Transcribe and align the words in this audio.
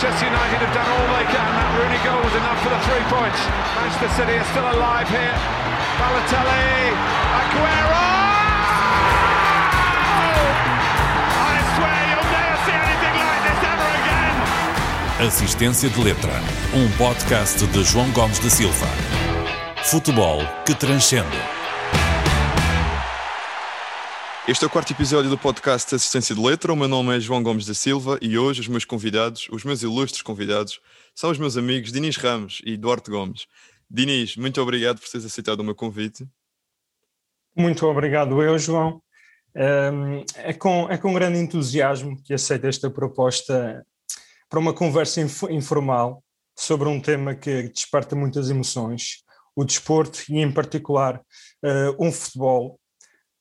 Manchester 0.00 0.32
United 0.32 0.64
have 0.64 0.72
done 0.72 0.88
all 0.88 1.08
they 1.12 1.28
can. 1.28 1.44
That 1.60 1.76
Rooney 1.76 2.00
goal 2.00 2.24
was 2.24 2.32
enough 2.32 2.56
for 2.64 2.72
the 2.72 2.80
three 2.88 3.04
points. 3.12 3.36
Manchester 3.76 4.08
City 4.16 4.32
are 4.40 4.48
still 4.48 4.64
alive 4.64 5.04
here. 5.12 5.36
Balotelli, 6.00 6.96
Aguero! 7.36 8.08
I 11.36 11.52
swear 11.76 12.00
you'll 12.08 12.32
never 12.32 12.56
see 12.64 12.76
anything 12.80 13.12
like 13.12 13.42
this 13.44 13.60
ever 13.60 13.90
again. 14.00 15.28
Assistência 15.28 15.90
de 15.90 16.00
Letra, 16.00 16.32
um 16.72 16.88
podcast 16.96 17.66
de 17.66 17.84
João 17.84 18.10
Gomes 18.12 18.38
da 18.38 18.48
Silva. 18.48 18.88
Futebol 19.84 20.40
que 20.64 20.74
transcende. 20.74 21.59
Este 24.48 24.64
é 24.64 24.66
o 24.66 24.70
quarto 24.70 24.92
episódio 24.92 25.28
do 25.28 25.36
podcast 25.36 25.94
Assistência 25.94 26.34
de 26.34 26.40
Letra. 26.40 26.72
O 26.72 26.76
meu 26.76 26.88
nome 26.88 27.14
é 27.14 27.20
João 27.20 27.42
Gomes 27.42 27.66
da 27.66 27.74
Silva 27.74 28.18
e 28.22 28.38
hoje 28.38 28.62
os 28.62 28.68
meus 28.68 28.86
convidados, 28.86 29.46
os 29.52 29.64
meus 29.64 29.82
ilustres 29.82 30.22
convidados, 30.22 30.80
são 31.14 31.30
os 31.30 31.38
meus 31.38 31.58
amigos 31.58 31.92
Dinis 31.92 32.16
Ramos 32.16 32.62
e 32.64 32.76
Duarte 32.76 33.10
Gomes. 33.10 33.46
Dinis, 33.88 34.36
muito 34.36 34.60
obrigado 34.60 34.98
por 34.98 35.08
teres 35.08 35.26
aceitado 35.26 35.60
o 35.60 35.64
meu 35.64 35.74
convite. 35.74 36.26
Muito 37.54 37.86
obrigado 37.86 38.42
eu, 38.42 38.58
João. 38.58 39.02
É 39.54 40.54
com, 40.54 40.88
é 40.90 40.96
com 40.96 41.12
grande 41.12 41.38
entusiasmo 41.38 42.20
que 42.22 42.32
aceito 42.32 42.66
esta 42.66 42.90
proposta 42.90 43.84
para 44.48 44.58
uma 44.58 44.72
conversa 44.72 45.20
informal 45.50 46.24
sobre 46.56 46.88
um 46.88 46.98
tema 46.98 47.34
que 47.34 47.64
desperta 47.64 48.16
muitas 48.16 48.48
emoções, 48.48 49.22
o 49.54 49.64
desporto 49.64 50.20
e, 50.30 50.38
em 50.38 50.50
particular, 50.50 51.20
eh, 51.62 51.94
um 51.98 52.10
futebol 52.10 52.79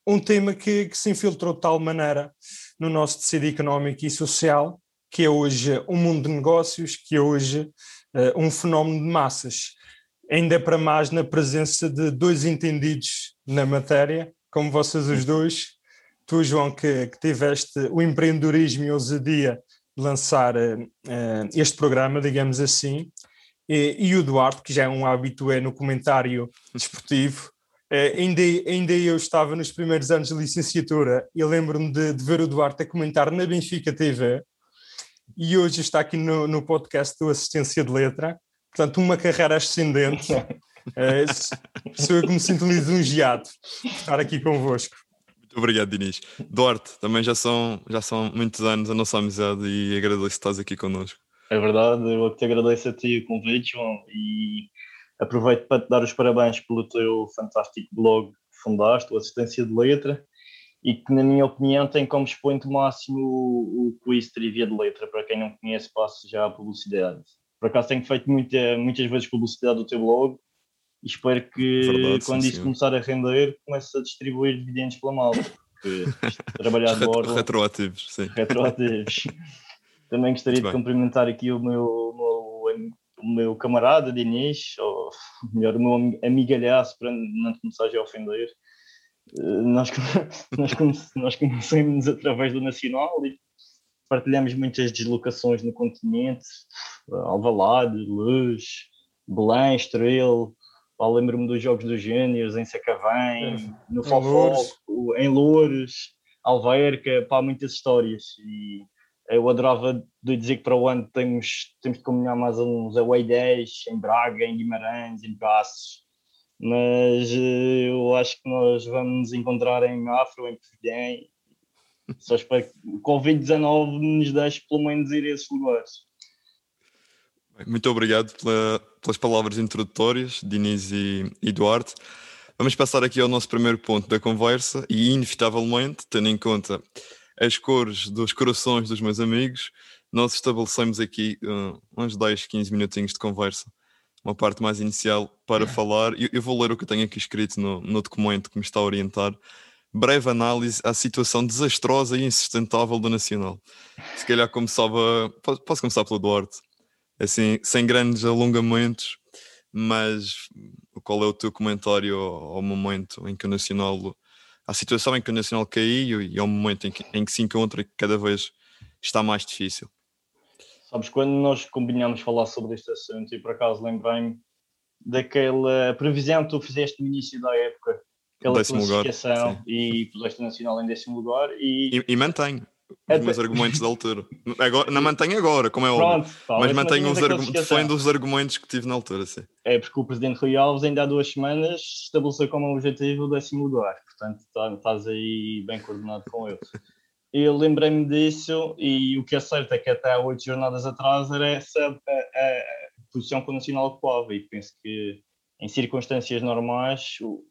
um 0.10 0.20
tema 0.20 0.56
que, 0.56 0.86
que, 0.86 0.98
se 0.98 1.12
infiltrou 1.12 1.54
de 1.54 1.62
tal 1.62 1.80
maneira 1.80 2.34
no 2.80 2.90
nosso 2.90 3.20
tecido 3.20 3.46
económico 3.46 4.04
e 4.04 4.10
social, 4.10 4.82
que 5.12 5.24
é 5.24 5.30
hoje 5.30 5.84
um 5.88 5.96
mundo 5.96 6.28
de 6.28 6.34
negócios, 6.34 6.96
que 6.96 7.16
é 7.16 7.22
hoje 7.22 7.70
uh, 8.16 8.40
um 8.40 8.50
fenómeno 8.50 8.98
de 8.98 9.12
massas. 9.12 9.76
Ainda 10.32 10.60
para 10.60 10.80
mais 10.80 11.12
na 11.12 11.24
presença 11.24 11.88
de 11.88 12.10
dois 12.10 12.44
entendidos 12.44 13.36
na 13.46 13.68
matéria, 13.68 14.34
como 14.52 14.72
vocês 14.72 15.08
os 15.08 15.26
dois, 15.26 15.74
tu, 16.26 16.44
João, 16.44 16.72
que, 16.72 17.08
que 17.08 17.20
tiveste 17.20 17.80
o 17.92 18.02
empreendedorismo 18.02 18.84
e 18.84 18.90
a 18.90 18.94
ousadia 18.94 19.60
de 19.96 20.04
lançar 20.04 20.56
uh, 20.56 21.50
este 21.54 21.78
programa, 21.78 22.20
digamos 22.20 22.60
assim, 22.60 23.12
e, 23.68 23.96
e, 24.00 24.16
o 24.16 24.24
Duarte, 24.24 24.64
que 24.64 24.74
já 24.74 24.86
é 24.86 24.90
um 24.90 25.06
habitué 25.06 25.62
no 25.62 25.72
comentário 25.72 26.50
desportivo, 26.74 27.52
Uh, 27.92 28.18
ainda, 28.18 28.42
ainda 28.68 28.94
eu 28.94 29.16
estava 29.16 29.56
nos 29.56 29.72
primeiros 29.72 30.12
anos 30.12 30.28
de 30.28 30.36
licenciatura 30.36 31.28
e 31.36 31.44
lembro-me 31.44 31.92
de, 31.92 32.14
de, 32.14 32.24
ver 32.24 32.40
o 32.40 32.48
Duarte 32.48 32.84
a 32.84 32.86
comentar 32.86 33.32
na 33.32 33.48
Benfica 33.48 33.92
TV 33.92 34.44
e 35.36 35.58
hoje 35.58 35.82
está 35.82 36.02
aqui 36.02 36.16
no, 36.16 36.48
no 36.48 36.62
podcast 36.62 37.16
do 37.20 37.30
Assistência 37.30 37.84
de 37.84 37.92
Letra, 37.92 38.40
portanto 38.76 39.02
uma 39.02 39.18
carreira 39.18 39.56
ascendente. 39.56 40.32
uh, 40.34 41.96
sou 41.96 42.18
eu 42.18 42.22
que 42.22 42.32
me 42.32 42.40
sinto 42.40 42.68
lisonjeado 42.68 43.50
por 43.82 43.90
estar 43.90 44.20
aqui 44.20 44.40
convosco. 44.40 44.96
Muito 45.40 45.58
obrigado, 45.58 45.90
Dinis. 45.90 46.22
Duarte, 46.48 46.92
também 47.02 47.24
já 47.24 47.34
são, 47.34 47.82
já 47.90 48.02
são 48.02 48.32
muitos 48.36 48.62
anos 48.62 48.92
a 48.92 48.94
nossa 48.94 49.18
amizade 49.18 49.66
e 49.66 49.98
agradeço 49.98 50.28
que 50.28 50.34
estás 50.34 50.60
aqui 50.60 50.78
connosco. 50.78 51.18
É 51.50 51.60
verdade, 51.60 52.04
eu 52.04 52.30
te 52.36 52.46
agradeço 52.46 52.90
a 52.90 52.94
ti 52.94 53.18
o 53.18 53.26
convite, 53.26 53.72
João, 53.72 54.04
e 54.10 54.70
Aproveito 55.20 55.68
para 55.68 55.82
te 55.82 55.90
dar 55.90 56.04
os 56.04 56.14
parabéns 56.14 56.60
pelo 56.62 56.88
teu 56.88 57.28
fantástico 57.36 57.88
blog 57.92 58.32
que 58.32 58.62
fundaste, 58.64 59.14
o 59.14 59.18
Assistência 59.18 59.66
de 59.66 59.74
Letra, 59.74 60.24
e 60.84 60.94
que, 60.96 61.14
na 61.14 61.24
minha 61.24 61.46
opinião, 61.46 61.88
tem 61.88 62.06
como 62.06 62.24
expoente 62.24 62.68
máximo 62.68 63.20
o, 63.20 63.88
o 63.88 64.00
quiz 64.04 64.32
Trivia 64.32 64.66
de 64.66 64.76
Letra. 64.76 65.08
Para 65.08 65.26
quem 65.26 65.38
não 65.38 65.56
conhece, 65.58 65.92
passo 65.94 66.28
já 66.30 66.46
a 66.46 66.50
publicidade. 66.50 67.22
Por 67.60 67.68
acaso 67.68 67.90
tenho 67.90 68.06
feito 68.06 68.30
muita, 68.30 68.78
muitas 68.78 69.06
vezes 69.10 69.30
publicidade 69.30 69.78
do 69.78 69.86
teu 69.86 70.00
blog 70.00 70.38
e 71.04 71.08
espero 71.08 71.50
que 71.50 71.82
Verdade, 71.82 72.26
quando 72.26 72.42
sim, 72.42 72.48
isso 72.48 72.58
sim. 72.58 72.64
começar 72.64 72.94
a 72.94 73.00
render, 73.00 73.58
comece 73.66 73.98
a 73.98 74.02
distribuir 74.02 74.58
dividendos 74.58 74.96
pela 74.98 75.14
malta. 75.14 75.44
Porque 75.74 76.06
trabalhar 76.58 76.94
de 76.96 77.06
bordo... 77.06 77.34
Retroativos, 77.34 78.08
sim. 78.10 78.30
Retroativos. 78.36 79.28
Também 80.10 80.34
gostaria 80.34 80.62
de 80.62 80.72
cumprimentar 80.72 81.28
aqui 81.28 81.52
o 81.52 81.60
meu, 81.60 82.14
meu 82.18 82.29
o 83.22 83.28
meu 83.28 83.56
camarada 83.56 84.12
Dinis, 84.12 84.78
ou 84.80 85.10
melhor, 85.54 85.76
o 85.76 85.80
meu 85.80 86.20
amigalhaço, 86.24 86.98
para 86.98 87.12
não 87.12 87.54
te 87.54 87.62
começares 87.62 87.96
a 87.96 88.02
ofender, 88.02 88.50
eh, 89.38 89.62
nós, 89.62 89.92
nós, 90.58 90.72
nós 91.16 91.36
conhecemos 91.36 92.08
através 92.08 92.54
do 92.54 92.62
Nacional 92.62 93.26
e 93.26 93.38
partilhamos 94.10 94.54
muitas 94.56 94.92
deslocações 94.92 95.62
no 95.62 95.72
continente, 95.72 96.46
Alvalade, 97.12 97.96
Luz, 97.96 98.64
Belém, 99.28 99.76
Estrela, 99.76 100.52
lembro-me 101.00 101.48
dos 101.48 101.62
Jogos 101.62 101.86
dos 101.86 102.02
Gênios 102.02 102.58
em 102.58 102.66
Sacavém, 102.66 103.54
é, 103.54 103.94
no 103.94 104.04
Fofó, 104.04 104.56
em 105.18 105.28
Louros, 105.28 106.16
Alverca, 106.44 107.26
pá, 107.30 107.42
muitas 107.42 107.74
histórias 107.74 108.24
e 108.40 108.82
eu 109.30 109.48
adorava 109.48 110.04
de 110.24 110.36
dizer 110.36 110.58
que 110.58 110.64
para 110.64 110.76
o 110.76 110.90
ano 110.90 111.08
temos, 111.14 111.76
temos 111.82 112.00
de 112.00 112.04
combinar 112.04 112.36
mais 112.36 112.58
uns 112.58 112.98
away 112.98 113.24
days 113.24 113.84
em 113.88 113.98
Braga, 113.98 114.44
em 114.44 114.58
Guimarães, 114.58 115.24
em 115.24 115.36
Passos, 115.38 116.04
mas 116.60 117.32
eh, 117.32 117.90
eu 117.90 118.16
acho 118.16 118.42
que 118.42 118.50
nós 118.50 118.86
vamos 118.86 119.30
nos 119.30 119.34
encontrar 119.34 119.84
em 119.84 120.10
Afro, 120.10 120.48
em 120.48 120.58
Portuguém. 120.58 121.30
Só 122.18 122.36
espero 122.36 122.66
que 122.66 122.74
o 122.84 123.00
Covid-19 123.02 124.00
nos 124.00 124.34
deixe 124.34 124.62
pelo 124.68 124.84
menos 124.84 125.12
ir 125.12 125.24
a 125.26 125.30
esses 125.30 125.48
lugares. 125.50 125.92
Muito 127.68 127.90
obrigado 127.90 128.34
pela, 128.38 128.80
pelas 129.02 129.18
palavras 129.18 129.58
introdutórias, 129.58 130.42
Diniz 130.44 130.92
e, 130.92 131.32
e 131.42 131.52
Duarte. 131.52 131.94
Vamos 132.58 132.74
passar 132.74 133.04
aqui 133.04 133.22
ao 133.22 133.28
nosso 133.28 133.48
primeiro 133.48 133.78
ponto 133.78 134.08
da 134.08 134.20
conversa 134.20 134.86
e, 134.90 135.12
inevitavelmente, 135.12 136.06
tendo 136.10 136.28
em 136.28 136.38
conta 136.38 136.82
as 137.40 137.58
cores 137.58 138.10
dos 138.10 138.34
corações 138.34 138.90
dos 138.90 139.00
meus 139.00 139.20
amigos, 139.20 139.72
nós 140.12 140.34
estabelecemos 140.34 141.00
aqui 141.00 141.38
uh, 141.44 141.82
uns 141.98 142.18
10, 142.18 142.48
15 142.48 142.72
minutinhos 142.72 143.14
de 143.14 143.20
conversa, 143.20 143.72
uma 144.24 144.36
parte 144.36 144.62
mais 144.62 144.82
inicial 144.82 145.30
para 145.48 145.66
falar. 145.68 146.14
Eu, 146.20 146.30
eu 146.34 146.42
vou 146.42 146.62
ler 146.62 146.72
o 146.72 146.78
que 146.78 146.84
eu 146.84 146.88
tenho 146.88 147.06
aqui 147.06 147.18
escrito 147.18 147.60
no, 147.60 147.80
no 147.80 148.02
documento 148.02 148.50
que 148.50 148.58
me 148.58 148.66
está 148.66 148.80
a 148.80 148.84
orientar. 148.84 149.34
Breve 149.92 150.30
análise 150.30 150.82
à 150.84 150.94
situação 150.94 151.46
desastrosa 151.46 152.18
e 152.18 152.24
insustentável 152.24 153.00
do 153.00 153.10
Nacional. 153.10 153.60
Se 154.16 154.26
calhar 154.26 154.48
começava. 154.50 155.34
Posso 155.66 155.82
começar 155.82 156.06
pelo 156.06 156.20
Duarte, 156.20 156.60
assim, 157.18 157.58
sem 157.64 157.88
grandes 157.88 158.24
alongamentos, 158.24 159.18
mas 159.72 160.48
qual 161.04 161.24
é 161.24 161.26
o 161.26 161.34
teu 161.34 161.52
comentário 161.52 162.16
ao, 162.16 162.58
ao 162.58 162.62
momento 162.62 163.28
em 163.28 163.36
que 163.36 163.48
o 163.48 163.50
Nacional 163.50 164.16
à 164.70 164.74
situação 164.74 165.16
em 165.18 165.22
que 165.22 165.32
o 165.32 165.34
Nacional 165.34 165.66
caiu 165.66 166.22
e 166.22 166.38
ao 166.38 166.46
momento 166.46 166.86
em 166.86 166.92
que, 166.92 167.04
em 167.12 167.26
que 167.26 167.32
se 167.32 167.42
encontra 167.42 167.84
que 167.84 167.90
cada 167.98 168.20
vez 168.20 168.52
está 169.02 169.24
mais 169.24 169.44
difícil. 169.44 169.90
Sabes, 170.88 171.10
quando 171.10 171.32
nós 171.32 171.66
combinamos 171.66 172.22
falar 172.22 172.46
sobre 172.46 172.76
este 172.76 172.92
assunto, 172.92 173.34
e 173.34 173.40
por 173.40 173.52
acaso 173.52 173.84
lembrei-me 173.84 174.38
daquela 175.04 175.96
previsão 175.96 176.44
que 176.44 176.52
tu 176.52 176.62
fizeste 176.62 177.02
no 177.02 177.08
início 177.08 177.42
da 177.42 177.56
época, 177.56 178.00
aquela 178.40 178.56
décimo 178.60 178.80
classificação 178.80 179.50
lugar, 179.50 179.64
e 179.66 180.06
puseste 180.14 180.40
o 180.40 180.44
Nacional 180.44 180.84
em 180.84 180.86
décimo 180.86 181.20
lugar 181.20 181.50
e... 181.58 181.90
E, 181.92 182.06
e 182.08 182.16
mantenho 182.16 182.66
os 182.90 182.98
é, 183.16 183.20
meus 183.20 183.40
argumentos 183.40 183.80
da 183.80 183.88
altura. 183.88 184.26
Agora, 184.58 184.90
não 184.90 185.02
mantenho 185.02 185.38
agora, 185.38 185.70
como 185.70 185.86
é 185.86 185.92
óbvio. 185.92 186.34
mas 186.48 186.72
mantenho 186.74 187.12
os 187.12 187.22
argumentos, 187.22 187.52
defendo 187.52 187.92
os 187.92 188.08
argumentos 188.08 188.58
que 188.58 188.68
tive 188.68 188.88
na 188.88 188.96
altura, 188.96 189.26
sim. 189.26 189.44
É 189.64 189.78
porque 189.78 190.00
o 190.00 190.06
Presidente 190.06 190.40
Rui 190.40 190.56
Alves 190.56 190.84
ainda 190.84 191.04
há 191.04 191.06
duas 191.06 191.32
semanas 191.32 191.82
estabeleceu 192.06 192.48
como 192.48 192.74
objetivo 192.74 193.24
o 193.24 193.30
décimo 193.30 193.68
lugar, 193.68 193.96
portanto 194.06 194.44
tá, 194.54 194.74
estás 194.74 195.08
aí 195.08 195.64
bem 195.68 195.80
coordenado 195.80 196.24
com 196.30 196.48
ele. 196.48 196.60
Eu 197.32 197.56
lembrei-me 197.56 198.06
disso 198.06 198.76
e 198.78 199.18
o 199.20 199.24
que 199.24 199.36
é 199.36 199.40
certo 199.40 199.72
é 199.74 199.78
que 199.78 199.90
até 199.90 200.18
oito 200.18 200.44
jornadas 200.44 200.86
atrás 200.86 201.30
era 201.30 201.48
essa 201.48 201.80
a, 201.80 201.90
a, 201.90 201.92
a 201.92 202.64
posição 203.14 203.42
que 203.42 203.52
o 203.52 203.54
Nacional 203.54 203.86
ocupava 203.88 204.34
e 204.34 204.40
penso 204.50 204.74
que 204.82 205.22
em 205.62 205.68
circunstâncias 205.68 206.42
normais 206.42 207.18
o, 207.22 207.44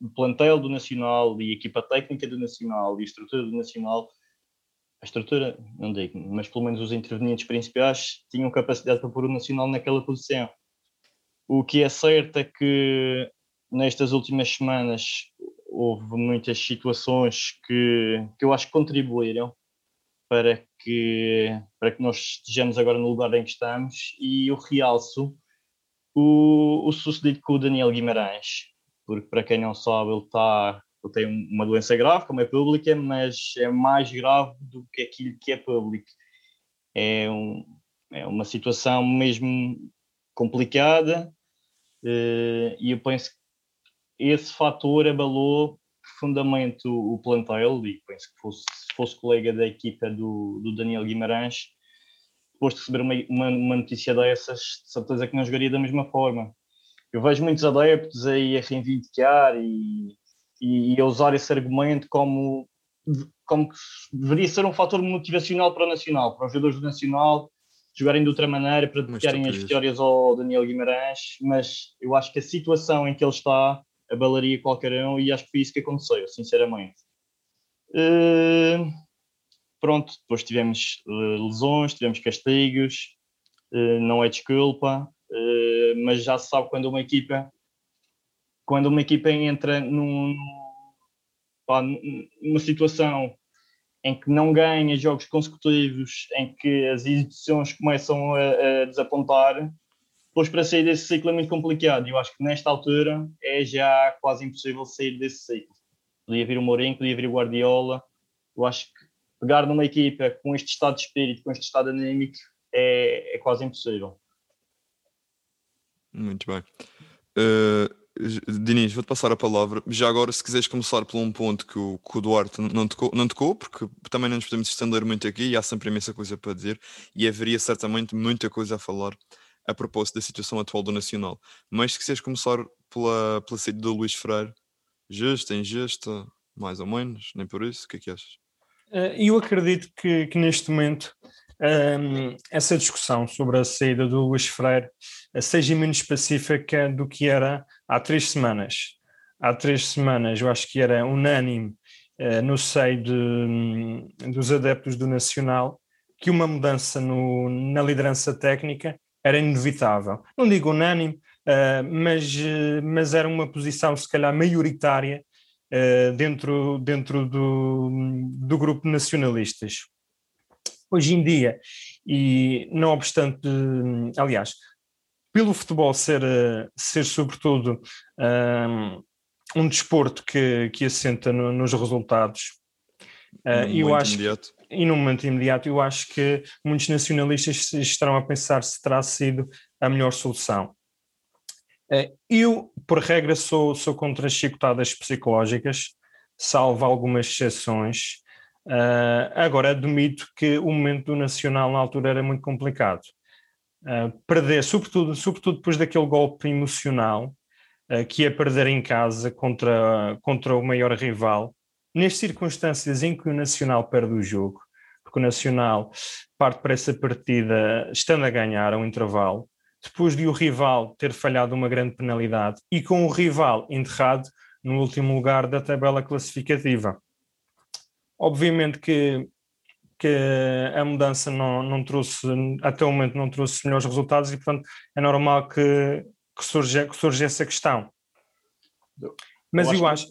o 0.00 0.08
plantel 0.14 0.58
do 0.58 0.68
Nacional 0.68 1.40
e 1.40 1.50
a 1.50 1.54
equipa 1.54 1.82
técnica 1.82 2.26
do 2.26 2.38
Nacional 2.38 2.98
e 2.98 3.02
a 3.02 3.04
estrutura 3.04 3.42
do 3.42 3.56
Nacional 3.56 4.08
estrutura, 5.06 5.58
não 5.78 5.92
digo, 5.92 6.18
mas 6.18 6.48
pelo 6.48 6.64
menos 6.64 6.80
os 6.80 6.92
intervenientes 6.92 7.46
principais 7.46 8.24
tinham 8.30 8.50
capacidade 8.50 9.00
para 9.00 9.10
pôr 9.10 9.24
o 9.24 9.32
Nacional 9.32 9.66
naquela 9.66 10.04
posição. 10.04 10.48
O 11.48 11.64
que 11.64 11.82
é 11.82 11.88
certo 11.88 12.38
é 12.38 12.44
que 12.44 13.30
nestas 13.70 14.12
últimas 14.12 14.50
semanas 14.50 15.04
houve 15.68 16.16
muitas 16.16 16.58
situações 16.58 17.58
que, 17.66 18.28
que 18.38 18.44
eu 18.44 18.52
acho 18.52 18.66
que 18.66 18.72
contribuíram 18.72 19.54
para 20.28 20.64
que, 20.80 21.50
para 21.78 21.92
que 21.92 22.02
nós 22.02 22.16
estejamos 22.16 22.78
agora 22.78 22.98
no 22.98 23.08
lugar 23.08 23.32
em 23.34 23.44
que 23.44 23.50
estamos 23.50 24.16
e 24.20 24.50
eu 24.50 24.56
realço 24.56 25.36
o, 26.14 26.88
o 26.88 26.92
sucedido 26.92 27.40
com 27.42 27.54
o 27.54 27.58
Daniel 27.58 27.92
Guimarães, 27.92 28.66
porque 29.06 29.28
para 29.28 29.44
quem 29.44 29.58
não 29.58 29.74
sabe 29.74 30.10
ele 30.10 30.24
está 30.24 30.82
ele 31.06 31.12
tem 31.12 31.48
uma 31.50 31.66
doença 31.66 31.96
grave, 31.96 32.26
como 32.26 32.40
é 32.40 32.44
pública, 32.44 32.94
mas 32.94 33.54
é 33.58 33.68
mais 33.68 34.10
grave 34.10 34.56
do 34.60 34.86
que 34.92 35.02
aquilo 35.02 35.36
que 35.40 35.52
é 35.52 35.56
público. 35.56 36.08
É 36.94 37.30
um, 37.30 37.64
é 38.12 38.26
uma 38.26 38.44
situação 38.44 39.04
mesmo 39.04 39.78
complicada 40.34 41.32
uh, 42.04 42.76
e 42.78 42.90
eu 42.90 43.00
penso 43.00 43.30
que 43.30 43.36
esse 44.18 44.52
fator 44.52 45.06
abalou 45.06 45.78
profundamente 46.02 46.86
o, 46.86 47.14
o 47.14 47.18
plantel 47.18 47.84
e 47.86 48.02
penso 48.06 48.32
que 48.32 48.40
fosse, 48.40 48.64
se 48.72 48.94
fosse 48.94 49.20
colega 49.20 49.52
da 49.52 49.66
equipa 49.66 50.08
do, 50.08 50.60
do 50.62 50.74
Daniel 50.74 51.04
Guimarães, 51.04 51.68
depois 52.52 52.74
de 52.74 52.80
receber 52.80 53.00
uma, 53.00 53.14
uma, 53.28 53.48
uma, 53.48 53.76
notícia 53.76 54.14
dessas, 54.14 54.60
de 54.84 54.92
certeza 54.92 55.26
que 55.26 55.36
não 55.36 55.44
jogaria 55.44 55.70
da 55.70 55.78
mesma 55.78 56.10
forma. 56.10 56.54
Eu 57.12 57.20
vejo 57.22 57.44
muitos 57.44 57.64
adeptos 57.64 58.26
aí 58.26 58.56
a 58.56 58.60
reivindicar 58.60 59.56
e, 59.56 60.16
e, 60.66 61.00
a 61.00 61.04
usar 61.04 61.34
esse 61.34 61.52
argumento 61.52 62.06
como, 62.08 62.68
como 63.44 63.68
que 63.68 63.76
deveria 64.12 64.48
ser 64.48 64.64
um 64.64 64.72
fator 64.72 65.00
motivacional 65.02 65.74
para 65.74 65.84
o 65.84 65.88
Nacional, 65.88 66.36
para 66.36 66.46
os 66.46 66.52
jogadores 66.52 66.76
do 66.76 66.82
Nacional 66.82 67.50
jogarem 67.98 68.22
de 68.22 68.28
outra 68.28 68.46
maneira, 68.46 68.86
para 68.86 69.00
dedicarem 69.00 69.48
as 69.48 69.56
vitórias 69.56 69.98
ao 69.98 70.36
Daniel 70.36 70.66
Guimarães, 70.66 71.38
mas 71.40 71.94
eu 71.98 72.14
acho 72.14 72.30
que 72.30 72.38
a 72.38 72.42
situação 72.42 73.08
em 73.08 73.14
que 73.14 73.24
ele 73.24 73.30
está 73.30 73.82
abalaria 74.10 74.60
qualquer 74.60 74.92
um 75.06 75.18
e 75.18 75.32
acho 75.32 75.44
que 75.44 75.50
foi 75.50 75.60
isso 75.60 75.72
que 75.72 75.80
aconteceu, 75.80 76.28
sinceramente. 76.28 76.96
Uh, 77.90 78.92
pronto, 79.80 80.12
depois 80.20 80.44
tivemos 80.44 81.02
uh, 81.06 81.46
lesões, 81.46 81.94
tivemos 81.94 82.18
castigos, 82.18 83.16
uh, 83.72 84.00
não 84.00 84.22
é 84.22 84.28
desculpa, 84.28 85.08
mas 86.04 86.22
já 86.22 86.38
se 86.38 86.48
sabe 86.48 86.70
quando 86.70 86.88
uma 86.88 87.00
equipa 87.00 87.50
quando 88.66 88.86
uma 88.86 89.00
equipa 89.00 89.30
entra 89.30 89.80
num, 89.80 90.36
numa 92.42 92.58
situação 92.58 93.34
em 94.04 94.18
que 94.18 94.28
não 94.28 94.52
ganha 94.52 94.96
jogos 94.96 95.26
consecutivos, 95.26 96.28
em 96.36 96.54
que 96.54 96.88
as 96.88 97.06
exibições 97.06 97.72
começam 97.72 98.34
a, 98.34 98.82
a 98.82 98.84
desapontar, 98.84 99.72
depois 100.28 100.48
para 100.48 100.64
sair 100.64 100.84
desse 100.84 101.06
ciclo 101.06 101.30
é 101.30 101.32
muito 101.32 101.48
complicado. 101.48 102.06
Eu 102.06 102.18
acho 102.18 102.36
que 102.36 102.44
nesta 102.44 102.68
altura 102.68 103.26
é 103.42 103.64
já 103.64 104.14
quase 104.20 104.44
impossível 104.44 104.84
sair 104.84 105.18
desse 105.18 105.46
ciclo. 105.46 105.74
Podia 106.26 106.44
vir 106.44 106.58
o 106.58 106.62
Mourinho, 106.62 106.98
podia 106.98 107.16
vir 107.16 107.26
o 107.26 107.32
Guardiola. 107.32 108.02
Eu 108.54 108.66
acho 108.66 108.86
que 108.86 109.06
pegar 109.40 109.66
numa 109.66 109.84
equipa 109.84 110.30
com 110.42 110.54
este 110.54 110.68
estado 110.68 110.96
de 110.96 111.02
espírito, 111.02 111.42
com 111.42 111.50
este 111.50 111.64
estado 111.64 111.88
anímico, 111.88 112.36
é, 112.74 113.36
é 113.36 113.38
quase 113.38 113.64
impossível. 113.64 114.20
Muito 116.12 116.46
bem. 116.46 116.62
Uh, 117.38 118.05
Diniz, 118.48 118.92
vou-te 118.92 119.06
passar 119.06 119.30
a 119.30 119.36
palavra. 119.36 119.82
Já 119.86 120.08
agora, 120.08 120.32
se 120.32 120.42
quiseres 120.42 120.66
começar 120.66 121.04
por 121.04 121.18
um 121.18 121.30
ponto 121.30 121.66
que 121.66 121.78
o, 121.78 121.98
que 121.98 122.18
o 122.18 122.20
Duarte 122.20 122.60
não 122.60 122.88
tocou, 122.88 123.10
não 123.14 123.28
tocou, 123.28 123.54
porque 123.54 123.86
também 124.10 124.28
não 124.28 124.36
nos 124.36 124.46
podemos 124.46 124.68
estender 124.68 125.04
muito 125.04 125.28
aqui 125.28 125.50
e 125.50 125.56
há 125.56 125.62
sempre 125.62 125.90
imensa 125.90 126.14
coisa 126.14 126.36
para 126.36 126.54
dizer 126.54 126.80
e 127.14 127.28
haveria 127.28 127.58
certamente 127.58 128.14
muita 128.14 128.48
coisa 128.48 128.76
a 128.76 128.78
falar 128.78 129.16
a 129.66 129.74
propósito 129.74 130.14
da 130.14 130.20
situação 130.20 130.58
atual 130.58 130.82
do 130.82 130.92
Nacional. 130.92 131.40
Mas 131.70 131.92
se 131.92 131.98
quiseres 131.98 132.20
começar 132.20 132.58
pela, 132.88 133.42
pela 133.46 133.58
saída 133.58 133.80
do 133.80 133.92
Luís 133.92 134.14
Freire, 134.14 134.52
justa, 135.10 135.54
injusta, 135.54 136.26
mais 136.56 136.80
ou 136.80 136.86
menos, 136.86 137.32
nem 137.34 137.46
por 137.46 137.62
isso, 137.62 137.84
o 137.84 137.88
que 137.88 137.96
é 137.96 138.00
que 138.00 138.10
achas? 138.10 138.38
Eh, 138.92 139.26
eu 139.26 139.36
acredito 139.36 139.88
que, 139.96 140.26
que 140.26 140.38
neste 140.38 140.70
momento 140.70 141.14
um, 141.60 141.66
ehm, 141.66 142.36
essa 142.50 142.78
discussão 142.78 143.26
sobre 143.26 143.58
a 143.58 143.64
saída 143.64 144.06
do 144.06 144.20
Luís 144.20 144.46
Freire 144.46 144.88
eh, 145.34 145.40
seja 145.40 145.74
menos 145.74 145.98
específica 145.98 146.88
do 146.88 147.08
que 147.08 147.28
era 147.28 147.66
há 147.88 148.00
três 148.00 148.30
semanas. 148.30 148.96
Há 149.40 149.54
três 149.54 149.86
semanas 149.86 150.40
eu 150.40 150.50
acho 150.50 150.70
que 150.70 150.80
era 150.80 151.04
unânime 151.04 151.74
uh, 152.20 152.42
no 152.42 152.56
seio 152.56 153.02
de, 153.02 153.12
um, 153.12 154.08
dos 154.32 154.50
adeptos 154.50 154.96
do 154.96 155.06
Nacional 155.06 155.80
que 156.18 156.30
uma 156.30 156.46
mudança 156.46 157.00
no, 157.00 157.48
na 157.50 157.82
liderança 157.82 158.32
técnica 158.32 158.98
era 159.22 159.38
inevitável. 159.38 160.22
Não 160.36 160.48
digo 160.48 160.70
unânime, 160.70 161.20
uh, 161.46 161.84
mas, 161.84 162.34
uh, 162.36 162.82
mas 162.82 163.12
era 163.12 163.28
uma 163.28 163.50
posição, 163.50 163.94
se 163.96 164.08
calhar, 164.08 164.34
maioritária 164.34 165.24
dentro, 166.16 166.78
dentro 166.78 167.26
do, 167.26 167.90
do 168.38 168.56
grupo 168.56 168.88
nacionalistas. 168.88 169.80
Hoje 170.88 171.12
em 171.12 171.24
dia, 171.24 171.58
e 172.06 172.68
não 172.70 172.90
obstante, 172.90 173.48
aliás, 174.16 174.54
pelo 175.36 175.52
futebol 175.52 175.92
ser, 175.92 176.22
ser 176.74 177.04
sobretudo 177.04 177.78
um, 178.18 179.02
um 179.54 179.68
desporto 179.68 180.24
que, 180.24 180.70
que 180.70 180.86
assenta 180.86 181.30
no, 181.30 181.52
nos 181.52 181.74
resultados, 181.74 182.54
uh, 183.46 183.68
eu 183.70 183.94
acho 183.94 184.14
imediato 184.14 184.48
e 184.70 184.86
no 184.86 184.96
momento 184.96 185.26
imediato 185.26 185.68
eu 185.68 185.78
acho 185.78 186.08
que 186.08 186.42
muitos 186.64 186.88
nacionalistas 186.88 187.70
estarão 187.74 188.16
a 188.16 188.22
pensar 188.22 188.64
se 188.64 188.80
terá 188.80 189.02
sido 189.02 189.46
a 189.78 189.90
melhor 189.90 190.10
solução. 190.10 190.74
Eh, 191.92 192.12
eu, 192.30 192.72
por 192.86 193.00
regra, 193.00 193.36
sou, 193.36 193.74
sou 193.74 193.94
contra 193.94 194.28
as 194.28 194.32
chicotadas 194.32 194.94
psicológicas, 194.94 195.90
salvo 196.38 196.82
algumas 196.82 197.26
exceções. 197.26 198.22
Uh, 198.66 199.30
agora, 199.34 199.70
admito 199.70 200.28
que 200.34 200.56
o 200.56 200.72
momento 200.72 201.06
do 201.06 201.16
Nacional 201.16 201.70
na 201.70 201.78
altura 201.78 202.08
era 202.08 202.22
muito 202.22 202.40
complicado. 202.40 203.02
Uh, 203.86 204.10
perder, 204.26 204.64
sobretudo, 204.64 205.14
sobretudo 205.14 205.58
depois 205.58 205.76
daquele 205.76 206.06
golpe 206.06 206.48
emocional, 206.48 207.32
uh, 207.92 208.04
que 208.04 208.24
é 208.24 208.30
perder 208.30 208.66
em 208.66 208.82
casa 208.82 209.30
contra, 209.30 210.18
contra 210.22 210.56
o 210.56 210.62
maior 210.62 210.92
rival, 210.92 211.54
nas 211.94 212.16
circunstâncias 212.16 213.04
em 213.04 213.16
que 213.16 213.28
o 213.28 213.32
Nacional 213.32 213.88
perde 213.88 214.12
o 214.12 214.22
jogo, 214.22 214.60
porque 215.04 215.20
o 215.20 215.22
Nacional 215.22 215.92
parte 216.36 216.60
para 216.60 216.74
essa 216.74 216.92
partida 216.92 217.88
estando 217.92 218.24
a 218.24 218.30
ganhar 218.30 218.74
a 218.74 218.76
um 218.76 218.84
intervalo, 218.84 219.48
depois 219.82 220.16
de 220.16 220.26
o 220.26 220.32
rival 220.32 220.96
ter 220.98 221.12
falhado 221.12 221.54
uma 221.54 221.68
grande 221.68 221.94
penalidade 221.94 222.60
e 222.72 222.82
com 222.82 223.06
o 223.06 223.10
rival 223.10 223.68
enterrado 223.70 224.28
no 224.64 224.80
último 224.80 225.14
lugar 225.14 225.46
da 225.46 225.60
tabela 225.60 226.02
classificativa. 226.02 227.00
Obviamente 228.18 228.78
que, 228.78 229.28
que 229.98 230.08
a 230.74 230.84
mudança 230.84 231.30
não, 231.30 231.62
não 231.62 231.84
trouxe, 231.84 232.26
até 232.62 232.84
o 232.84 232.92
momento 232.92 233.16
não 233.16 233.30
trouxe 233.30 233.64
melhores 233.64 233.86
resultados 233.86 234.32
e, 234.32 234.36
portanto, 234.36 234.68
é 234.96 235.00
normal 235.00 235.48
que, 235.48 236.04
que, 236.36 236.44
surja, 236.44 236.86
que 236.86 236.96
surja 236.96 237.24
essa 237.24 237.46
questão. 237.46 237.90
Mas 239.52 239.66
eu 239.68 239.72
acho, 239.72 239.80
eu 239.82 239.86
acho 239.86 240.10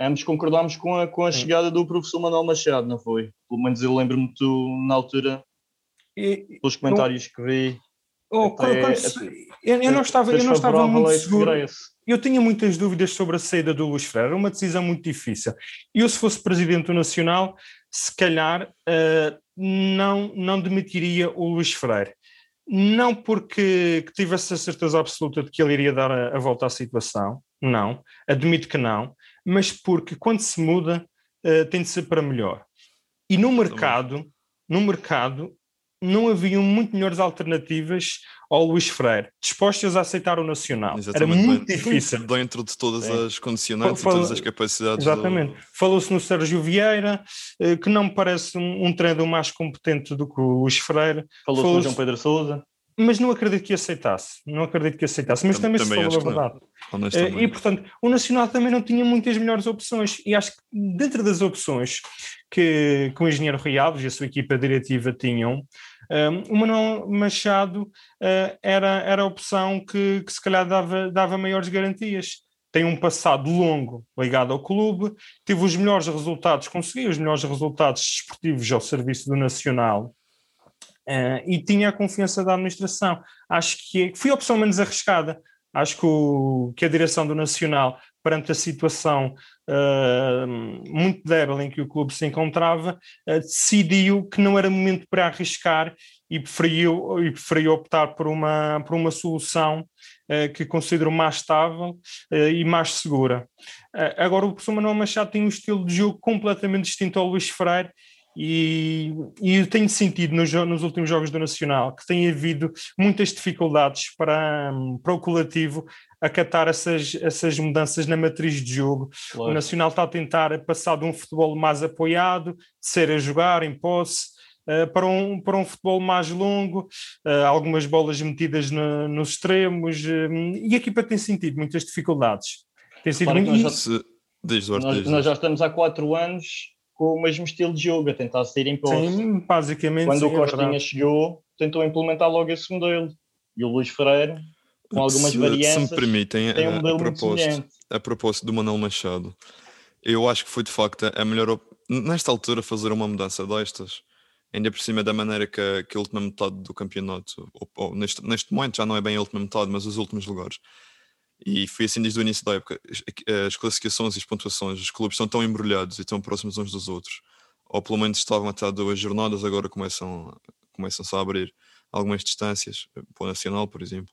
ambos 0.00 0.22
concordámos 0.22 0.76
com 0.76 0.94
a, 0.96 1.06
com 1.06 1.24
a 1.24 1.32
chegada 1.32 1.70
do 1.70 1.86
professor 1.86 2.20
Manuel 2.20 2.44
Machado, 2.44 2.86
não 2.86 2.98
foi? 2.98 3.30
Pelo 3.48 3.62
menos 3.62 3.82
eu 3.82 3.94
lembro-me 3.94 4.32
na 4.86 4.94
altura, 4.94 5.42
e, 6.16 6.58
pelos 6.60 6.76
comentários 6.76 7.28
que 7.28 7.42
vi. 7.42 7.78
Oh, 8.30 8.46
até, 8.58 8.80
quando, 8.80 8.96
se, 8.96 9.48
eu, 9.62 9.82
eu, 9.82 9.92
não 9.92 10.02
estava, 10.02 10.32
eu 10.32 10.42
não 10.42 10.52
estava 10.52 10.86
muito 10.86 11.10
seguro. 11.12 11.52
Eu 12.06 12.20
tinha 12.20 12.40
muitas 12.40 12.76
dúvidas 12.76 13.12
sobre 13.12 13.36
a 13.36 13.38
saída 13.38 13.72
do 13.72 13.86
Luís 13.86 14.04
Freire, 14.04 14.28
era 14.28 14.36
uma 14.36 14.50
decisão 14.50 14.82
muito 14.82 15.02
difícil. 15.02 15.52
Eu, 15.94 16.08
se 16.08 16.18
fosse 16.18 16.42
presidente 16.42 16.86
do 16.86 16.94
Nacional, 16.94 17.56
se 17.96 18.14
calhar 18.14 18.68
uh, 18.68 19.38
não, 19.56 20.30
não 20.34 20.60
demitiria 20.60 21.30
o 21.30 21.48
Luís 21.48 21.72
Freire. 21.72 22.14
Não 22.68 23.14
porque 23.14 24.04
tivesse 24.14 24.52
a 24.52 24.56
certeza 24.58 25.00
absoluta 25.00 25.42
de 25.42 25.50
que 25.50 25.62
ele 25.62 25.72
iria 25.72 25.94
dar 25.94 26.10
a, 26.10 26.36
a 26.36 26.38
volta 26.38 26.66
à 26.66 26.68
situação, 26.68 27.40
não, 27.62 28.02
admito 28.28 28.68
que 28.68 28.76
não, 28.76 29.14
mas 29.46 29.72
porque 29.72 30.14
quando 30.14 30.40
se 30.40 30.60
muda 30.60 31.06
uh, 31.46 31.64
tem 31.70 31.80
de 31.80 31.88
ser 31.88 32.02
para 32.02 32.20
melhor. 32.20 32.66
E 33.30 33.38
no 33.38 33.50
mercado, 33.50 34.26
no 34.68 34.82
mercado, 34.82 35.56
não 36.02 36.28
haviam 36.28 36.62
muito 36.62 36.94
melhores 36.94 37.18
alternativas 37.18 38.20
ao 38.50 38.64
Luís 38.64 38.88
Freire, 38.88 39.28
dispostas 39.40 39.96
a 39.96 40.00
aceitar 40.00 40.38
o 40.38 40.44
Nacional. 40.44 40.98
Exatamente. 40.98 41.38
Era 41.38 41.46
muito 41.46 41.66
dentro, 41.66 41.84
difícil. 41.84 42.26
Dentro 42.26 42.64
de 42.64 42.76
todas 42.76 43.08
é. 43.08 43.26
as 43.26 43.38
condicionantes 43.38 44.02
Fala, 44.02 44.16
e 44.16 44.18
todas 44.18 44.32
as 44.32 44.40
capacidades. 44.40 45.06
Exatamente. 45.06 45.52
Do... 45.52 45.58
Falou-se 45.72 46.12
no 46.12 46.20
Sérgio 46.20 46.62
Vieira, 46.62 47.22
eh, 47.60 47.76
que 47.76 47.88
não 47.88 48.04
me 48.04 48.14
parece 48.14 48.56
um, 48.56 48.86
um 48.86 48.92
treinador 48.92 49.26
mais 49.26 49.50
competente 49.50 50.14
do 50.14 50.28
que 50.28 50.40
o 50.40 50.62
Luís 50.62 50.78
Freire. 50.78 51.24
Falou-se 51.44 51.62
Falou 51.62 51.76
no 51.76 51.82
João 51.82 51.94
Pedro 51.94 52.16
Souza 52.16 52.62
mas 52.98 53.18
não 53.18 53.30
acredito 53.30 53.62
que 53.62 53.74
aceitasse, 53.74 54.40
não 54.46 54.62
acredito 54.62 54.96
que 54.96 55.04
aceitasse, 55.04 55.46
mas 55.46 55.58
também, 55.58 55.78
também 55.78 55.98
se 55.98 56.04
falou 56.04 56.18
a 56.18 56.24
verdade. 56.24 56.60
Uh, 56.92 57.40
e 57.40 57.48
portanto, 57.48 57.84
o 58.00 58.08
Nacional 58.08 58.48
também 58.48 58.70
não 58.70 58.80
tinha 58.80 59.04
muitas 59.04 59.36
melhores 59.36 59.66
opções, 59.66 60.16
e 60.24 60.34
acho 60.34 60.52
que 60.52 60.62
dentro 60.72 61.22
das 61.22 61.42
opções 61.42 62.00
que, 62.50 63.12
que 63.14 63.22
o 63.22 63.28
engenheiro 63.28 63.58
Rialves 63.58 64.02
e 64.02 64.06
a 64.06 64.10
sua 64.10 64.26
equipa 64.26 64.56
diretiva 64.56 65.12
tinham, 65.12 65.62
um, 66.10 66.52
o 66.52 66.56
Manuel 66.56 67.08
Machado 67.08 67.82
uh, 67.82 68.58
era, 68.62 69.00
era 69.02 69.22
a 69.22 69.26
opção 69.26 69.84
que, 69.84 70.22
que 70.22 70.32
se 70.32 70.40
calhar 70.40 70.66
dava, 70.66 71.10
dava 71.10 71.38
maiores 71.38 71.68
garantias. 71.68 72.44
Tem 72.72 72.84
um 72.84 72.96
passado 72.96 73.48
longo 73.50 74.04
ligado 74.18 74.52
ao 74.52 74.62
clube, 74.62 75.14
teve 75.44 75.64
os 75.64 75.74
melhores 75.76 76.06
resultados, 76.06 76.68
conseguiu 76.68 77.08
os 77.08 77.18
melhores 77.18 77.42
resultados 77.42 78.02
esportivos 78.02 78.70
ao 78.70 78.80
serviço 78.80 79.28
do 79.28 79.36
Nacional 79.36 80.14
Uh, 81.08 81.38
e 81.46 81.62
tinha 81.62 81.90
a 81.90 81.92
confiança 81.92 82.44
da 82.44 82.54
administração. 82.54 83.22
Acho 83.48 83.76
que 83.92 84.12
foi 84.16 84.32
a 84.32 84.34
opção 84.34 84.58
menos 84.58 84.80
arriscada. 84.80 85.40
Acho 85.76 85.98
que, 85.98 86.06
o, 86.06 86.72
que 86.74 86.86
a 86.86 86.88
direção 86.88 87.26
do 87.26 87.34
Nacional, 87.34 88.00
perante 88.24 88.50
a 88.50 88.54
situação 88.54 89.34
uh, 89.68 90.46
muito 90.88 91.20
débil 91.22 91.60
em 91.60 91.68
que 91.68 91.82
o 91.82 91.86
clube 91.86 92.14
se 92.14 92.24
encontrava, 92.24 92.98
uh, 93.28 93.40
decidiu 93.40 94.26
que 94.26 94.40
não 94.40 94.58
era 94.58 94.70
momento 94.70 95.06
para 95.10 95.26
arriscar 95.26 95.94
e 96.30 96.40
preferiu, 96.40 97.22
e 97.22 97.30
preferiu 97.30 97.74
optar 97.74 98.14
por 98.14 98.26
uma, 98.26 98.82
por 98.86 98.96
uma 98.96 99.10
solução 99.10 99.86
uh, 100.30 100.50
que 100.54 100.64
considero 100.64 101.12
mais 101.12 101.36
estável 101.36 101.98
e 102.32 102.64
mais 102.64 102.94
segura. 102.94 103.46
Agora, 104.16 104.46
o 104.46 104.52
professor 104.52 104.72
Manuel 104.72 104.94
Machado 104.94 105.30
tem 105.30 105.42
um 105.42 105.48
estilo 105.48 105.84
de 105.84 105.94
jogo 105.94 106.18
completamente 106.18 106.86
distinto 106.86 107.18
ao 107.18 107.28
Luís 107.28 107.50
Freire 107.50 107.90
e, 108.36 109.14
e 109.40 109.56
eu 109.56 109.66
tenho 109.66 109.88
sentido 109.88 110.36
nos, 110.36 110.52
nos, 110.52 110.82
últimos 110.82 111.08
jogos 111.08 111.30
do 111.30 111.38
Nacional 111.38 111.96
que 111.96 112.06
tem 112.06 112.28
havido 112.28 112.70
muitas 112.98 113.30
dificuldades 113.30 114.14
para, 114.14 114.70
para 115.02 115.14
o 115.14 115.18
coletivo 115.18 115.86
acatar 116.20 116.68
essas, 116.68 117.14
essas 117.14 117.58
mudanças 117.58 118.06
na 118.06 118.16
matriz 118.16 118.62
de 118.62 118.74
jogo. 118.74 119.08
Claro. 119.32 119.50
O 119.50 119.54
Nacional 119.54 119.88
está 119.88 120.02
a 120.02 120.06
tentar 120.06 120.58
passar 120.66 120.96
de 120.96 121.06
um 121.06 121.14
futebol 121.14 121.56
mais 121.56 121.82
apoiado, 121.82 122.54
ser 122.78 123.10
a 123.10 123.18
jogar 123.18 123.62
em 123.62 123.78
posse, 123.78 124.26
uh, 124.68 124.92
para, 124.92 125.06
um, 125.06 125.40
para 125.40 125.56
um 125.56 125.64
futebol 125.64 125.98
mais 125.98 126.28
longo, 126.28 126.88
uh, 127.26 127.46
algumas 127.46 127.86
bolas 127.86 128.20
metidas 128.20 128.70
no, 128.70 129.08
nos 129.08 129.30
extremos, 129.30 130.04
uh, 130.04 130.30
e 130.62 130.74
a 130.74 130.76
equipa 130.76 131.02
tem 131.02 131.16
sentido 131.16 131.56
muitas 131.56 131.84
dificuldades. 131.84 132.66
Tem 133.02 133.14
sido 133.14 133.30
claro 133.30 133.46
muito... 133.46 133.62
nós, 133.62 133.84
já, 133.84 134.00
diz, 134.44 134.68
nós, 134.68 135.06
nós 135.06 135.24
já 135.24 135.32
estamos 135.32 135.62
há 135.62 135.70
quatro 135.70 136.14
anos 136.14 136.75
com 136.96 137.14
o 137.14 137.22
mesmo 137.22 137.44
estilo 137.44 137.74
de 137.74 137.82
jogo, 137.82 138.10
a 138.10 138.14
tentar 138.14 138.44
sair 138.46 138.66
em 138.66 138.76
posse. 138.76 139.16
Sim, 139.16 139.38
basicamente. 139.40 140.06
Quando 140.06 140.18
sim, 140.18 140.24
o 140.24 140.32
é 140.32 140.36
Costinha 140.36 140.76
é 140.76 140.80
chegou, 140.80 141.42
tentou 141.58 141.84
implementar 141.84 142.28
logo 142.28 142.50
esse 142.50 142.72
modelo. 142.72 143.12
E 143.56 143.64
o 143.64 143.68
Luís 143.68 143.88
Freire 143.88 144.40
com 144.90 145.00
algumas 145.00 145.32
se, 145.32 145.38
variantes. 145.38 145.68
Se 145.68 145.78
me 145.80 145.88
permitem, 145.88 146.54
tem 146.54 146.68
um 146.68 146.86
a, 146.86 146.94
a, 146.94 146.96
propósito, 146.96 147.64
a 147.90 148.00
propósito 148.00 148.46
do 148.46 148.52
Manuel 148.52 148.78
Machado, 148.78 149.36
eu 150.02 150.28
acho 150.28 150.44
que 150.44 150.50
foi 150.50 150.62
de 150.62 150.70
facto 150.70 151.10
a 151.14 151.24
melhor. 151.24 151.60
Nesta 151.88 152.30
altura, 152.30 152.62
fazer 152.62 152.90
uma 152.90 153.06
mudança 153.06 153.46
destas, 153.46 154.02
ainda 154.52 154.70
por 154.70 154.80
cima 154.80 155.04
da 155.04 155.12
maneira 155.12 155.46
que 155.46 155.60
a, 155.60 155.84
que 155.84 155.96
a 155.96 156.00
última 156.00 156.20
metade 156.20 156.56
do 156.62 156.74
campeonato, 156.74 157.48
ou, 157.54 157.68
ou, 157.76 157.94
neste, 157.94 158.24
neste 158.24 158.52
momento 158.52 158.76
já 158.78 158.86
não 158.86 158.96
é 158.96 159.00
bem 159.00 159.16
a 159.16 159.20
última 159.20 159.40
metade, 159.40 159.70
mas 159.70 159.86
os 159.86 159.96
últimos 159.96 160.26
lugares. 160.26 160.58
E 161.44 161.66
foi 161.68 161.84
assim 161.86 162.00
desde 162.00 162.18
o 162.18 162.22
início 162.22 162.44
da 162.44 162.54
época. 162.54 162.80
As 163.46 163.56
classificações 163.56 164.14
e 164.16 164.18
as 164.18 164.24
pontuações, 164.24 164.80
os 164.80 164.90
clubes 164.90 165.14
estão 165.14 165.28
tão 165.28 165.42
embrulhados 165.42 165.98
e 165.98 166.04
tão 166.04 166.20
próximos 166.20 166.56
uns 166.58 166.70
dos 166.70 166.88
outros. 166.88 167.20
Ou 167.68 167.82
pelo 167.82 167.98
menos 167.98 168.18
estavam 168.18 168.48
até 168.48 168.70
duas 168.72 168.98
jornadas, 168.98 169.44
agora 169.44 169.68
começam, 169.68 170.34
começam 170.72 171.04
a 171.18 171.22
abrir 171.22 171.52
algumas 171.92 172.22
distâncias, 172.22 172.86
para 172.92 173.24
o 173.24 173.26
Nacional, 173.26 173.66
por 173.66 173.82
exemplo. 173.82 174.12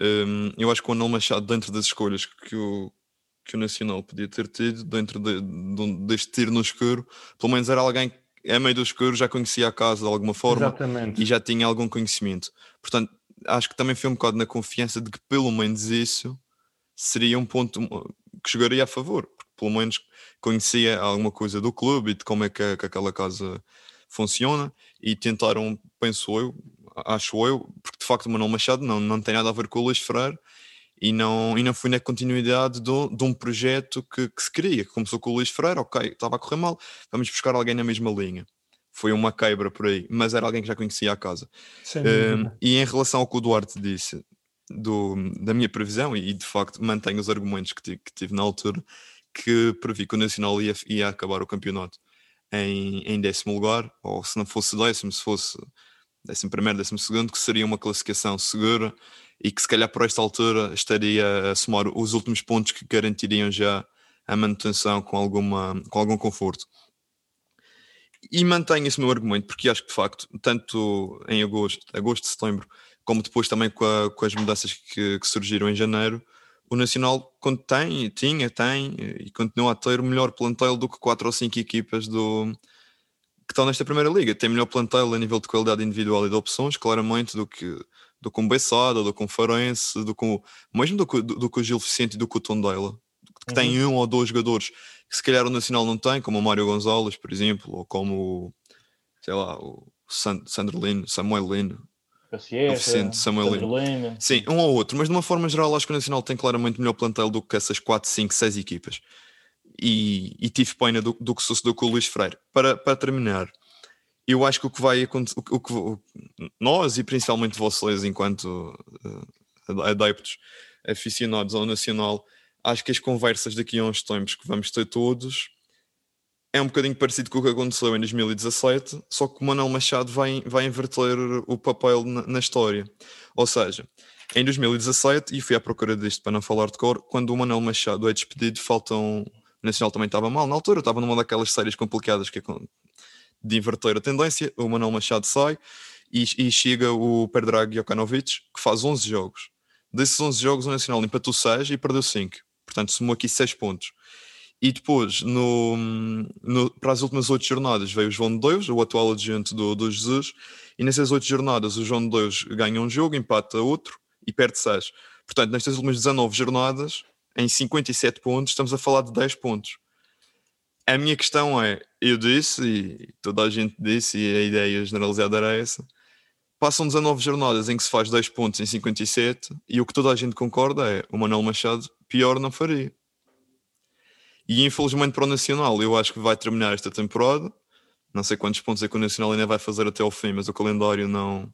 Um, 0.00 0.52
eu 0.56 0.70
acho 0.70 0.82
que 0.82 0.88
o 0.88 0.92
Anel 0.92 1.08
Machado, 1.08 1.46
dentro 1.46 1.72
das 1.72 1.86
escolhas 1.86 2.24
que 2.24 2.54
o, 2.54 2.92
que 3.44 3.56
o 3.56 3.58
Nacional 3.58 4.02
podia 4.02 4.28
ter 4.28 4.46
tido, 4.46 4.84
dentro 4.84 5.18
de, 5.18 5.40
de, 5.40 5.96
deste 6.06 6.30
tiro 6.30 6.52
no 6.52 6.60
escuro, 6.60 7.06
pelo 7.38 7.52
menos 7.52 7.68
era 7.68 7.80
alguém 7.80 8.10
que, 8.10 8.50
a 8.50 8.60
meio 8.60 8.74
do 8.74 8.82
escuro, 8.82 9.16
já 9.16 9.28
conhecia 9.28 9.66
a 9.66 9.72
casa 9.72 10.02
de 10.02 10.06
alguma 10.06 10.34
forma 10.34 10.66
Exatamente. 10.66 11.20
e 11.20 11.26
já 11.26 11.40
tinha 11.40 11.66
algum 11.66 11.88
conhecimento. 11.88 12.52
Portanto, 12.80 13.12
acho 13.46 13.68
que 13.68 13.76
também 13.76 13.94
foi 13.94 14.10
um 14.10 14.14
bocado 14.14 14.36
na 14.36 14.46
confiança 14.46 15.00
de 15.00 15.10
que 15.10 15.20
pelo 15.28 15.50
menos 15.50 15.84
isso 15.84 16.38
seria 16.96 17.38
um 17.38 17.46
ponto 17.46 17.80
que 18.42 18.50
jogaria 18.50 18.84
a 18.84 18.86
favor, 18.86 19.26
porque 19.26 19.52
pelo 19.56 19.70
menos 19.70 20.00
conhecia 20.40 20.98
alguma 20.98 21.30
coisa 21.30 21.60
do 21.60 21.72
clube 21.72 22.12
e 22.12 22.14
de 22.14 22.24
como 22.24 22.44
é 22.44 22.48
que, 22.48 22.76
que 22.76 22.86
aquela 22.86 23.12
casa 23.12 23.62
funciona 24.08 24.72
e 25.00 25.14
tentaram, 25.14 25.78
penso 26.00 26.38
eu, 26.38 26.54
acho 27.06 27.46
eu, 27.46 27.60
porque 27.82 27.98
de 27.98 28.06
facto 28.06 28.26
o 28.26 28.30
Manuel 28.30 28.50
Machado 28.50 28.84
não, 28.84 29.00
não 29.00 29.20
tem 29.20 29.34
nada 29.34 29.48
a 29.48 29.52
ver 29.52 29.68
com 29.68 29.80
o 29.80 29.82
Luís 29.84 29.98
Freire 29.98 30.38
e 31.00 31.12
não, 31.12 31.56
e 31.56 31.62
não 31.62 31.72
foi 31.74 31.90
na 31.90 32.00
continuidade 32.00 32.80
do, 32.80 33.08
de 33.08 33.22
um 33.24 33.32
projeto 33.32 34.02
que, 34.02 34.28
que 34.28 34.42
se 34.42 34.50
queria, 34.50 34.84
que 34.84 34.90
começou 34.90 35.20
com 35.20 35.30
o 35.30 35.34
Luís 35.34 35.50
Freire, 35.50 35.78
ok, 35.78 36.08
estava 36.08 36.36
a 36.36 36.38
correr 36.38 36.56
mal, 36.56 36.78
vamos 37.10 37.30
buscar 37.30 37.54
alguém 37.54 37.74
na 37.74 37.84
mesma 37.84 38.10
linha. 38.10 38.46
Foi 38.98 39.12
uma 39.12 39.30
quebra 39.30 39.70
por 39.70 39.86
aí, 39.86 40.08
mas 40.10 40.34
era 40.34 40.44
alguém 40.44 40.60
que 40.60 40.66
já 40.66 40.74
conhecia 40.74 41.12
a 41.12 41.16
casa. 41.16 41.48
Um, 42.00 42.50
e 42.60 42.78
em 42.78 42.84
relação 42.84 43.20
ao 43.20 43.28
que 43.28 43.36
o 43.36 43.40
Duarte 43.40 43.80
disse, 43.80 44.24
do, 44.68 45.14
da 45.40 45.54
minha 45.54 45.68
previsão, 45.68 46.16
e 46.16 46.32
de 46.32 46.44
facto 46.44 46.84
mantenho 46.84 47.20
os 47.20 47.30
argumentos 47.30 47.72
que 47.72 47.80
tive, 47.80 47.98
que 47.98 48.12
tive 48.12 48.34
na 48.34 48.42
altura, 48.42 48.82
que 49.32 49.72
previ 49.80 50.04
que 50.04 50.16
o 50.16 50.18
Nacional 50.18 50.60
ia, 50.60 50.74
ia 50.88 51.08
acabar 51.08 51.40
o 51.40 51.46
campeonato 51.46 51.96
em, 52.52 53.02
em 53.02 53.20
décimo 53.20 53.54
lugar, 53.54 53.88
ou 54.02 54.24
se 54.24 54.36
não 54.36 54.44
fosse 54.44 54.76
décimo, 54.76 55.12
se 55.12 55.22
fosse 55.22 55.56
décimo 56.24 56.50
primeiro, 56.50 56.76
décimo 56.78 56.98
segundo, 56.98 57.30
que 57.30 57.38
seria 57.38 57.64
uma 57.64 57.78
classificação 57.78 58.36
segura 58.36 58.92
e 59.42 59.52
que 59.52 59.62
se 59.62 59.68
calhar 59.68 59.88
por 59.88 60.04
esta 60.04 60.20
altura 60.20 60.74
estaria 60.74 61.52
a 61.52 61.54
somar 61.54 61.86
os 61.96 62.14
últimos 62.14 62.42
pontos 62.42 62.72
que 62.72 62.84
garantiriam 62.84 63.48
já 63.48 63.86
a 64.26 64.36
manutenção 64.36 65.00
com, 65.00 65.16
alguma, 65.16 65.80
com 65.88 65.98
algum 66.00 66.18
conforto. 66.18 66.66
E 68.30 68.44
mantenho 68.44 68.86
esse 68.86 69.00
meu 69.00 69.10
argumento, 69.10 69.46
porque 69.46 69.68
acho 69.68 69.82
que 69.82 69.88
de 69.88 69.94
facto, 69.94 70.28
tanto 70.42 71.20
em 71.28 71.42
agosto, 71.42 71.86
agosto, 71.92 72.26
setembro, 72.26 72.66
como 73.04 73.22
depois 73.22 73.48
também 73.48 73.70
com, 73.70 73.84
a, 73.84 74.10
com 74.10 74.24
as 74.26 74.34
mudanças 74.34 74.72
que, 74.74 75.18
que, 75.18 75.26
surgiram 75.26 75.68
em 75.68 75.74
janeiro, 75.74 76.20
o 76.68 76.76
Nacional 76.76 77.32
tem, 77.66 78.08
tinha, 78.10 78.50
tem 78.50 78.94
e 79.20 79.30
continua 79.30 79.72
a 79.72 79.74
ter 79.74 80.00
o 80.00 80.02
melhor 80.02 80.32
plantel 80.32 80.76
do 80.76 80.88
que 80.88 80.98
quatro 80.98 81.26
ou 81.26 81.32
cinco 81.32 81.58
equipas 81.58 82.06
do, 82.06 82.52
que 83.46 83.52
estão 83.52 83.64
nesta 83.64 83.84
primeira 83.84 84.10
liga. 84.10 84.34
Tem 84.34 84.50
melhor 84.50 84.66
plantel 84.66 85.14
a 85.14 85.18
nível 85.18 85.40
de 85.40 85.48
qualidade 85.48 85.82
individual 85.82 86.26
e 86.26 86.28
de 86.28 86.34
opções, 86.34 86.76
claramente, 86.76 87.34
do 87.34 87.46
que 87.46 87.78
do 88.20 88.30
que 88.30 88.40
um 88.40 88.48
Bessada, 88.48 89.02
do 89.02 89.14
que 89.14 89.22
um 89.22 89.28
Farense, 89.28 90.04
do 90.04 90.14
que 90.14 90.40
mesmo 90.74 90.96
do 90.96 91.06
que, 91.06 91.22
do, 91.22 91.36
do 91.36 91.48
que 91.48 91.60
o 91.60 91.62
Gil 91.62 91.78
Vicente 91.78 92.14
e 92.14 92.18
do 92.18 92.26
que 92.26 92.36
o 92.36 92.40
Tondela, 92.40 92.92
que 92.92 93.50
uhum. 93.50 93.54
tem 93.54 93.84
um 93.84 93.94
ou 93.94 94.06
dois 94.06 94.28
jogadores 94.28 94.72
que 95.08 95.16
se 95.16 95.22
calhar 95.22 95.46
o 95.46 95.50
Nacional 95.50 95.84
não 95.84 95.96
tem, 95.96 96.20
como 96.20 96.38
o 96.38 96.42
Mário 96.42 96.66
Gonzalez, 96.66 97.16
por 97.16 97.32
exemplo, 97.32 97.74
ou 97.74 97.84
como 97.84 98.52
sei 99.22 99.34
lá, 99.34 99.58
o 99.58 99.86
Sandro 100.08 100.78
Lino, 100.84 101.08
Samuel 101.08 101.54
Lino. 101.54 101.88
Paciência, 102.30 103.12
Samuel 103.12 103.54
Lino. 103.54 104.16
Sim, 104.18 104.44
um 104.48 104.58
ou 104.58 104.74
outro, 104.74 104.96
mas 104.96 105.08
de 105.08 105.14
uma 105.14 105.22
forma 105.22 105.48
geral 105.48 105.74
acho 105.74 105.86
que 105.86 105.92
o 105.92 105.96
Nacional 105.96 106.22
tem 106.22 106.36
claramente 106.36 106.78
melhor 106.78 106.92
plantel 106.92 107.30
do 107.30 107.42
que 107.42 107.56
essas 107.56 107.78
4, 107.78 108.08
5, 108.08 108.34
6 108.34 108.56
equipas 108.56 109.00
e, 109.80 110.36
e 110.40 110.50
tive 110.50 110.74
pena 110.74 111.00
do, 111.00 111.16
do, 111.20 111.34
que 111.34 111.42
sucedeu 111.42 111.74
com 111.74 111.86
o 111.86 111.90
Luís 111.90 112.06
Freire. 112.06 112.36
Para, 112.52 112.76
para 112.76 112.96
terminar, 112.96 113.50
eu 114.26 114.44
acho 114.44 114.60
que 114.60 114.66
o 114.66 114.70
que 114.70 114.82
vai 114.82 115.02
acontecer, 115.02 115.38
o, 115.38 115.60
que, 115.60 115.72
o, 115.72 115.98
nós 116.60 116.98
e 116.98 117.04
principalmente 117.04 117.58
vocês, 117.58 118.04
enquanto 118.04 118.74
uh, 119.68 119.82
adeptos 119.82 120.38
aficionados 120.86 121.54
ao 121.54 121.64
Nacional, 121.64 122.24
acho 122.70 122.84
que 122.84 122.90
as 122.90 122.98
conversas 122.98 123.54
daqui 123.54 123.78
a 123.78 123.84
uns 123.84 124.02
tempos 124.02 124.34
que 124.34 124.46
vamos 124.46 124.70
ter 124.70 124.84
todos 124.84 125.50
é 126.52 126.60
um 126.60 126.66
bocadinho 126.66 126.94
parecido 126.94 127.30
com 127.30 127.38
o 127.38 127.42
que 127.42 127.48
aconteceu 127.50 127.94
em 127.94 127.98
2017, 127.98 129.02
só 129.10 129.28
que 129.28 129.42
o 129.42 129.44
Manuel 129.44 129.68
Machado 129.68 130.10
vai, 130.10 130.42
vai 130.46 130.64
inverter 130.64 131.16
o 131.46 131.58
papel 131.58 132.04
na, 132.04 132.26
na 132.26 132.38
história. 132.38 132.84
Ou 133.36 133.46
seja, 133.46 133.86
em 134.34 134.44
2017, 134.44 135.36
e 135.36 135.40
fui 135.40 135.54
à 135.54 135.60
procura 135.60 135.94
disto 135.96 136.22
para 136.22 136.32
não 136.32 136.40
falar 136.40 136.70
de 136.70 136.78
cor, 136.78 137.02
quando 137.02 137.30
o 137.30 137.36
Manuel 137.36 137.60
Machado 137.60 138.08
é 138.08 138.12
despedido, 138.12 138.60
faltam 138.60 139.24
o 139.62 139.66
Nacional 139.66 139.90
também 139.90 140.06
estava 140.06 140.30
mal 140.30 140.46
na 140.46 140.54
altura, 140.54 140.78
estava 140.78 141.00
numa 141.00 141.16
daquelas 141.16 141.50
séries 141.50 141.74
complicadas 141.74 142.30
que 142.30 142.40
de 143.42 143.56
inverter 143.56 143.96
a 143.96 144.00
tendência. 144.00 144.52
O 144.56 144.68
Manuel 144.68 144.92
Machado 144.92 145.26
sai 145.26 145.58
e, 146.12 146.24
e 146.38 146.50
chega 146.50 146.92
o 146.92 147.28
Perdrag 147.28 147.74
Jokanovic, 147.74 148.40
que 148.54 148.60
faz 148.60 148.84
11 148.84 149.08
jogos. 149.08 149.50
Desses 149.92 150.20
11 150.20 150.40
jogos, 150.40 150.66
o 150.66 150.70
Nacional 150.70 151.02
empatou 151.04 151.32
6 151.32 151.70
e 151.70 151.76
perdeu 151.76 152.02
5. 152.02 152.36
Portanto, 152.68 152.92
somou 152.92 153.14
aqui 153.14 153.28
6 153.28 153.54
pontos. 153.54 153.92
E 154.60 154.72
depois, 154.72 155.22
no, 155.22 155.76
no, 156.42 156.70
para 156.80 156.92
as 156.92 157.00
últimas 157.00 157.30
8 157.30 157.44
jornadas, 157.44 157.92
veio 157.92 158.08
o 158.08 158.10
João 158.10 158.34
de 158.34 158.40
Deus, 158.40 158.68
o 158.68 158.80
atual 158.82 159.12
adjunto 159.12 159.54
do, 159.54 159.74
do 159.74 159.90
Jesus. 159.90 160.34
E 160.78 160.84
nessas 160.84 161.10
8 161.10 161.24
jornadas, 161.24 161.76
o 161.76 161.84
João 161.84 162.02
de 162.02 162.10
Deus 162.10 162.42
ganha 162.42 162.80
um 162.80 162.90
jogo, 162.90 163.14
empata 163.16 163.58
outro 163.58 163.98
e 164.26 164.32
perde 164.32 164.58
6. 164.58 164.92
Portanto, 165.26 165.52
nestas 165.52 165.74
últimas 165.76 165.96
19 165.96 166.36
jornadas, 166.36 167.04
em 167.36 167.48
57 167.48 168.20
pontos, 168.20 168.52
estamos 168.52 168.74
a 168.74 168.78
falar 168.78 169.02
de 169.02 169.12
10 169.12 169.36
pontos. 169.36 169.78
A 170.86 170.98
minha 170.98 171.16
questão 171.16 171.62
é: 171.62 171.80
eu 172.00 172.18
disse, 172.18 172.62
e 172.62 173.08
toda 173.22 173.42
a 173.42 173.50
gente 173.50 173.76
disse, 173.78 174.18
e 174.18 174.36
a 174.36 174.42
ideia 174.42 174.84
generalizada 174.84 175.36
era 175.36 175.54
essa. 175.56 175.86
Passam 176.58 176.86
19 176.86 177.22
jornadas 177.22 177.68
em 177.68 177.76
que 177.76 177.82
se 177.84 177.90
faz 177.90 178.10
10 178.10 178.30
pontos 178.30 178.58
em 178.58 178.66
57, 178.66 179.54
e 179.68 179.80
o 179.80 179.86
que 179.86 179.94
toda 179.94 180.10
a 180.10 180.16
gente 180.16 180.34
concorda 180.34 180.90
é: 180.90 181.04
o 181.12 181.16
Manuel 181.16 181.42
Machado 181.42 181.88
pior 182.08 182.38
não 182.40 182.50
faria. 182.50 182.92
E 184.48 184.64
infelizmente 184.64 185.12
para 185.12 185.24
o 185.24 185.26
Nacional, 185.26 185.82
eu 185.82 185.96
acho 185.96 186.12
que 186.12 186.18
vai 186.18 186.36
terminar 186.36 186.72
esta 186.72 186.90
temporada. 186.90 187.52
Não 188.14 188.24
sei 188.24 188.36
quantos 188.36 188.60
pontos 188.60 188.82
é 188.82 188.88
que 188.88 188.96
o 188.96 189.00
Nacional 189.00 189.32
ainda 189.32 189.46
vai 189.46 189.58
fazer 189.58 189.86
até 189.86 190.02
ao 190.02 190.10
fim, 190.10 190.32
mas 190.32 190.48
o 190.48 190.54
calendário 190.54 191.06
não. 191.06 191.52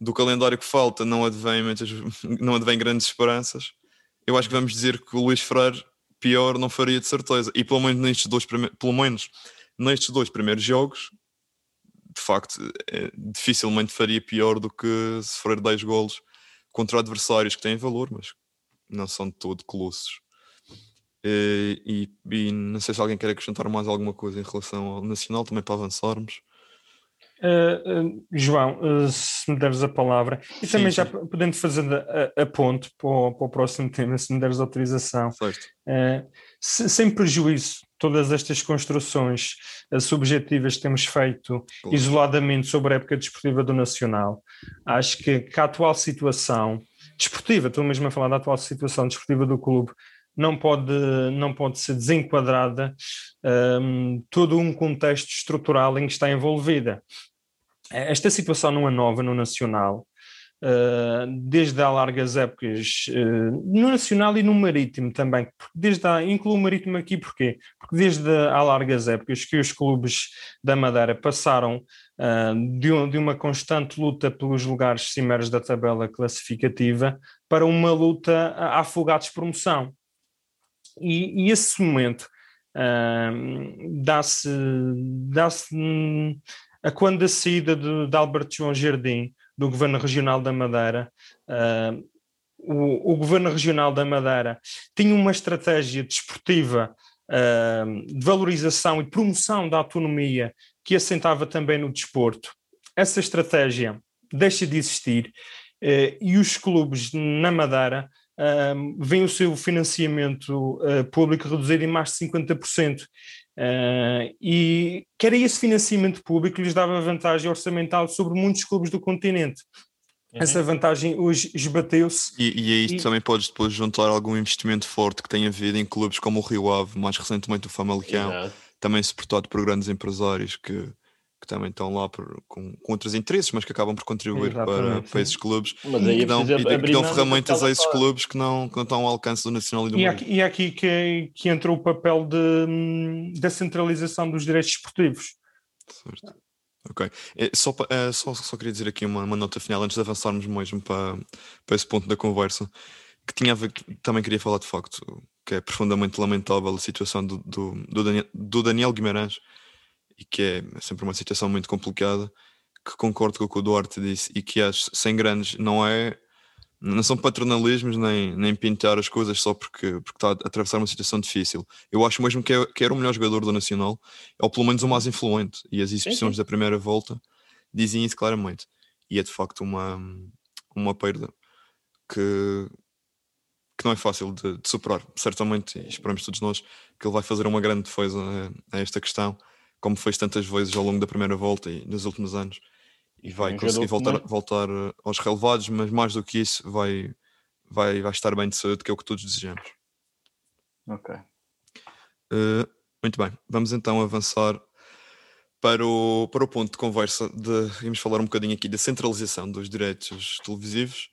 Do 0.00 0.12
calendário 0.12 0.58
que 0.58 0.64
falta, 0.64 1.04
não 1.04 1.24
advém, 1.24 1.62
não 2.40 2.56
advém 2.56 2.76
grandes 2.76 3.06
esperanças 3.06 3.72
eu 4.26 4.36
acho 4.36 4.48
que 4.48 4.54
vamos 4.54 4.72
dizer 4.72 5.00
que 5.00 5.16
o 5.16 5.24
Luís 5.24 5.40
Freire 5.40 5.84
pior 6.18 6.58
não 6.58 6.68
faria 6.68 6.98
de 6.98 7.06
certeza. 7.06 7.50
E 7.54 7.62
pelo 7.62 7.80
menos 7.80 8.02
nestes 8.02 8.26
dois, 8.26 8.44
pelo 8.44 8.92
menos 8.92 9.30
nestes 9.78 10.10
dois 10.10 10.28
primeiros 10.28 10.64
jogos, 10.64 11.10
de 12.14 12.20
facto, 12.20 12.60
é, 12.90 13.10
dificilmente 13.16 13.92
faria 13.92 14.20
pior 14.20 14.58
do 14.58 14.68
que 14.68 15.20
se 15.22 15.38
for 15.40 15.60
10 15.60 15.84
golos 15.84 16.20
contra 16.72 16.98
adversários 16.98 17.54
que 17.54 17.62
têm 17.62 17.76
valor, 17.76 18.08
mas 18.10 18.32
não 18.88 19.06
são 19.06 19.26
de 19.28 19.34
todo 19.34 19.64
colossos. 19.64 20.20
E, 21.24 21.82
e, 21.84 22.48
e, 22.48 22.52
não 22.52 22.78
sei 22.78 22.94
se 22.94 23.00
alguém 23.00 23.16
quer 23.16 23.30
acrescentar 23.30 23.68
mais 23.68 23.88
alguma 23.88 24.14
coisa 24.14 24.38
em 24.38 24.44
relação 24.44 24.86
ao 24.86 25.04
Nacional, 25.04 25.44
também 25.44 25.62
para 25.62 25.74
avançarmos. 25.74 26.40
Uh, 27.42 28.06
uh, 28.06 28.26
João, 28.32 28.78
uh, 28.80 29.08
se 29.10 29.50
me 29.50 29.58
deres 29.58 29.82
a 29.82 29.88
palavra, 29.88 30.40
e 30.62 30.66
sim, 30.66 30.72
também 30.72 30.90
sim. 30.90 30.96
já 30.96 31.04
podendo 31.04 31.54
fazer 31.54 31.84
a, 31.92 32.42
a 32.42 32.46
ponte 32.46 32.90
para 32.96 33.08
o, 33.08 33.34
para 33.34 33.46
o, 33.46 33.50
próximo 33.50 33.90
tema, 33.90 34.16
se 34.16 34.32
me 34.32 34.40
deres 34.40 34.58
autorização, 34.58 35.30
se, 36.58 36.88
sem 36.88 37.10
prejuízo, 37.10 37.80
todas 37.98 38.32
estas 38.32 38.62
construções 38.62 39.56
subjetivas 40.00 40.76
que 40.76 40.82
temos 40.82 41.04
feito 41.04 41.64
isoladamente 41.92 42.68
sobre 42.68 42.94
a 42.94 42.96
época 42.96 43.18
desportiva 43.18 43.62
do 43.62 43.74
Nacional, 43.74 44.42
acho 44.86 45.18
que, 45.18 45.40
que 45.40 45.60
a 45.60 45.64
atual 45.64 45.94
situação 45.94 46.82
desportiva, 47.16 47.68
estou 47.68 47.84
mesmo 47.84 48.06
a 48.06 48.10
falar 48.10 48.28
da 48.28 48.36
atual 48.36 48.56
situação 48.56 49.08
desportiva 49.08 49.46
do 49.46 49.58
clube, 49.58 49.92
não 50.36 50.56
pode, 50.56 50.92
não 51.32 51.54
pode 51.54 51.78
ser 51.78 51.94
desenquadrada 51.94 52.94
um, 53.80 54.22
todo 54.30 54.58
um 54.58 54.72
contexto 54.72 55.30
estrutural 55.30 55.98
em 55.98 56.06
que 56.06 56.12
está 56.12 56.30
envolvida. 56.30 57.02
Esta 57.90 58.28
situação 58.28 58.70
não 58.70 58.86
é 58.86 58.90
nova 58.90 59.22
no 59.22 59.34
Nacional, 59.34 60.06
uh, 60.62 61.26
desde 61.40 61.80
há 61.80 61.88
largas 61.88 62.36
épocas, 62.36 63.06
uh, 63.08 63.62
no 63.64 63.88
Nacional 63.88 64.36
e 64.36 64.42
no 64.42 64.52
Marítimo 64.52 65.12
também, 65.12 65.48
desde 65.74 66.06
há, 66.06 66.22
incluo 66.22 66.54
o 66.54 66.58
Marítimo 66.58 66.96
aqui 66.96 67.16
porquê? 67.16 67.58
Porque 67.78 67.96
desde 67.96 68.28
há 68.28 68.62
largas 68.62 69.08
épocas 69.08 69.44
que 69.44 69.56
os 69.56 69.72
clubes 69.72 70.28
da 70.62 70.76
Madeira 70.76 71.14
passaram 71.14 71.82
de, 72.78 72.92
um, 72.92 73.08
de 73.08 73.18
uma 73.18 73.34
constante 73.34 74.00
luta 74.00 74.30
pelos 74.30 74.64
lugares 74.64 75.12
cimeiros 75.12 75.50
da 75.50 75.60
tabela 75.60 76.08
classificativa 76.08 77.18
para 77.48 77.66
uma 77.66 77.92
luta 77.92 78.54
a 78.56 78.80
afogados 78.80 79.28
promoção. 79.28 79.92
E, 81.00 81.46
e 81.46 81.50
esse 81.50 81.82
momento 81.82 82.26
uh, 82.76 84.02
dá-se 84.02 84.48
dá 85.28 85.48
a 86.82 86.90
quando 86.90 87.20
da 87.20 87.28
saída 87.28 87.74
de, 87.74 88.06
de 88.06 88.16
Alberto 88.16 88.54
João 88.54 88.74
Jardim 88.74 89.34
do 89.58 89.68
Governo 89.68 89.98
Regional 89.98 90.40
da 90.40 90.52
Madeira, 90.52 91.12
uh, 91.48 92.08
o, 92.58 93.12
o, 93.12 93.16
Governo 93.16 93.50
Regional 93.50 93.92
da 93.92 94.04
Madeira 94.04 94.60
tinha 94.94 95.14
uma 95.14 95.30
estratégia 95.30 96.02
desportiva 96.02 96.94
uh, 97.30 98.06
de 98.06 98.24
valorização 98.24 99.00
e 99.00 99.10
promoção 99.10 99.68
da 99.68 99.78
autonomia 99.78 100.54
que 100.86 100.96
assentava 100.96 101.44
também 101.44 101.78
no 101.78 101.92
desporto. 101.92 102.50
Essa 102.96 103.20
estratégia 103.20 104.00
deixa 104.32 104.66
de 104.66 104.76
existir 104.78 105.32
uh, 105.82 106.16
e 106.20 106.38
os 106.38 106.56
clubes 106.56 107.10
na 107.12 107.50
Madeira 107.50 108.08
um, 108.38 108.96
vem 108.98 109.24
o 109.24 109.28
seu 109.28 109.56
financiamento 109.56 110.78
uh, 110.82 111.04
público 111.10 111.48
reduzido 111.48 111.84
em 111.84 111.86
mais 111.86 112.10
de 112.10 112.28
50%. 112.28 113.02
Uh, 113.02 113.06
ah, 113.58 114.28
e 114.38 115.06
que 115.18 115.26
era 115.26 115.34
esse 115.34 115.58
financiamento 115.58 116.22
público 116.22 116.56
que 116.56 116.62
lhes 116.62 116.74
dava 116.74 117.00
vantagem 117.00 117.48
orçamental 117.48 118.06
sobre 118.06 118.38
muitos 118.38 118.64
clubes 118.64 118.90
do 118.90 119.00
continente. 119.00 119.62
Uhum. 120.34 120.42
Essa 120.42 120.62
vantagem 120.62 121.18
hoje 121.18 121.50
esbateu-se. 121.54 122.32
E, 122.38 122.52
e 122.54 122.72
aí 122.72 122.96
e... 122.96 123.02
também 123.02 123.20
podes 123.20 123.48
depois 123.48 123.72
juntar 123.72 124.08
algum 124.08 124.36
investimento 124.36 124.86
forte 124.86 125.22
que 125.22 125.28
tenha 125.28 125.48
havido 125.48 125.78
em 125.78 125.86
clubes 125.86 126.18
como 126.18 126.40
o 126.40 126.42
Rio 126.42 126.70
Ave, 126.70 126.98
mais 126.98 127.16
recentemente 127.16 127.66
o 127.66 127.70
Famalicão, 127.70 128.30
Exato. 128.30 128.65
Também 128.80 129.02
suportado 129.02 129.48
por 129.48 129.64
grandes 129.64 129.88
empresários 129.88 130.56
que 130.56 130.92
que 131.40 131.46
também 131.46 131.70
estão 131.70 131.92
lá 131.92 132.08
por, 132.08 132.42
com, 132.48 132.74
com 132.76 132.92
outros 132.92 133.14
interesses, 133.14 133.52
mas 133.52 133.64
que 133.64 133.72
acabam 133.72 133.94
por 133.94 134.04
contribuir 134.04 134.52
para, 134.52 135.02
para 135.02 135.20
esses 135.20 135.36
clubes 135.36 135.74
e 135.84 136.18
que 136.18 136.26
dão, 136.26 136.42
e 136.42 136.80
que 136.80 136.92
dão 136.92 137.04
ferramentas 137.04 137.62
a 137.62 137.70
esses 137.70 137.86
clubes 137.86 138.26
que 138.26 138.36
não, 138.36 138.68
que 138.68 138.76
não 138.76 138.82
estão 138.82 139.02
ao 139.02 139.08
alcance 139.08 139.44
do 139.44 139.50
Nacional 139.50 139.86
e 139.86 139.90
do 139.90 139.98
e 139.98 140.06
aqui, 140.06 140.24
e 140.26 140.42
aqui 140.42 140.70
que, 140.70 141.30
que 141.34 141.48
entra 141.48 141.70
o 141.70 141.78
papel 141.78 142.26
de, 142.26 143.38
da 143.38 143.50
centralização 143.50 144.30
dos 144.30 144.44
direitos 144.44 144.70
esportivos. 144.70 145.34
Certo. 145.88 146.34
Ok. 146.90 147.10
É, 147.36 147.50
só, 147.54 147.74
é, 147.90 148.12
só, 148.12 148.32
só 148.32 148.56
queria 148.56 148.72
dizer 148.72 148.88
aqui 148.88 149.04
uma, 149.04 149.24
uma 149.24 149.36
nota 149.36 149.60
final 149.60 149.82
antes 149.82 149.96
de 149.96 150.00
avançarmos 150.00 150.46
mesmo 150.46 150.80
para, 150.80 151.18
para 151.66 151.76
esse 151.76 151.86
ponto 151.86 152.08
da 152.08 152.16
conversa, 152.16 152.70
que 153.26 153.34
tinha 153.34 153.52
a 153.52 153.54
ver, 153.54 153.72
também 154.02 154.22
queria 154.22 154.40
falar 154.40 154.58
de 154.58 154.66
facto, 154.66 155.22
que 155.44 155.56
é 155.56 155.60
profundamente 155.60 156.20
lamentável 156.20 156.74
a 156.74 156.78
situação 156.78 157.26
do, 157.26 157.38
do, 157.38 157.72
do, 157.88 158.04
Daniel, 158.04 158.26
do 158.32 158.62
Daniel 158.62 158.92
Guimarães, 158.92 159.40
e 160.18 160.24
que 160.24 160.42
é 160.42 160.80
sempre 160.80 161.04
uma 161.04 161.14
situação 161.14 161.48
muito 161.48 161.68
complicada, 161.68 162.30
que 162.84 162.96
concordo 162.96 163.38
com 163.38 163.44
o 163.44 163.48
que 163.48 163.58
o 163.58 163.62
Duarte 163.62 164.00
disse 164.00 164.30
e 164.34 164.42
que 164.42 164.60
acho 164.60 164.90
sem 164.94 165.16
grandes 165.16 165.58
não 165.58 165.86
é 165.86 166.16
não 166.80 167.02
são 167.02 167.16
paternalismos 167.16 167.96
nem, 167.96 168.36
nem 168.36 168.54
pintar 168.54 168.98
as 168.98 169.08
coisas 169.08 169.40
só 169.40 169.54
porque, 169.54 169.92
porque 170.00 170.16
está 170.16 170.28
a 170.28 170.32
atravessar 170.32 170.76
uma 170.76 170.86
situação 170.86 171.18
difícil. 171.18 171.66
Eu 171.90 172.04
acho 172.04 172.22
mesmo 172.22 172.42
que, 172.42 172.52
é, 172.52 172.66
que 172.66 172.84
era 172.84 172.92
o 172.92 172.96
melhor 172.96 173.14
jogador 173.14 173.40
do 173.40 173.52
Nacional, 173.52 173.98
ou 174.38 174.50
pelo 174.50 174.66
menos 174.66 174.82
o 174.82 174.88
mais 174.88 175.06
influente, 175.06 175.60
e 175.72 175.80
as 175.80 175.90
exibições 175.90 176.18
sim, 176.18 176.32
sim. 176.32 176.36
da 176.36 176.44
primeira 176.44 176.78
volta 176.78 177.20
dizem 177.72 178.04
isso 178.04 178.14
claramente. 178.14 178.66
E 179.10 179.18
é 179.18 179.22
de 179.22 179.32
facto 179.32 179.62
uma, 179.62 179.98
uma 180.76 180.94
perda 180.94 181.32
que, 182.12 182.68
que 183.76 183.84
não 183.84 183.92
é 183.92 183.96
fácil 183.96 184.32
de, 184.32 184.56
de 184.58 184.68
superar, 184.68 185.02
certamente, 185.14 185.78
e 185.78 185.88
esperamos 185.88 186.24
todos 186.24 186.40
nós 186.40 186.60
que 186.98 187.06
ele 187.06 187.12
vai 187.12 187.22
fazer 187.22 187.46
uma 187.46 187.60
grande 187.60 187.82
defesa 187.82 188.18
a, 188.70 188.76
a 188.76 188.80
esta 188.80 189.00
questão 189.00 189.36
como 189.80 189.96
fez 189.96 190.16
tantas 190.16 190.46
vezes 190.46 190.76
ao 190.76 190.82
longo 190.82 190.98
da 190.98 191.06
primeira 191.06 191.36
volta 191.36 191.70
e 191.70 191.84
nos 191.86 192.04
últimos 192.06 192.34
anos. 192.34 192.60
E 193.22 193.30
vai 193.30 193.54
um 193.54 193.56
conseguir 193.56 193.86
voltar, 193.86 194.18
voltar 194.20 194.68
eh, 194.68 194.92
aos 195.04 195.18
relevados, 195.18 195.68
mas 195.68 195.90
mais 195.90 196.14
do 196.14 196.22
que 196.22 196.38
isso, 196.38 196.68
vai, 196.70 197.14
vai, 197.68 198.00
vai 198.00 198.10
estar 198.10 198.34
bem 198.34 198.48
de 198.48 198.56
saúde, 198.56 198.82
que 198.82 198.90
é 198.90 198.94
o 198.94 198.96
que 198.96 199.04
todos 199.04 199.24
desejamos. 199.24 199.62
Ok. 200.88 201.14
Uh, 202.32 202.68
muito 203.02 203.16
bem, 203.16 203.36
vamos 203.48 203.72
então 203.72 204.00
avançar 204.00 204.60
para 205.60 205.86
o, 205.86 206.28
para 206.28 206.44
o 206.44 206.48
ponto 206.48 206.72
de 206.72 206.78
conversa 206.78 207.28
de 207.28 207.66
vamos 207.82 207.98
falar 207.98 208.20
um 208.20 208.24
bocadinho 208.24 208.54
aqui 208.54 208.68
da 208.68 208.78
centralização 208.78 209.50
dos 209.50 209.68
direitos 209.68 210.38
televisivos 210.44 211.10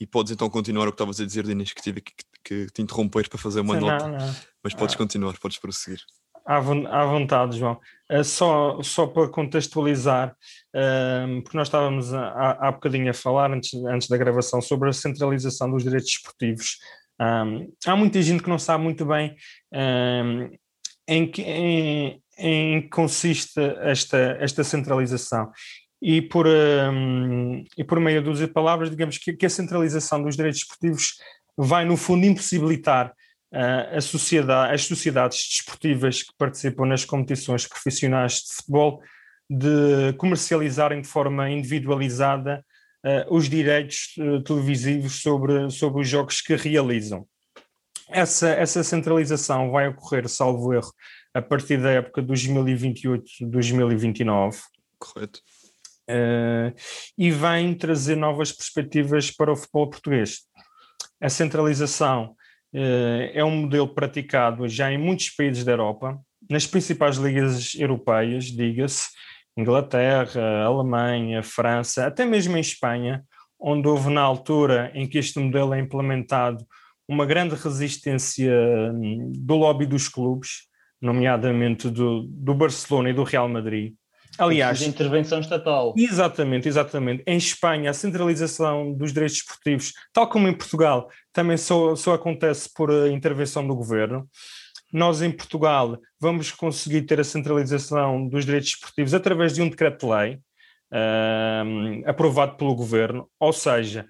e 0.00 0.06
podes 0.06 0.32
então 0.32 0.48
continuar 0.48 0.88
o 0.88 0.90
que 0.90 0.94
estavas 0.94 1.20
a 1.20 1.26
dizer, 1.26 1.44
Dinis, 1.44 1.74
que 1.74 1.82
tive 1.82 2.00
que, 2.00 2.12
que, 2.42 2.66
te 2.72 2.80
interromper 2.80 3.28
para 3.28 3.38
fazer 3.38 3.60
uma 3.60 3.74
não, 3.74 3.88
nota, 3.88 4.08
não. 4.08 4.34
mas 4.64 4.72
podes 4.72 4.94
ah. 4.94 4.98
continuar, 4.98 5.38
podes 5.38 5.58
prosseguir. 5.58 6.00
À, 6.46 6.58
vontade, 6.58 7.58
João. 7.58 7.78
Uh, 8.10 8.24
só, 8.24 8.82
só 8.82 9.06
para 9.06 9.28
contextualizar, 9.28 10.34
uh, 10.74 11.42
porque 11.42 11.56
nós 11.56 11.68
estávamos 11.68 12.12
há, 12.14 12.56
há 12.58 12.72
bocadinho 12.72 13.10
a 13.10 13.14
falar, 13.14 13.52
antes, 13.52 13.72
antes 13.84 14.08
da 14.08 14.16
gravação, 14.16 14.60
sobre 14.60 14.88
a 14.88 14.92
centralização 14.92 15.70
dos 15.70 15.84
direitos 15.84 16.08
esportivos. 16.08 16.78
Um, 17.20 17.70
há 17.86 17.94
muita 17.94 18.20
gente 18.22 18.42
que 18.42 18.48
não 18.48 18.58
sabe 18.58 18.82
muito 18.82 19.04
bem 19.04 19.36
um, 19.72 20.50
em, 21.06 21.30
que, 21.30 21.42
em, 21.42 22.22
em 22.38 22.82
que 22.82 22.88
consiste 22.88 23.60
esta, 23.82 24.38
esta 24.40 24.64
centralização. 24.64 25.52
E 26.02 26.22
por, 26.22 26.46
um, 26.46 27.62
e 27.76 27.84
por 27.84 28.00
meia 28.00 28.22
dúzia 28.22 28.46
de 28.46 28.52
palavras, 28.52 28.90
digamos 28.90 29.18
que, 29.18 29.34
que 29.34 29.44
a 29.44 29.50
centralização 29.50 30.22
dos 30.22 30.34
direitos 30.34 30.60
esportivos 30.60 31.16
vai, 31.56 31.84
no 31.84 31.96
fundo, 31.96 32.24
impossibilitar 32.24 33.12
uh, 33.52 34.00
sociedade, 34.00 34.74
as 34.74 34.84
sociedades 34.84 35.46
desportivas 35.48 36.22
que 36.22 36.32
participam 36.38 36.86
nas 36.86 37.04
competições 37.04 37.66
profissionais 37.66 38.34
de 38.34 38.54
futebol 38.54 39.02
de 39.48 40.12
comercializarem 40.16 41.02
de 41.02 41.08
forma 41.08 41.50
individualizada 41.50 42.64
uh, 43.04 43.34
os 43.34 43.48
direitos 43.48 44.14
uh, 44.18 44.40
televisivos 44.42 45.20
sobre, 45.20 45.68
sobre 45.70 46.02
os 46.02 46.08
jogos 46.08 46.40
que 46.40 46.54
realizam. 46.54 47.26
Essa, 48.08 48.50
essa 48.50 48.82
centralização 48.82 49.70
vai 49.70 49.88
ocorrer, 49.88 50.28
salvo 50.28 50.72
erro, 50.72 50.92
a 51.34 51.42
partir 51.42 51.78
da 51.78 51.90
época 51.90 52.22
2028-2029. 52.22 54.56
Correto. 54.98 55.40
Uh, 56.10 56.74
e 57.16 57.30
vem 57.30 57.74
trazer 57.74 58.16
novas 58.16 58.50
perspectivas 58.50 59.30
para 59.30 59.52
o 59.52 59.56
futebol 59.56 59.88
português. 59.88 60.40
A 61.20 61.28
centralização 61.28 62.34
eh, 62.72 63.32
é 63.34 63.44
um 63.44 63.62
modelo 63.62 63.88
praticado 63.88 64.68
já 64.68 64.90
em 64.92 64.98
muitos 64.98 65.30
países 65.30 65.64
da 65.64 65.72
Europa, 65.72 66.18
nas 66.48 66.66
principais 66.66 67.16
ligas 67.16 67.74
europeias, 67.74 68.46
diga-se, 68.46 69.08
Inglaterra, 69.56 70.64
Alemanha, 70.64 71.42
França, 71.42 72.06
até 72.06 72.24
mesmo 72.24 72.56
em 72.56 72.60
Espanha, 72.60 73.24
onde 73.58 73.88
houve 73.88 74.10
na 74.10 74.22
altura 74.22 74.90
em 74.94 75.06
que 75.06 75.18
este 75.18 75.38
modelo 75.38 75.74
é 75.74 75.80
implementado 75.80 76.64
uma 77.06 77.26
grande 77.26 77.54
resistência 77.56 78.52
hum, 78.94 79.32
do 79.36 79.56
lobby 79.56 79.84
dos 79.84 80.08
clubes, 80.08 80.68
nomeadamente 81.00 81.90
do, 81.90 82.22
do 82.28 82.54
Barcelona 82.54 83.10
e 83.10 83.12
do 83.12 83.24
Real 83.24 83.48
Madrid, 83.48 83.94
Aliás, 84.38 84.78
de 84.78 84.88
intervenção 84.88 85.40
estatal. 85.40 85.92
Exatamente, 85.96 86.68
exatamente. 86.68 87.22
Em 87.26 87.36
Espanha, 87.36 87.90
a 87.90 87.94
centralização 87.94 88.92
dos 88.92 89.12
direitos 89.12 89.38
esportivos, 89.38 89.92
tal 90.12 90.28
como 90.28 90.48
em 90.48 90.54
Portugal, 90.54 91.08
também 91.32 91.56
só, 91.56 91.94
só 91.94 92.14
acontece 92.14 92.70
por 92.74 92.90
intervenção 93.08 93.66
do 93.66 93.74
governo. 93.74 94.28
Nós, 94.92 95.22
em 95.22 95.30
Portugal, 95.30 95.98
vamos 96.20 96.50
conseguir 96.50 97.02
ter 97.02 97.20
a 97.20 97.24
centralização 97.24 98.26
dos 98.26 98.44
direitos 98.44 98.70
esportivos 98.70 99.14
através 99.14 99.52
de 99.52 99.62
um 99.62 99.68
decreto-lei 99.68 100.38
uh, 100.92 102.02
aprovado 102.08 102.56
pelo 102.56 102.74
governo, 102.74 103.28
ou 103.38 103.52
seja, 103.52 104.06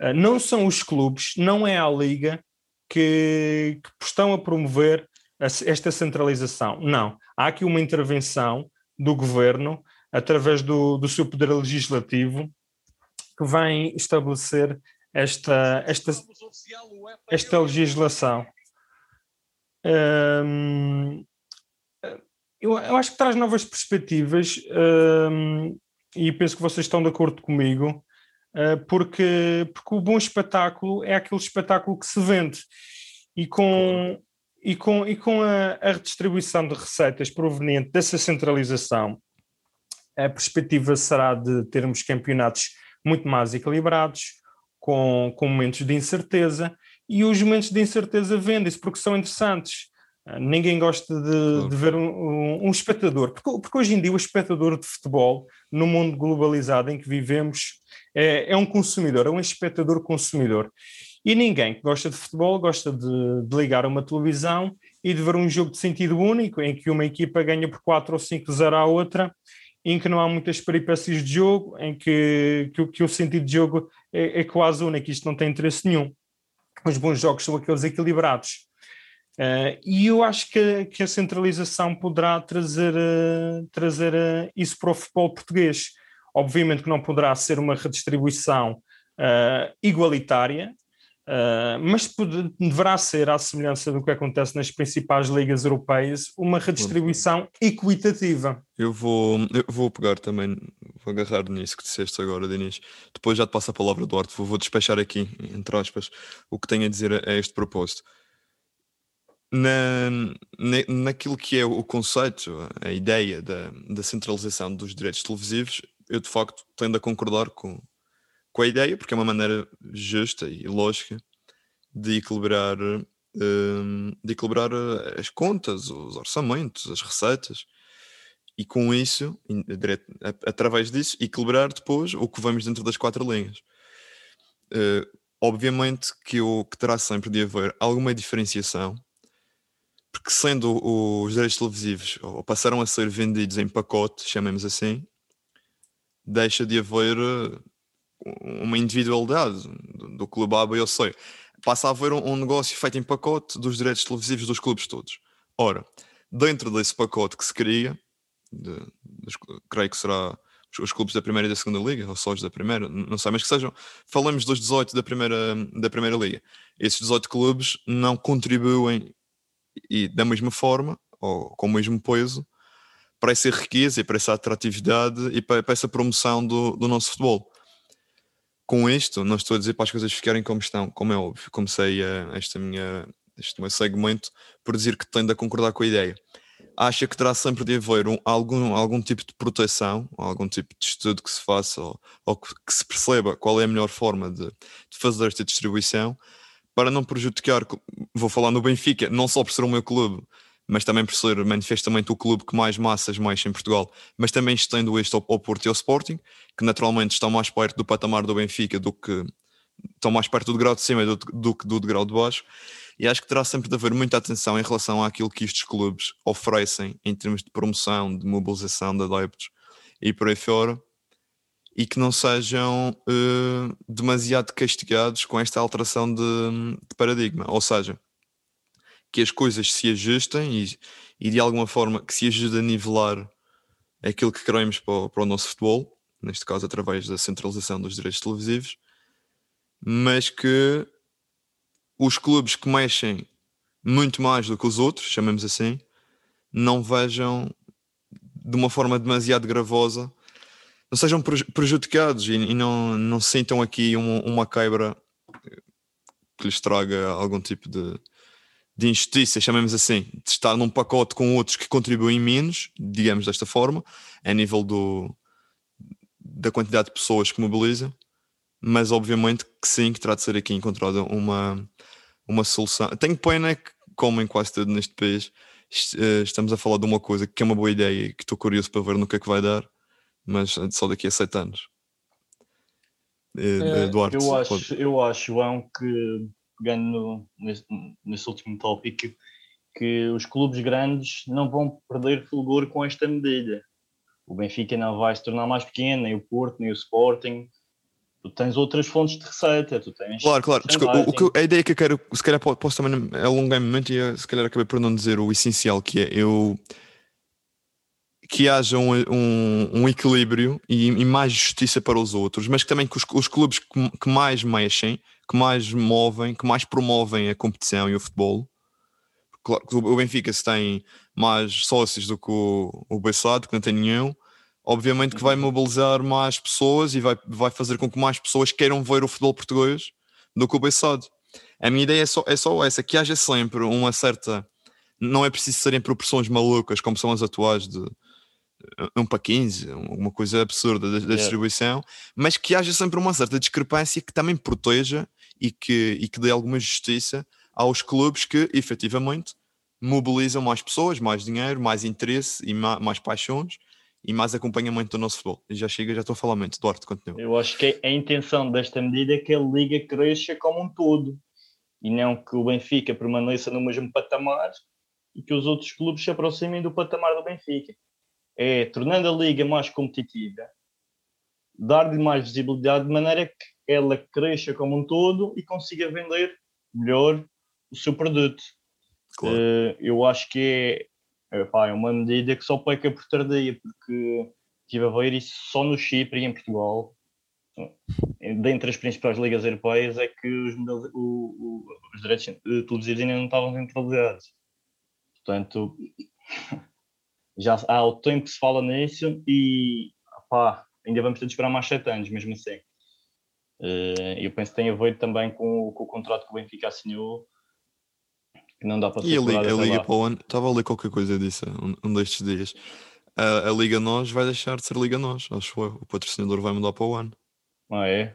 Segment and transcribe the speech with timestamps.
[0.00, 2.42] uh, não são os clubes, não é a Liga
[2.88, 5.08] que, que estão a promover
[5.38, 6.80] esta centralização.
[6.80, 7.16] Não.
[7.36, 12.48] Há aqui uma intervenção do governo através do, do seu poder legislativo,
[13.36, 14.80] que vem estabelecer
[15.12, 16.12] esta, esta,
[17.30, 18.46] esta legislação.
[22.60, 24.56] Eu, eu, acho que traz novas perspectivas
[26.16, 28.04] e penso que vocês estão de acordo comigo,
[28.54, 32.60] uh, porque, porque o bom espetáculo é aquele espetáculo que se vende.
[33.36, 34.22] E com,
[34.64, 39.20] e com, e com a, a redistribuição de receitas proveniente dessa centralização,
[40.16, 42.70] a perspectiva será de termos campeonatos
[43.04, 44.42] muito mais equilibrados,
[44.80, 46.74] com, com momentos de incerteza,
[47.08, 49.88] e os momentos de incerteza vendem-se porque são interessantes.
[50.26, 54.12] Ah, ninguém gosta de, de ver um, um, um espectador, porque, porque, hoje em dia
[54.12, 57.82] o espectador de futebol, no mundo globalizado em que vivemos,
[58.14, 60.72] é, é um consumidor, é um espectador consumidor.
[61.24, 65.36] E ninguém que gosta de futebol gosta de, de, ligar uma televisão e de ver
[65.36, 68.76] um jogo de sentido único, em que uma equipa ganha por 4 ou 5 0
[68.76, 69.34] à outra,
[69.84, 73.52] em que não há muitas peripécias de jogo, em que, que, que o sentido de
[73.52, 76.12] jogo é, é quase único, isto não tem interesse nenhum.
[76.84, 78.66] Os bons jogos são aqueles equilibrados.
[79.38, 84.90] Uh, e eu acho que, que, a centralização poderá trazer, uh, trazer uh, isso para
[84.90, 85.90] o futebol português.
[86.32, 88.82] Obviamente que não poderá ser uma redistribuição
[89.80, 90.74] igualitária,
[91.82, 97.48] mas pode, deverá ser, à semelhança do que acontece nas principais ligas europeias, uma redistribuição
[97.60, 98.62] equitativa.
[98.76, 100.56] Eu vou, eu vou pegar também,
[101.04, 102.80] vou agarrar nisso que disseste agora, Denis.
[103.12, 104.34] Depois já te passo a palavra, Duarte.
[104.36, 106.10] Vou, vou despechar aqui, entre aspas,
[106.50, 108.02] o que tenho a dizer a, a este propósito
[109.54, 110.10] na,
[110.58, 116.18] na, naquilo que é o conceito, a ideia da, da centralização dos direitos televisivos, eu
[116.18, 117.80] de facto tendo a concordar com,
[118.54, 121.16] com a ideia, porque é uma maneira justa e lógica
[121.92, 127.66] de equilibrar, hum, de equilibrar eh, as contas, os orçamentos, as receitas,
[128.56, 129.36] e com isso,
[130.46, 133.58] através disso, equilibrar depois o que vamos dentro das quatro linhas.
[134.72, 135.04] Uh,
[135.40, 138.94] obviamente que, o, que terá sempre de haver alguma diferenciação
[140.12, 145.04] porque sendo os direitos televisivos ou passaram a ser vendidos em pacote, chamemos assim,
[146.24, 147.58] deixa de haver eh,
[148.40, 151.14] uma individualidade do, do clube A, B ou C.
[151.62, 155.18] Passa a haver um, um, negócio feito em pacote dos direitos televisivos dos clubes todos.
[155.58, 155.84] Ora,
[156.30, 157.98] dentro desse pacote que se cria,
[158.52, 159.34] de, de,
[159.70, 160.36] creio que será
[160.80, 163.30] os, clubes da primeira e da segunda liga, ou só os da primeira, não sei,
[163.30, 163.72] mas que sejam,
[164.06, 166.42] falamos dos 18 da primeira, da primeira liga.
[166.78, 169.14] Esses 18 clubes não contribuem
[169.90, 172.46] e da mesma forma, ou com o mesmo peso,
[173.20, 177.10] para essa riqueza e para essa atratividade e para, para essa promoção do, do nosso
[177.10, 177.50] futebol.
[178.66, 181.50] Com isto, não estou a dizer para as coisas ficarem como estão, como é óbvio.
[181.50, 184.30] Comecei a, esta minha, este meu segmento
[184.62, 186.14] por dizer que tendo a concordar com a ideia.
[186.76, 190.86] Acha que terá sempre de haver um, algum, algum tipo de proteção, algum tipo de
[190.86, 194.46] estudo que se faça ou, ou que, se perceba qual é a melhor forma de,
[194.46, 196.18] de fazer esta distribuição
[196.74, 197.64] para não prejudicar,
[198.12, 200.26] vou falar no Benfica, não só por ser o meu clube,
[200.66, 204.54] mas também por ser manifestamente o clube que mais massas mais em Portugal, mas também
[204.54, 206.18] estendo isto ao, ao Porto e ao Sporting,
[206.56, 209.24] que naturalmente estão mais perto do patamar do Benfica do que
[209.94, 212.44] estão mais perto do grau de cima do, do que do, do grau de baixo,
[212.98, 216.12] e acho que terá sempre de haver muita atenção em relação àquilo que estes clubes
[216.24, 219.50] oferecem em termos de promoção, de mobilização de adeptos
[220.00, 220.80] e por aí fora,
[221.76, 227.44] e que não sejam uh, demasiado castigados com esta alteração de, de, paradigma.
[227.48, 227.98] Ou seja,
[229.14, 230.78] que as coisas se ajustem e,
[231.20, 233.30] e, de alguma forma que se ajude a nivelar
[234.02, 237.94] aquilo que queremos para o, para o nosso futebol, neste caso através da centralização dos
[237.94, 238.76] direitos televisivos,
[239.80, 240.84] mas que
[241.96, 243.24] os clubes que mexem
[243.84, 245.78] muito mais do que os outros, chamemos assim,
[246.52, 247.48] não vejam
[248.34, 250.12] de uma forma demasiado gravosa
[250.90, 254.96] não sejam prejudicados e, e não, não sintam aqui uma, uma quebra
[256.36, 257.96] que lhes traga algum tipo de,
[258.76, 263.46] de injustiça, chamemos assim, de estar num pacote com outros que contribuem menos, digamos desta
[263.46, 263.84] forma,
[264.24, 265.14] a nível do,
[266.18, 267.92] da quantidade de pessoas que mobilizam,
[268.60, 271.68] mas obviamente que sim, que terá de ser aqui encontrada uma,
[272.26, 272.88] uma solução.
[272.96, 275.30] Tenho pena que, como em quase tudo neste país,
[275.96, 278.36] eh, estamos a falar de uma coisa que é uma boa ideia e que estou
[278.36, 279.68] curioso para ver no que é que vai dar,
[280.26, 281.68] mas só daqui a sete anos.
[283.36, 284.80] É, Eduardo, eu acho, pode...
[284.80, 287.64] eu acho, João, que pegando nesse,
[288.04, 289.14] nesse último tópico,
[289.76, 293.62] que os clubes grandes não vão perder fulgor com esta medida.
[294.26, 297.48] O Benfica não vai se tornar mais pequeno, nem o Porto, nem o Sporting.
[298.22, 300.22] Tu tens outras fontes de receita, tu tens.
[300.22, 300.64] Claro, claro.
[300.66, 304.16] Desculpa, o, que, a ideia que eu quero, se calhar posso também alongar-me muito e
[304.16, 306.58] se calhar acabei por não dizer o essencial, que é eu
[308.28, 312.68] que haja um, um, um equilíbrio e, e, mais justiça para os outros, mas que
[312.68, 317.28] também que os, os clubes que, que, mais mexem, que mais movem, que mais promovem
[317.28, 318.48] a competição e o futebol.
[319.42, 320.84] Claro que o Benfica se tem
[321.14, 324.14] mais sócios do que o, o Bessado, que não tem nenhum,
[324.64, 328.82] obviamente que vai mobilizar mais pessoas e vai, vai fazer com que mais pessoas queiram
[328.82, 329.92] ver o futebol português
[330.34, 331.06] do que o Bessado.
[331.60, 334.46] A minha ideia é só, é só essa, que haja sempre uma certa.
[335.00, 337.84] Não é preciso serem proporções malucas como são as atuais de
[338.96, 341.16] 1 para 15, uma coisa absurda da, da yeah.
[341.16, 341.82] distribuição,
[342.16, 345.06] mas que haja sempre uma certa discrepância que também proteja
[345.40, 349.34] e que, e que dê alguma justiça aos clubes que efetivamente
[349.80, 353.58] mobilizam mais pessoas, mais dinheiro, mais interesse e mais, mais paixões
[354.06, 355.42] e mais acompanhamento do nosso futebol.
[355.50, 356.60] Já chega, já estou a falar muito.
[356.60, 357.20] Duarte, continua.
[357.20, 361.18] Eu acho que a intenção desta medida é que a Liga cresça como um todo
[361.82, 364.50] e não que o Benfica permaneça no mesmo patamar
[365.14, 367.74] e que os outros clubes se aproximem do patamar do Benfica
[368.36, 370.48] é tornando a liga mais competitiva,
[371.56, 376.36] dar-lhe mais visibilidade de maneira que ela cresça como um todo e consiga vender
[376.74, 377.24] melhor
[377.70, 378.42] o seu produto.
[379.16, 379.36] Claro.
[379.36, 380.88] Uh, eu acho que
[381.32, 385.34] é, epá, é uma medida que só peca por tardia, porque estive a ver isso
[385.50, 386.94] só no Chipre e em Portugal.
[388.20, 393.14] Dentre as principais ligas europeias, é que os, modelos, o, o, os direitos televisivos ainda
[393.14, 394.32] não estavam centralizados.
[395.16, 395.76] Portanto,
[397.38, 399.92] já há o tempo que se fala nisso e
[400.28, 402.60] pá, ainda vamos ter de esperar mais sete anos, mesmo assim.
[403.64, 406.68] Uh, eu penso que tem a ver também com, com o contrato que o Benfica
[406.68, 407.26] assinou,
[408.60, 410.62] que não dá para E a Liga, a Liga para o ano, estava a ler
[410.62, 412.54] qualquer coisa disso um, um destes dias.
[413.16, 415.78] A, a, Liga Nós vai deixar de ser Liga Nós, acho eu.
[415.80, 417.12] O patrocinador vai mudar para o ano.
[417.70, 418.14] Ah, é?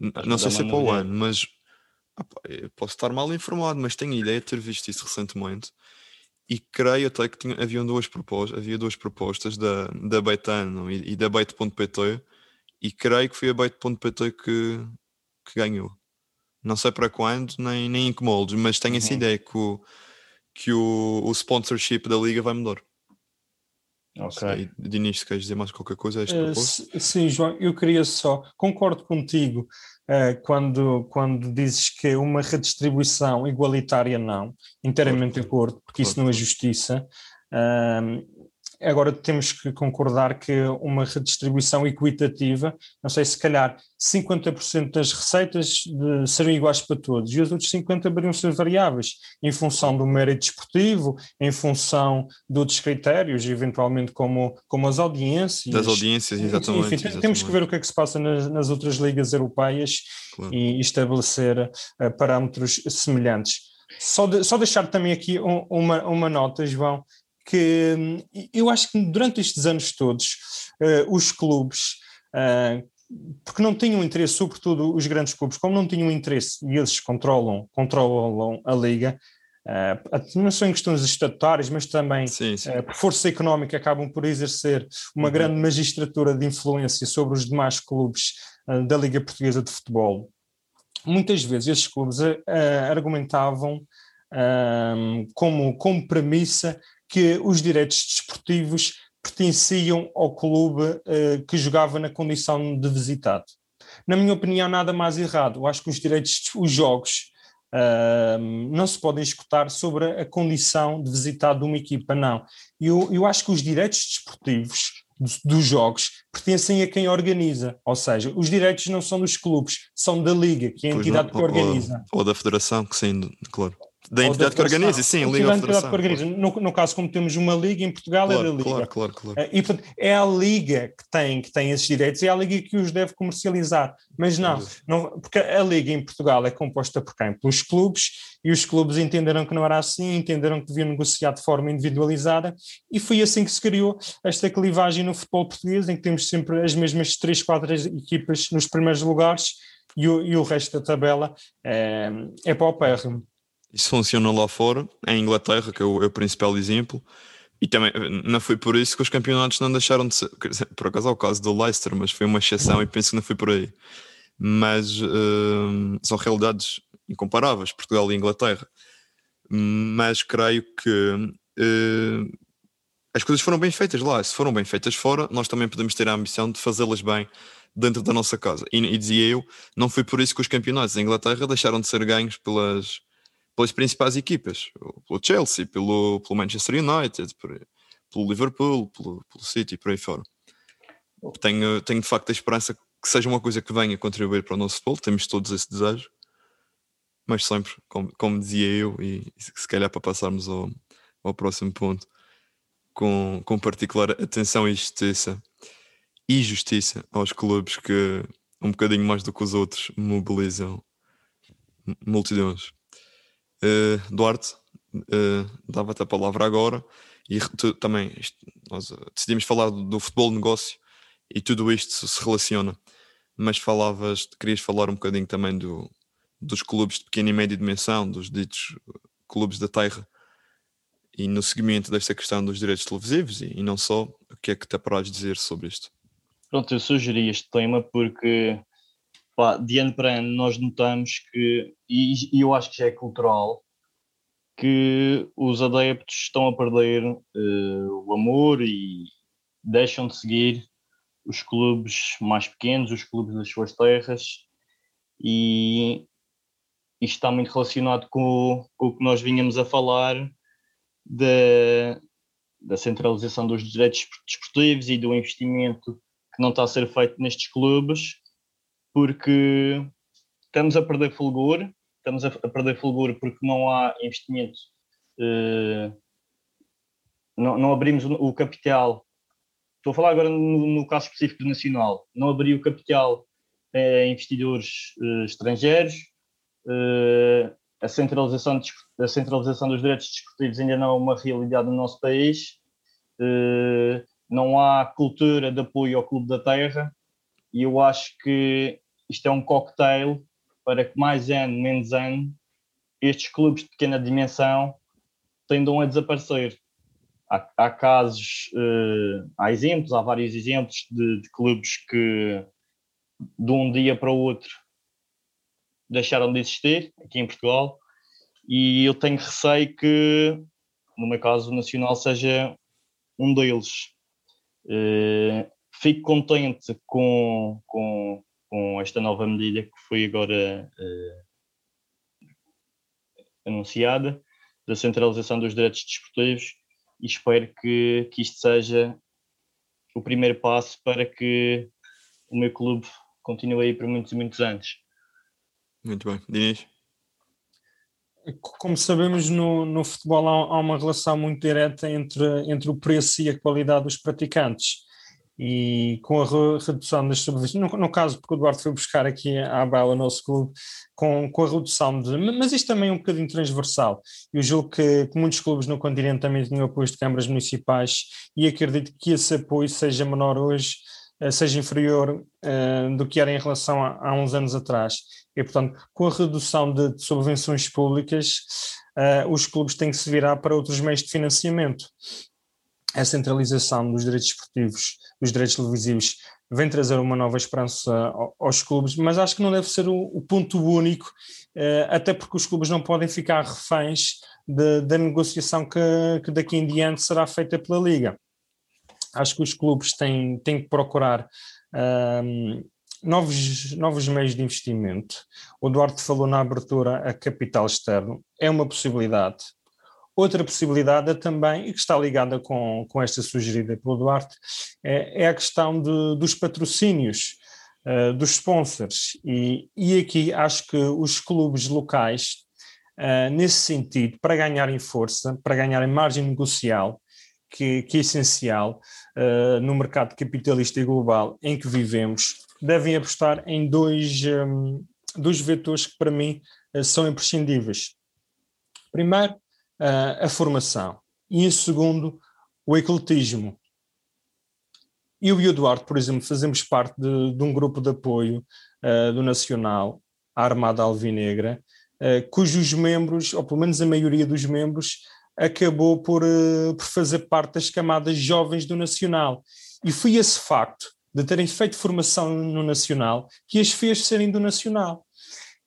[0.00, 1.46] N não sei se é para o ano, mas
[2.74, 5.70] posso estar mal informado, mas tenho ideia de ter visto isso recentemente
[6.48, 11.12] e creio até que tinha, haviam duas propostas, havia duas propostas da, da Betano e,
[11.12, 12.22] e da Bait.pt
[12.80, 14.86] e creio que foi a Bait.pt que,
[15.46, 15.90] que ganhou.
[16.62, 18.98] Não sei para quando, nem, nem em que moldes, mas tenho uhum.
[18.98, 19.80] essa ideia que, o,
[20.54, 22.82] que o, o sponsorship da liga vai mudar.
[24.18, 24.68] Ok.
[24.76, 26.24] Diniz, se queres dizer mais qualquer coisa?
[26.24, 29.68] Uh, sim, João, eu queria só, concordo contigo
[30.10, 36.28] uh, quando, quando dizes que uma redistribuição igualitária não, inteiramente de acordo, porque isso não
[36.28, 37.06] é justiça.
[37.52, 38.26] Uh,
[38.80, 45.82] Agora temos que concordar que uma redistribuição equitativa, não sei, se calhar 50% das receitas
[45.84, 50.06] de, seriam iguais para todos e os outros 50% deveriam ser variáveis, em função do
[50.06, 55.74] mérito desportivo, em função de outros critérios, eventualmente como, como as audiências.
[55.74, 56.86] Das audiências, exatamente.
[56.86, 57.20] Enfim, exatamente.
[57.20, 60.02] temos que ver o que é que se passa nas, nas outras ligas europeias
[60.36, 60.54] claro.
[60.54, 61.58] e estabelecer
[62.00, 63.76] uh, parâmetros semelhantes.
[63.98, 67.02] Só, de, só deixar também aqui um, uma, uma nota, João,
[67.48, 70.36] que eu acho que durante estes anos todos,
[70.82, 71.94] uh, os clubes,
[72.36, 72.86] uh,
[73.42, 77.66] porque não tinham interesse, sobretudo os grandes clubes, como não tinham interesse e eles controlam,
[77.72, 79.18] controlam a liga,
[79.66, 82.70] uh, não só em questões estatutárias, mas também sim, sim.
[82.82, 85.32] por força económica acabam por exercer uma uhum.
[85.32, 88.34] grande magistratura de influência sobre os demais clubes
[88.86, 90.28] da Liga Portuguesa de Futebol.
[91.06, 92.18] Muitas vezes esses clubes
[92.90, 93.80] argumentavam
[95.34, 102.78] como, como premissa que os direitos desportivos pertenciam ao clube uh, que jogava na condição
[102.78, 103.44] de visitado.
[104.06, 105.60] Na minha opinião, nada mais errado.
[105.60, 107.30] Eu acho que os direitos, os jogos,
[107.74, 108.38] uh,
[108.70, 112.44] não se podem escutar sobre a condição de visitado de uma equipa, não.
[112.80, 115.04] Eu, eu acho que os direitos desportivos
[115.44, 120.22] dos jogos pertencem a quem organiza, ou seja, os direitos não são dos clubes, são
[120.22, 122.04] da liga, que é a entidade não, que organiza.
[122.12, 123.74] Ou, ou da federação, que sim, claro.
[124.10, 126.24] Da entidade que organiza, sim, a Liga entidade que organiza.
[126.24, 128.64] No, no, caso, como temos uma liga em Portugal, claro, é da liga.
[128.64, 129.40] Claro, claro, claro.
[129.40, 132.60] Eh, e, portanto, é a liga que tem, que tem esses direitos, é a liga
[132.68, 133.94] que os deve comercializar.
[134.16, 137.32] Mas não, não, porque a liga em Portugal é composta por quem?
[137.34, 138.10] Pelos clubes,
[138.44, 142.54] e os clubes entenderam que não era assim, entenderam que deviam negociar de forma individualizada,
[142.90, 146.62] e foi assim que se criou esta clivagem no futebol português, em que temos sempre
[146.62, 149.54] as mesmas três, quatro equipas nos primeiros lugares,
[149.96, 152.10] e o, e o resto da tabela é,
[152.46, 153.26] é para o pérrimo.
[153.78, 157.00] Isso funciona lá fora, em Inglaterra, que é o, é o, principal exemplo.
[157.62, 157.92] E também
[158.24, 160.28] não foi por isso que os campeonatos não deixaram de ser.
[160.74, 163.22] Por acaso é o caso do Leicester, mas foi uma exceção e penso que não
[163.22, 163.72] foi por aí.
[164.36, 168.66] Mas uh, são realidades incomparáveis, Portugal e Inglaterra.
[169.48, 172.38] Mas creio que uh,
[173.14, 174.20] as coisas foram bem feitas lá.
[174.24, 177.28] Se foram bem feitas fora, nós também podemos ter a ambição de fazê-las bem
[177.76, 178.64] dentro da nossa casa.
[178.72, 179.44] E, e dizia eu,
[179.76, 183.06] não foi por isso que os campeonatos da Inglaterra deixaram de ser ganhos pelas
[183.58, 184.70] pelas principais equipas,
[185.08, 187.50] pelo Chelsea, pelo, pelo Manchester United, por,
[188.08, 190.22] pelo Liverpool, pelo, pelo City por aí fora.
[191.40, 194.56] Tenho, tenho de facto a esperança que seja uma coisa que venha contribuir para o
[194.56, 196.08] nosso futebol, temos todos esse desejo,
[197.26, 200.70] mas sempre, como, como dizia eu, e se calhar para passarmos ao,
[201.24, 202.06] ao próximo ponto,
[202.94, 205.42] com, com particular atenção e justiça
[206.28, 208.22] e justiça aos clubes que
[208.62, 210.80] um bocadinho mais do que os outros mobilizam
[212.06, 212.77] multidões.
[213.62, 214.54] Uh, Duarte,
[214.94, 216.84] uh, dava-te a palavra agora
[217.28, 218.36] e tu, também isto,
[218.70, 220.78] nós uh, decidimos falar do, do, futebol negócio
[221.34, 222.76] e tudo isto se relaciona,
[223.36, 225.90] mas falavas, querias falar um bocadinho também do,
[226.40, 228.76] dos clubes de pequena e média dimensão, dos ditos
[229.26, 230.06] clubes da terra
[231.16, 234.54] e no seguimento desta questão dos direitos televisivos e, e não só, o que é
[234.54, 235.90] que te apraz dizer sobre isto?
[236.48, 238.58] Pronto, eu sugeri este tema porque
[239.38, 242.90] pá, de ano para ano nós notamos que, e, e, eu acho que já é
[242.90, 243.64] cultural,
[244.56, 249.04] que os adeptos estão a perder uh, o amor e
[249.62, 250.68] deixam de seguir
[251.24, 254.44] os clubes mais pequenos, os clubes das suas terras,
[255.22, 256.04] e
[257.00, 260.16] isto está muito relacionado com, com o que nós vinhamos a falar
[261.06, 262.00] da,
[262.60, 265.94] da centralização dos direitos desportivos e do investimento
[266.34, 268.16] que não está a ser feito nestes clubes
[268.92, 269.84] porque
[270.46, 274.58] estamos a perder fulgor, estamos a, perder fulgor porque não há investimento,
[275.20, 275.96] uh,
[277.36, 279.06] não, não, abrimos o, o, capital.
[279.76, 283.26] Estou a falar agora no, no, caso específico do Nacional, não abri o capital
[283.74, 285.94] a investidores uh, estrangeiros,
[287.80, 288.70] a, centralização de,
[289.00, 292.58] a centralização dos direitos desportivos ainda não é uma realidade no nosso país,
[294.28, 296.92] não há cultura de apoio ao Clube da Terra,
[297.52, 300.24] e eu acho que isto é um cocktail
[300.64, 302.34] para que mais ano, menos ano,
[303.00, 304.74] estes clubes de pequena dimensão
[305.48, 306.58] tendam a desaparecer.
[307.30, 312.44] Há, há casos, uh, há exemplos, há vários exemplos de, de, clubes que
[313.38, 314.48] de um dia para o outro
[315.88, 317.78] deixaram de existir aqui em Portugal
[318.48, 320.42] e eu tenho receio que,
[320.96, 322.56] no meu caso, o Nacional seja
[323.18, 323.92] um deles.
[324.64, 332.28] Uh, fico contente com, com, com esta nova medida que foi agora uh,
[333.46, 334.22] anunciada,
[334.66, 336.54] da centralização dos direitos desportivos,
[337.00, 338.98] e espero que, que isto seja
[339.94, 341.70] o primeiro passo para que
[342.28, 342.86] o meu clube
[343.22, 344.76] continue aí por muitos e muitos anos.
[345.84, 346.20] Muito bem.
[346.28, 346.66] Dinis?
[348.42, 353.22] Como sabemos, no, no futebol há, há, uma relação muito direta entre, entre o preço
[353.22, 354.87] e a qualidade dos praticantes
[355.38, 359.38] e com a redução das subvenções, no, no, caso, porque o Eduardo foi buscar aqui
[359.38, 360.52] à Bela, nosso clube,
[360.96, 362.16] com, com a redução de.
[362.32, 364.02] Mas isto também é um bocadinho transversal.
[364.32, 368.48] Eu julgo que, que muitos clubes no continente também têm apoio de câmaras municipais e
[368.48, 370.74] acredito que esse apoio seja menor hoje,
[371.20, 374.96] eh, seja inferior uh, do que era em relação a, a, uns anos atrás.
[375.36, 378.38] E, portanto, com a redução de, de subvenções públicas,
[378.98, 381.84] uh, os clubes têm que se virar para outros meios de financiamento
[382.94, 386.16] a centralização dos direitos esportivos, dos direitos televisivos,
[386.50, 390.62] vem trazer uma nova esperança aos clubes, mas acho que não deve ser o, ponto
[390.62, 391.12] único,
[391.54, 395.80] eh, até porque os clubes não podem ficar reféns de, da negociação que,
[396.24, 398.18] que, daqui em diante será feita pela Liga.
[399.14, 401.28] Acho que os clubes têm, têm que procurar
[402.24, 402.64] um,
[403.02, 405.16] novos, novos meios de investimento.
[405.60, 409.44] O Duarte falou na abertura a capital externo, é uma possibilidade
[410.18, 414.34] Outra possibilidade também, e que está ligada com, com esta sugerida pelo Duarte,
[414.82, 417.36] é, é a questão de, dos patrocínios,
[417.86, 419.16] uh, dos sponsors.
[419.24, 422.38] E, e aqui acho que os clubes locais,
[422.98, 427.00] uh, nesse sentido, para ganharem força, para ganharem margem negocial,
[427.48, 428.80] que, que é essencial
[429.16, 435.40] uh, no mercado capitalista e global em que vivemos, devem apostar em dois, um, dois
[435.40, 436.42] vetores que para mim
[436.82, 437.94] são imprescindíveis.
[438.90, 439.36] Primeiro,
[439.80, 440.98] uh, a formação
[441.30, 442.18] e, em segundo,
[442.66, 443.58] o ecletismo.
[445.20, 448.44] Eu e o Eduardo, por exemplo, fazemos parte de, de um grupo de apoio
[448.84, 450.00] uh, do Nacional,
[450.34, 451.62] a Armada Alvinegra,
[452.00, 454.98] uh, cujos membros, ou pelo menos a maioria dos membros,
[455.36, 459.42] acabou por, uh, por fazer parte das camadas jovens do Nacional.
[459.84, 464.38] E foi esse facto de terem feito formação no Nacional que as fez serem do
[464.38, 465.04] Nacional.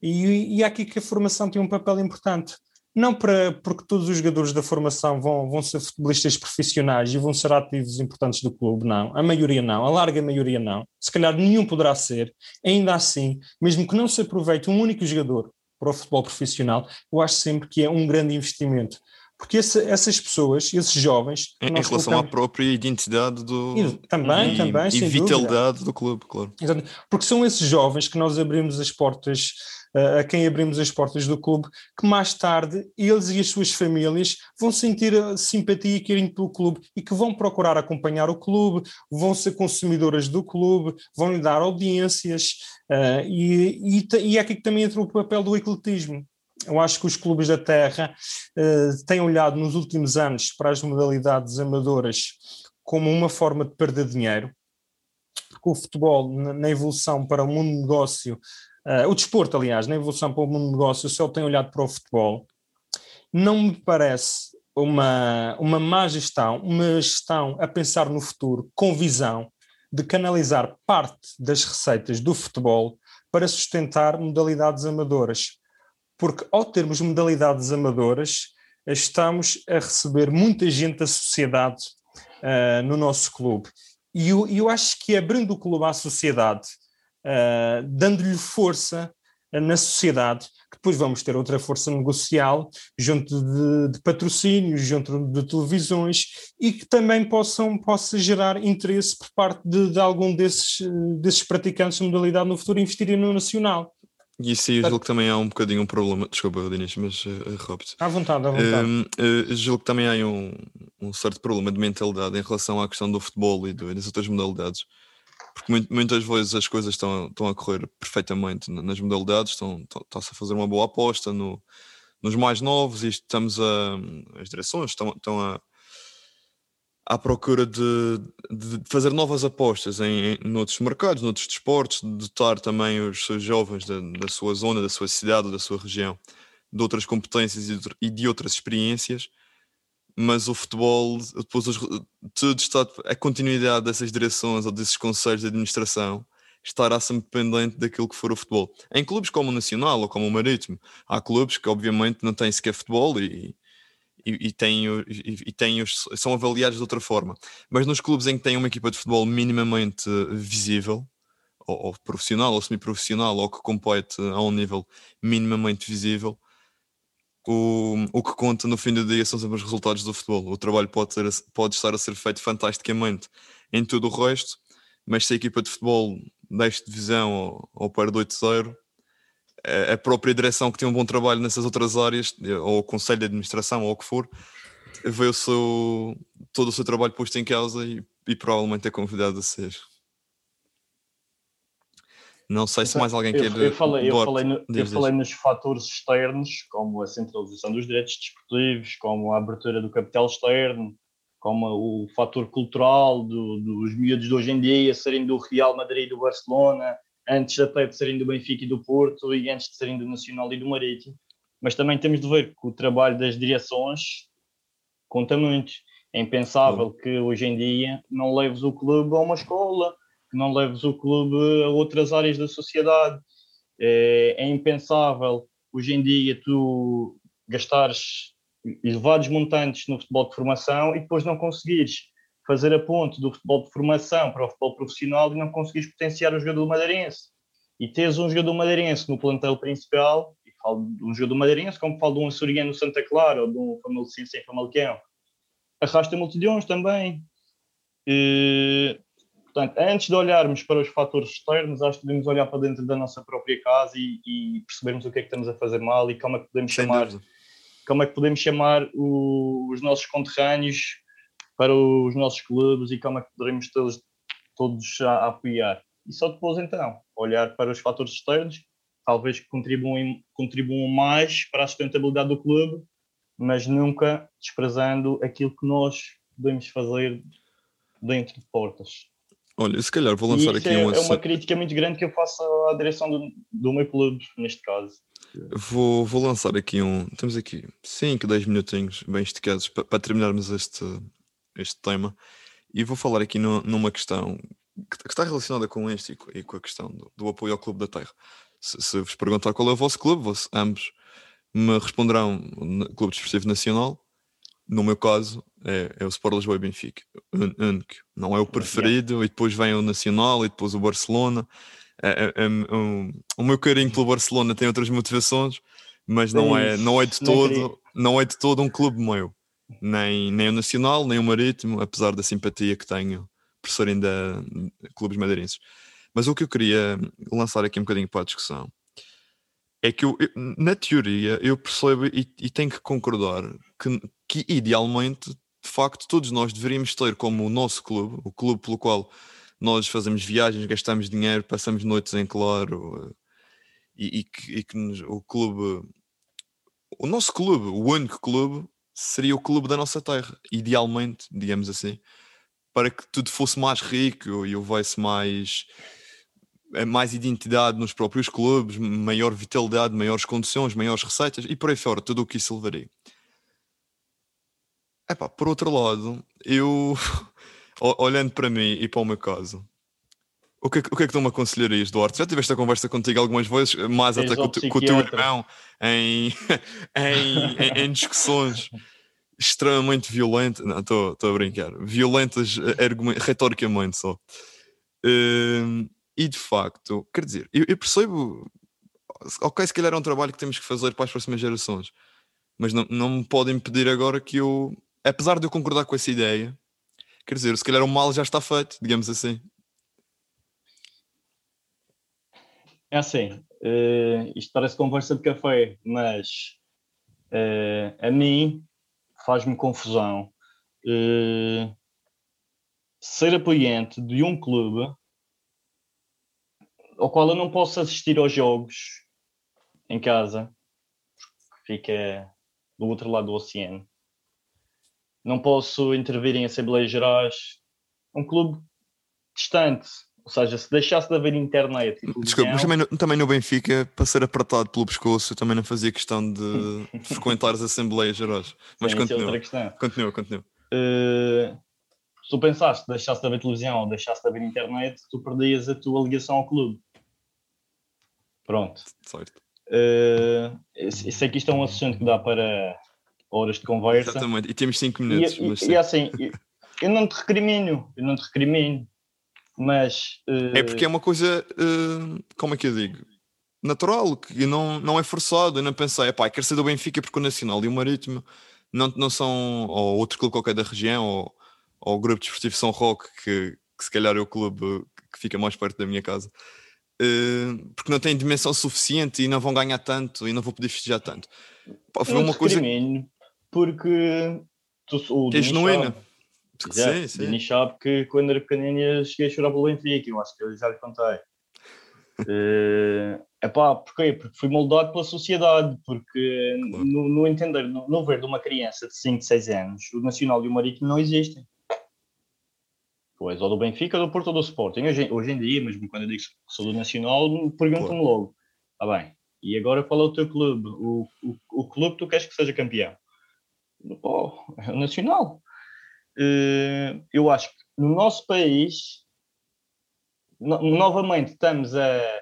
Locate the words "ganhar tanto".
479.54-480.28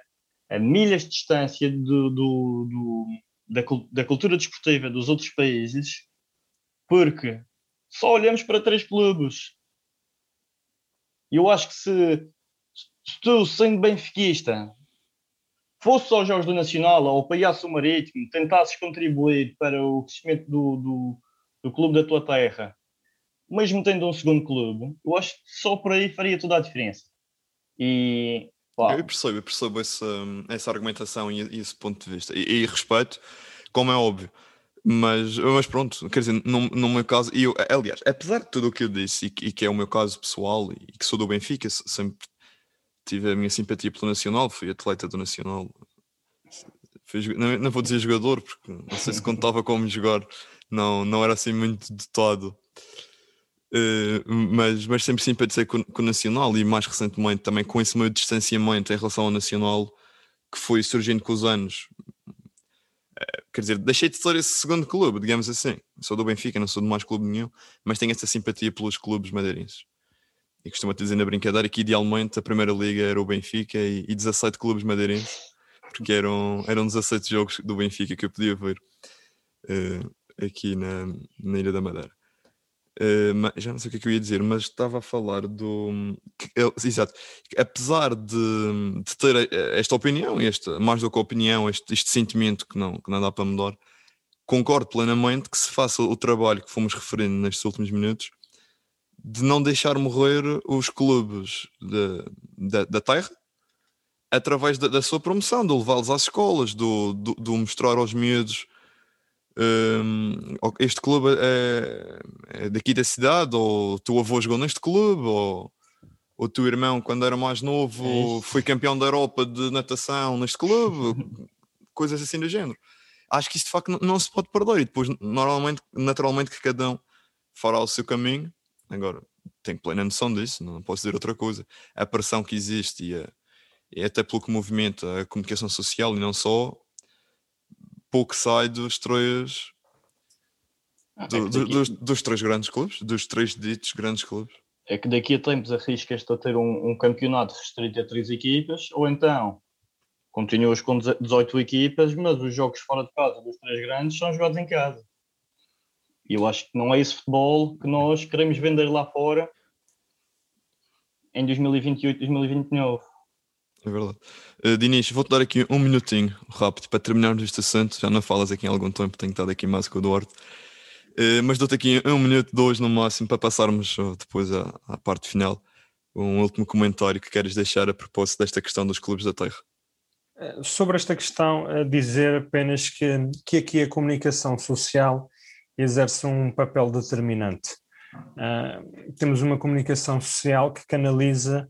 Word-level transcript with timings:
a, 0.50 0.60
milhas 0.60 1.04
de 1.04 1.10
distância 1.10 1.70
do, 1.70 2.10
do, 2.10 2.68
do, 2.70 3.08
da, 3.48 3.62
da 3.92 4.06
cultura 4.06 4.38
desportiva 4.38 4.90
dos 4.90 5.10
outros 5.10 5.30
países, 5.30 6.08
porque 6.88 7.42
só 7.90 8.14
olhamos 8.14 8.44
para 8.44 8.62
três 8.62 8.84
clubes. 8.84 9.56
Eu 11.32 11.50
acho 11.50 11.70
que 11.70 11.76
se, 11.76 12.32
se 13.06 13.22
tu, 13.22 13.46
sendo 13.46 13.82
benfiquista, 13.82 14.74
fosse 15.82 16.14
aos 16.14 16.28
Jogos 16.28 16.46
do 16.46 16.54
Nacional 16.54 17.04
ou 17.04 17.22
apoiasse 17.22 17.66
o 17.66 17.70
Marítimo, 17.70 18.30
tentasses 18.30 18.78
contribuir 18.80 19.56
para 19.58 19.82
o 19.84 20.04
crescimento 20.04 20.50
do, 20.50 20.76
do, 20.78 21.20
do 21.64 21.72
clube 21.72 22.02
da 22.02 22.08
tua 22.08 22.26
terra, 22.26 22.76
mesmo 23.50 23.84
tendo 23.84 24.08
um 24.08 24.14
segundo 24.14 24.44
clube, 24.44 24.96
eu 25.06 25.18
acho 25.18 25.34
que 25.34 25.42
só 25.46 25.76
por 25.76 25.92
aí 25.92 26.10
faria 26.10 26.40
toda 26.40 26.58
a 26.58 26.60
diferença. 26.60 27.04
E. 27.78 28.50
Eu 28.78 29.04
percebo, 29.04 29.38
eu 29.38 29.44
percebo 29.44 29.80
essa, 29.82 30.06
essa 30.48 30.72
argumentação 30.72 31.30
e, 31.30 31.42
esse 31.60 31.76
ponto 31.76 32.06
de 32.06 32.16
vista. 32.16 32.34
E, 32.38 32.44
e 32.44 32.66
respeito, 32.66 33.20
como 33.74 33.92
é 33.92 33.96
óbvio. 33.96 34.32
Mas, 34.84 35.38
mas 35.38 35.68
pronto, 35.68 36.10
quer 36.10 36.20
dizer, 36.20 36.42
no, 36.46 36.62
no 36.70 36.88
meu 36.88 37.04
caso, 37.04 37.30
eu, 37.34 37.54
aliás, 37.70 38.00
apesar 38.06 38.40
de 38.40 38.50
tudo 38.50 38.70
o 38.70 38.72
que 38.72 38.84
eu 38.84 38.88
disse 38.88 39.26
e 39.26 39.30
que, 39.30 39.46
e 39.48 39.52
que, 39.52 39.66
é 39.66 39.70
o 39.70 39.74
meu 39.74 39.88
caso 39.88 40.20
pessoal 40.20 40.72
e 40.72 40.94
que 40.98 41.06
sou 41.06 41.20
do 41.20 41.28
Benfica, 41.28 41.70
sempre 41.70 42.26
tive 43.06 43.32
a 43.32 43.36
minha 43.36 43.50
simpatia 43.50 43.92
pelo 43.92 44.08
Nacional, 44.08 44.50
fui 44.50 44.70
atleta 44.70 45.08
do 45.08 45.18
Nacional. 45.18 45.70
Fui, 47.06 47.34
não, 47.36 47.58
não, 47.58 47.72
vou 47.72 47.82
dizer 47.82 48.00
jogador, 48.00 48.42
porque 48.42 48.72
não 48.72 48.98
sei 48.98 49.14
se 49.14 49.22
contava 49.22 49.64
como 49.64 49.88
jogar, 49.88 50.26
não, 50.72 51.04
não 51.04 51.24
era 51.24 51.34
assim 51.34 51.52
muito 51.52 51.92
dotado. 51.92 52.56
Uh, 53.72 54.24
mas, 54.28 54.88
mas 54.88 55.04
sempre 55.04 55.24
simpatizei 55.24 55.64
com, 55.64 55.84
com 55.84 56.02
o 56.02 56.06
Nacional 56.06 56.58
e 56.58 56.64
mais 56.64 56.88
recentemente 56.88 57.44
também 57.44 57.64
com 57.64 57.80
esse 57.80 57.98
meu 57.98 58.10
distanciamento 58.10 58.92
em 58.92 58.98
relação 58.98 59.26
ao 59.26 59.32
Nacional 59.32 59.92
que 60.52 60.58
foi 60.58 60.82
surgindo 60.82 61.22
com 61.22 61.32
os 61.32 61.44
anos 61.44 61.88
quer 63.54 63.62
dizer, 63.62 63.78
deixei 63.78 64.10
de 64.10 64.18
ser 64.18 64.36
esse 64.36 64.54
segundo 64.54 64.86
clube, 64.86 65.20
digamos 65.20 65.50
assim. 65.50 65.78
Sou 66.02 66.16
do 66.16 66.24
Benfica, 66.24 66.60
não 66.60 66.68
sou 66.68 66.82
de 66.82 66.90
mais 66.90 67.04
clube 67.04 67.26
nenhum, 67.26 67.50
mas 67.84 67.98
tenho 67.98 68.12
essa 68.12 68.28
simpatia 68.28 68.72
pelos 68.72 68.98
clubes 68.98 69.32
madeirenses. 69.32 69.86
E 70.64 70.70
costumo 70.70 70.94
dizer 70.94 71.16
na 71.16 71.26
brincadeira 71.26 71.68
que 71.70 71.82
idealmente 71.82 72.38
a 72.38 72.42
primeira 72.42 72.72
liga 72.72 73.02
era 73.02 73.20
o 73.20 73.26
Benfica 73.26 73.78
e, 73.78 74.06
e 74.08 74.16
17 74.16 74.58
clubes 74.58 74.84
madeirenses, 74.84 75.40
porque 75.96 76.12
eram, 76.12 76.64
eram 76.68 76.86
17 76.86 77.30
jogos 77.30 77.60
do 77.64 77.76
Benfica 77.76 78.16
que 78.16 78.26
eu 78.26 78.30
podia 78.30 78.56
ver 78.56 78.78
uh, 79.66 80.46
aqui 80.46 80.76
na, 80.76 81.08
na 81.40 81.60
Ilha 81.60 81.72
da 81.72 81.82
Madeira. 81.82 82.12
Uh, 83.02 83.34
mas, 83.34 83.54
já 83.56 83.72
não 83.72 83.80
sei 83.80 83.88
o 83.88 83.92
que 83.92 83.98
é 83.98 84.00
que 84.02 84.08
eu 84.10 84.12
ia 84.12 84.20
dizer, 84.20 84.44
mas 84.44 84.64
estava 84.64 84.98
a 84.98 85.02
falar 85.02 85.48
do. 85.48 86.18
Que, 86.38 86.50
exato. 86.86 87.14
Apesar 87.58 88.14
de, 88.14 89.02
de, 89.06 89.18
ter 89.18 89.52
esta 89.74 89.96
opinião, 89.96 90.42
este, 90.42 90.70
mais 90.80 91.02
do 91.02 91.10
que 91.10 91.18
opinião, 91.18 91.70
este, 91.70 91.94
este 91.94 92.10
sentimento 92.10 92.68
que 92.68 92.78
não, 92.78 93.00
que 93.00 93.10
não 93.10 93.22
dá 93.22 93.32
para 93.32 93.46
mudar, 93.46 93.78
concordo 94.46 94.88
plenamente 94.88 95.50
que 95.50 95.58
se 95.58 95.70
faça 95.70 96.02
o 96.02 96.16
trabalho 96.18 96.62
que 96.64 96.72
fomos 96.72 96.94
referindo 96.94 97.36
nestes 97.36 97.64
últimos 97.64 97.90
minutos 97.90 98.32
de 99.24 99.44
não 99.44 99.62
deixar 99.62 99.98
morrer 99.98 100.44
os 100.66 100.90
clubes 100.90 101.68
de, 101.82 102.26
de, 102.58 102.86
da 102.86 103.02
terra 103.02 103.30
através 104.32 104.78
da, 104.78 104.88
da, 104.88 105.02
sua 105.02 105.20
promoção, 105.20 105.66
de 105.66 105.74
levá-los 105.74 106.10
às 106.10 106.24
escolas, 106.24 106.74
do, 106.74 107.14
do, 107.14 107.34
do 107.36 107.58
mostrar 107.58 107.98
aos 107.98 108.14
miúdos 108.14 108.66
um, 109.60 110.56
este 110.80 111.02
clube 111.02 111.36
é, 111.38 112.20
é, 112.48 112.70
daqui 112.70 112.94
da 112.94 113.04
cidade, 113.04 113.56
ou 113.56 113.96
o 113.96 114.00
teu 114.00 114.18
avô 114.18 114.40
jogou 114.40 114.58
neste 114.58 114.80
clube, 114.80 115.24
ou 115.24 115.72
o 116.38 116.48
teu 116.48 116.66
irmão, 116.66 117.02
quando 117.02 117.26
era 117.26 117.36
mais 117.36 117.62
novo, 117.62 118.40
é 118.40 118.42
foi 118.42 118.64
campeão 118.64 118.98
da 118.98 119.06
Europa 119.06 119.46
de 119.46 119.70
natação 119.70 120.38
neste 120.38 120.58
clube, 120.58 121.26
coisas 121.94 122.22
assim 122.22 122.40
do 122.40 122.48
género. 122.48 122.78
Acho 123.30 123.50
que 123.50 123.58
isso 123.58 123.66
de 123.66 123.72
facto 123.72 123.92
não, 123.92 124.00
não 124.02 124.20
se 124.20 124.32
pode 124.32 124.50
perder, 124.50 124.80
e 124.80 124.86
depois, 124.86 125.10
normalmente, 125.20 125.82
naturalmente, 125.94 126.50
que 126.50 126.62
cada 126.62 126.92
um 126.92 127.00
fará 127.54 127.80
o 127.80 127.88
seu 127.88 128.06
caminho. 128.06 128.52
Agora, 128.90 129.22
tenho 129.62 129.78
plena 129.80 130.04
noção 130.04 130.34
disso, 130.34 130.64
não 130.64 130.82
posso 130.82 131.02
dizer 131.02 131.14
outra 131.14 131.36
coisa. 131.36 131.68
A 131.94 132.06
pressão 132.06 132.44
que 132.44 132.56
existe 132.56 133.04
e, 133.04 133.16
a, 133.16 133.30
e 133.92 134.04
até 134.04 134.24
pelo 134.24 134.42
que 134.42 134.50
movimenta 134.50 135.22
a 135.22 135.26
comunicação 135.26 135.68
social 135.68 136.16
e 136.16 136.20
não 136.20 136.32
só, 136.32 136.76
pouco 138.12 138.36
sai 138.36 138.70
dos 138.70 138.98
três 138.98 139.72
ah, 141.20 141.28
do, 141.28 141.38
é 141.38 141.50
daqui... 141.50 141.72
dos, 141.72 141.90
dos, 141.90 142.22
três 142.22 142.42
grandes 142.42 142.70
clubes, 142.70 143.02
dos 143.02 143.28
três 143.28 143.56
ditos 143.56 143.92
grandes 143.94 144.24
clubes. 144.24 144.56
É 144.88 144.98
que 144.98 145.08
daqui 145.08 145.36
a 145.36 145.40
tempos 145.40 145.72
arriscas-te 145.72 146.32
a 146.32 146.38
ter 146.38 146.56
um, 146.56 146.92
um, 146.92 146.98
campeonato 146.98 147.54
restrito 147.54 148.00
a 148.00 148.08
três 148.08 148.30
equipas, 148.30 148.90
ou 148.94 149.08
então 149.08 149.62
continuas 150.32 150.82
com 150.82 150.98
18 150.98 151.60
equipas, 151.60 152.16
mas 152.16 152.40
os 152.42 152.56
jogos 152.56 152.80
fora 152.80 153.04
de 153.04 153.12
casa 153.14 153.42
dos 153.42 153.58
três 153.58 153.82
grandes 153.82 154.18
são 154.18 154.32
jogados 154.32 154.58
em 154.58 154.66
casa. 154.66 155.04
E 156.30 156.36
eu 156.36 156.48
acho 156.48 156.66
que 156.66 156.78
não 156.78 156.94
é 156.94 157.00
esse 157.00 157.16
futebol 157.16 157.78
que 157.78 157.88
nós 157.88 158.24
queremos 158.24 158.58
vender 158.58 158.88
lá 158.88 159.06
fora 159.06 159.50
em 161.34 161.46
2028, 161.46 162.20
2029. 162.20 163.04
É 163.86 163.90
verdade. 163.90 164.18
Uh, 164.66 164.78
Dinis, 164.78 165.10
vou-te 165.12 165.30
dar 165.30 165.42
aqui 165.42 165.66
um 165.70 165.80
minutinho 165.80 166.36
rápido 166.50 166.90
para 166.90 167.00
terminarmos 167.00 167.44
este 167.44 167.62
assunto. 167.62 167.98
Já 168.00 168.10
não 168.10 168.22
falas 168.22 168.52
aqui 168.52 168.66
em 168.66 168.70
algum 168.70 168.92
tempo, 168.92 169.18
tenho 169.18 169.32
estado 169.32 169.52
aqui 169.52 169.66
mais 169.66 169.88
com 169.88 170.00
o 170.00 170.02
Duarte. 170.02 170.34
Uh, 171.12 171.42
mas 171.44 171.58
dou-te 171.58 171.76
aqui 171.76 172.02
um 172.06 172.20
minuto, 172.20 172.50
dois 172.54 172.80
no 172.80 172.90
máximo, 172.90 173.28
para 173.28 173.38
passarmos 173.38 173.98
uh, 173.98 174.16
depois 174.18 174.52
à, 174.52 174.74
à, 174.88 174.98
parte 174.98 175.30
final. 175.30 175.62
Um 176.14 176.42
último 176.42 176.66
comentário 176.66 177.22
que 177.22 177.30
queres 177.30 177.56
deixar 177.56 177.90
a 177.90 177.94
propósito 177.94 178.40
desta 178.40 178.62
questão 178.62 178.86
dos 178.86 179.00
clubes 179.00 179.24
da 179.24 179.34
Terra. 179.34 179.56
Sobre 180.64 180.96
esta 180.96 181.16
questão, 181.16 181.66
dizer 181.90 182.42
apenas 182.42 182.90
que, 182.90 183.06
que 183.46 183.58
aqui 183.58 183.82
a 183.82 183.90
comunicação 183.90 184.58
social 184.58 185.30
exerce 185.78 186.26
um 186.26 186.50
papel 186.50 186.90
determinante. 186.90 187.76
temos 189.18 189.42
uma 189.42 189.58
comunicação 189.58 190.20
social 190.20 190.74
que 190.74 190.88
canaliza 190.88 191.70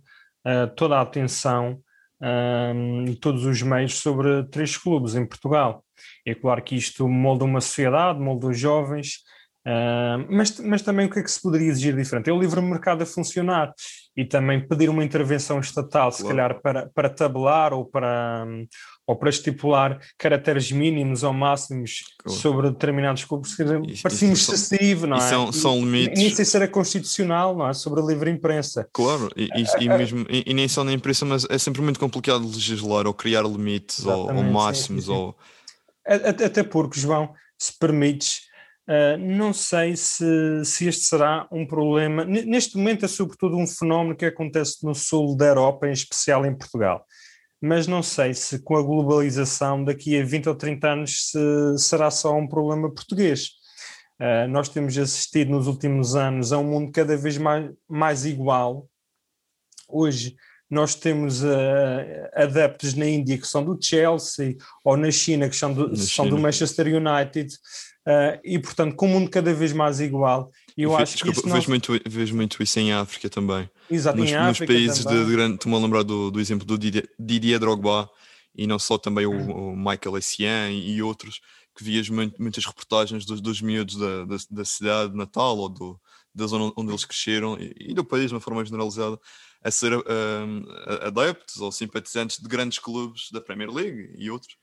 toda 0.76 0.97
a 0.97 1.01
atenção 1.01 1.82
um, 2.22 3.15
todos 3.15 3.45
os 3.45 3.61
meios 3.61 3.99
sobre 3.99 4.43
três 4.45 4.78
clubes 4.78 5.15
em 5.15 5.26
Portugal. 5.26 5.84
É 6.26 6.36
claro 6.36 6.61
que 6.61 6.76
isto 6.76 7.07
molda 7.07 7.45
uma 7.45 7.61
sociedade, 7.61 8.20
molda 8.20 8.47
os 8.47 8.59
jovens, 8.59 9.17
uh, 9.65 10.26
mas, 10.30 10.59
mas 10.59 10.82
também 10.82 11.05
o 11.05 11.09
que 11.09 11.20
é 11.20 11.24
que 11.24 11.32
se 11.32 11.41
poderia 11.41 11.70
exigir 11.70 11.95
diferente? 11.95 12.30
É 12.30 12.34
o 12.34 12.39
livre 12.39 12.61
mercado 12.61 13.01
a 13.01 13.05
funcionar 13.05 13.74
e 14.15 14.26
também 14.26 14.67
pedir 14.67 14.89
uma 14.89 15.03
intervenção 15.03 15.59
estatal, 15.59 16.11
se 16.11 16.22
claro. 16.22 16.36
calhar 16.36 16.61
para, 16.61 16.89
para 16.93 17.09
tabelar 17.09 17.74
ou 17.74 17.86
para, 17.86 18.45
ou 19.10 19.16
para 19.16 19.30
estipular 19.30 19.99
caracteres 20.20 20.72
mínimos 20.72 21.24
ou 21.24 21.34
máximos 21.34 22.03
sobre 22.28 22.70
determinados 22.70 23.26
clubes, 23.26 23.57
parecia 24.03 24.32
excessivo, 24.32 25.07
não 25.07 25.18
é? 25.18 25.20
E 25.20 25.24
são, 25.24 25.51
são 25.51 25.80
limites. 25.80 26.22
Nem 26.22 26.30
sei 26.30 26.45
se 26.45 26.55
era 26.55 26.68
constitucional, 26.68 27.57
não 27.57 27.68
é? 27.68 27.74
Sobre 27.74 28.01
a 28.01 28.03
livre 28.03 28.30
imprensa. 28.30 28.88
Claro, 28.93 29.28
e, 29.36 29.45
e, 29.45 29.84
e 29.84 29.89
mesmo, 29.89 30.28
e, 30.30 30.43
e, 30.45 30.53
nem 30.53 30.68
só 30.68 30.84
na 30.84 30.93
imprensa, 30.93 31.26
mas 31.26 31.43
é 31.49 31.57
sempre 31.57 31.82
muito 31.82 31.99
complicado 31.99 32.45
legislar 32.45 33.07
ou 33.07 33.14
criar 33.16 33.41
limites 33.41 34.05
ou, 34.05 34.28
ou, 34.28 34.43
máximos. 34.43 35.05
Sim, 35.05 35.12
sim. 35.12 35.18
Ou... 35.18 35.36
Até 36.05 36.62
porque, 36.62 36.99
João, 36.99 37.34
se 37.57 37.74
permites, 37.80 38.47
Uh, 38.89 39.16
não 39.20 39.53
sei 39.53 39.95
se, 39.95 40.26
se 40.66 40.88
este 40.88 41.03
será 41.03 41.47
um 41.51 41.64
problema. 41.64 42.26
Neste 42.26 42.76
momento 42.76 43.05
é 43.05 43.07
sobretudo 43.07 43.55
um 43.55 43.68
fenómeno 43.68 44.16
que 44.16 44.26
acontece 44.26 44.84
no 44.84 44.95
sul 44.95 45.38
da 45.38 45.45
Europa, 45.45 45.88
em 45.88 45.91
especial 45.91 46.43
em 46.43 46.57
Portugal 46.57 47.05
mas 47.62 47.88
não 47.88 48.01
sei 48.01 48.34
se 48.34 48.60
com 48.60 48.76
a 48.78 48.82
globalização 48.82 49.84
daqui 49.84 50.20
a 50.20 50.24
20 50.24 50.49
ou 50.49 50.55
30 50.55 50.88
anos 50.88 51.32
se, 51.32 51.78
será 51.78 52.10
só 52.10 52.36
um 52.36 52.47
problema 52.47 52.93
português. 52.93 53.49
Uh, 54.20 54.47
nós 54.49 54.70
temos 54.70 54.97
assistido 54.97 55.51
nos 55.51 55.68
últimos 55.68 56.16
anos 56.16 56.51
a 56.51 56.57
um 56.57 56.64
mundo 56.64 56.91
cada 56.91 57.16
vez 57.16 57.38
mais, 57.38 57.72
mais 57.88 58.26
igual. 58.26 58.88
Hoje 59.88 60.36
nós 60.70 60.93
temos 60.93 61.43
uh, 61.43 61.47
adeptos 62.34 62.93
na 62.93 63.05
Índia 63.05 63.38
que 63.38 63.47
são 63.47 63.64
do 63.64 63.78
Chelsea 63.82 64.55
ou 64.84 64.95
na 64.95 65.10
China 65.10 65.49
que 65.49 65.55
são 65.55 65.74
do, 65.74 65.95
são 65.95 66.30
do 66.30 66.38
Manchester 66.38 66.86
United 66.88 67.53
uh, 68.07 68.39
e 68.43 68.60
portanto 68.60 68.95
com 68.95 69.07
um 69.07 69.10
mundo 69.10 69.32
cada 69.32 69.51
vez 69.51 69.74
mais 69.74 69.99
igual 69.99 70.51
eu 70.84 70.96
acho 70.96 71.14
Desculpa, 71.14 71.42
que 71.42 71.50
vejo, 71.50 71.68
não... 71.68 71.70
muito, 71.70 72.02
vejo 72.08 72.36
muito 72.36 72.64
isso 72.64 72.80
em 72.80 72.94
África 72.94 73.30
também. 73.30 73.70
Exato, 73.90 74.18
nos, 74.18 74.30
em 74.30 74.36
África 74.36 74.72
nos 74.72 74.80
países 74.80 75.04
também. 75.04 75.26
de 75.26 75.32
grande. 75.32 75.56
Estou-me 75.56 75.78
a 75.78 75.82
lembrar 75.82 76.04
do, 76.04 76.32
do 76.32 76.40
exemplo 76.40 76.66
do 76.66 76.78
Didier, 76.78 77.10
Didier 77.18 77.60
Drogba 77.60 78.10
e 78.56 78.68
não 78.68 78.80
só 78.80 78.98
também 78.98 79.26
o, 79.26 79.32
o 79.32 79.76
Michael 79.76 80.18
Essien 80.18 80.80
e 80.80 81.02
outros 81.02 81.42
que 81.76 81.84
vias 81.84 82.10
muito, 82.10 82.42
muitas 82.42 82.66
reportagens 82.66 83.26
dos, 83.26 83.40
dos 83.40 83.62
miúdos 83.62 83.96
da, 83.96 84.26
da, 84.26 84.36
da, 84.50 84.66
cidade 84.66 85.16
natal 85.16 85.58
ou 85.58 85.70
do, 85.70 86.02
da 86.34 86.46
zona 86.46 86.74
onde 86.76 86.92
eles 86.92 87.06
cresceram 87.06 87.58
e, 87.60 87.74
e 87.80 87.94
do 87.94 88.04
país 88.04 88.28
de 88.28 88.34
uma 88.34 88.42
forma 88.42 88.64
generalizada 88.66 89.20
a 89.64 89.72
ser 89.72 89.94
um, 89.94 90.66
adeptos 91.02 91.58
ou 91.58 91.72
simpatizantes 91.72 92.38
de 92.38 92.48
grandes 92.48 92.80
clubes 92.80 93.30
da 93.32 93.40
Premier 93.40 93.72
League 93.72 94.14
e 94.18 94.30
outros 94.30 94.58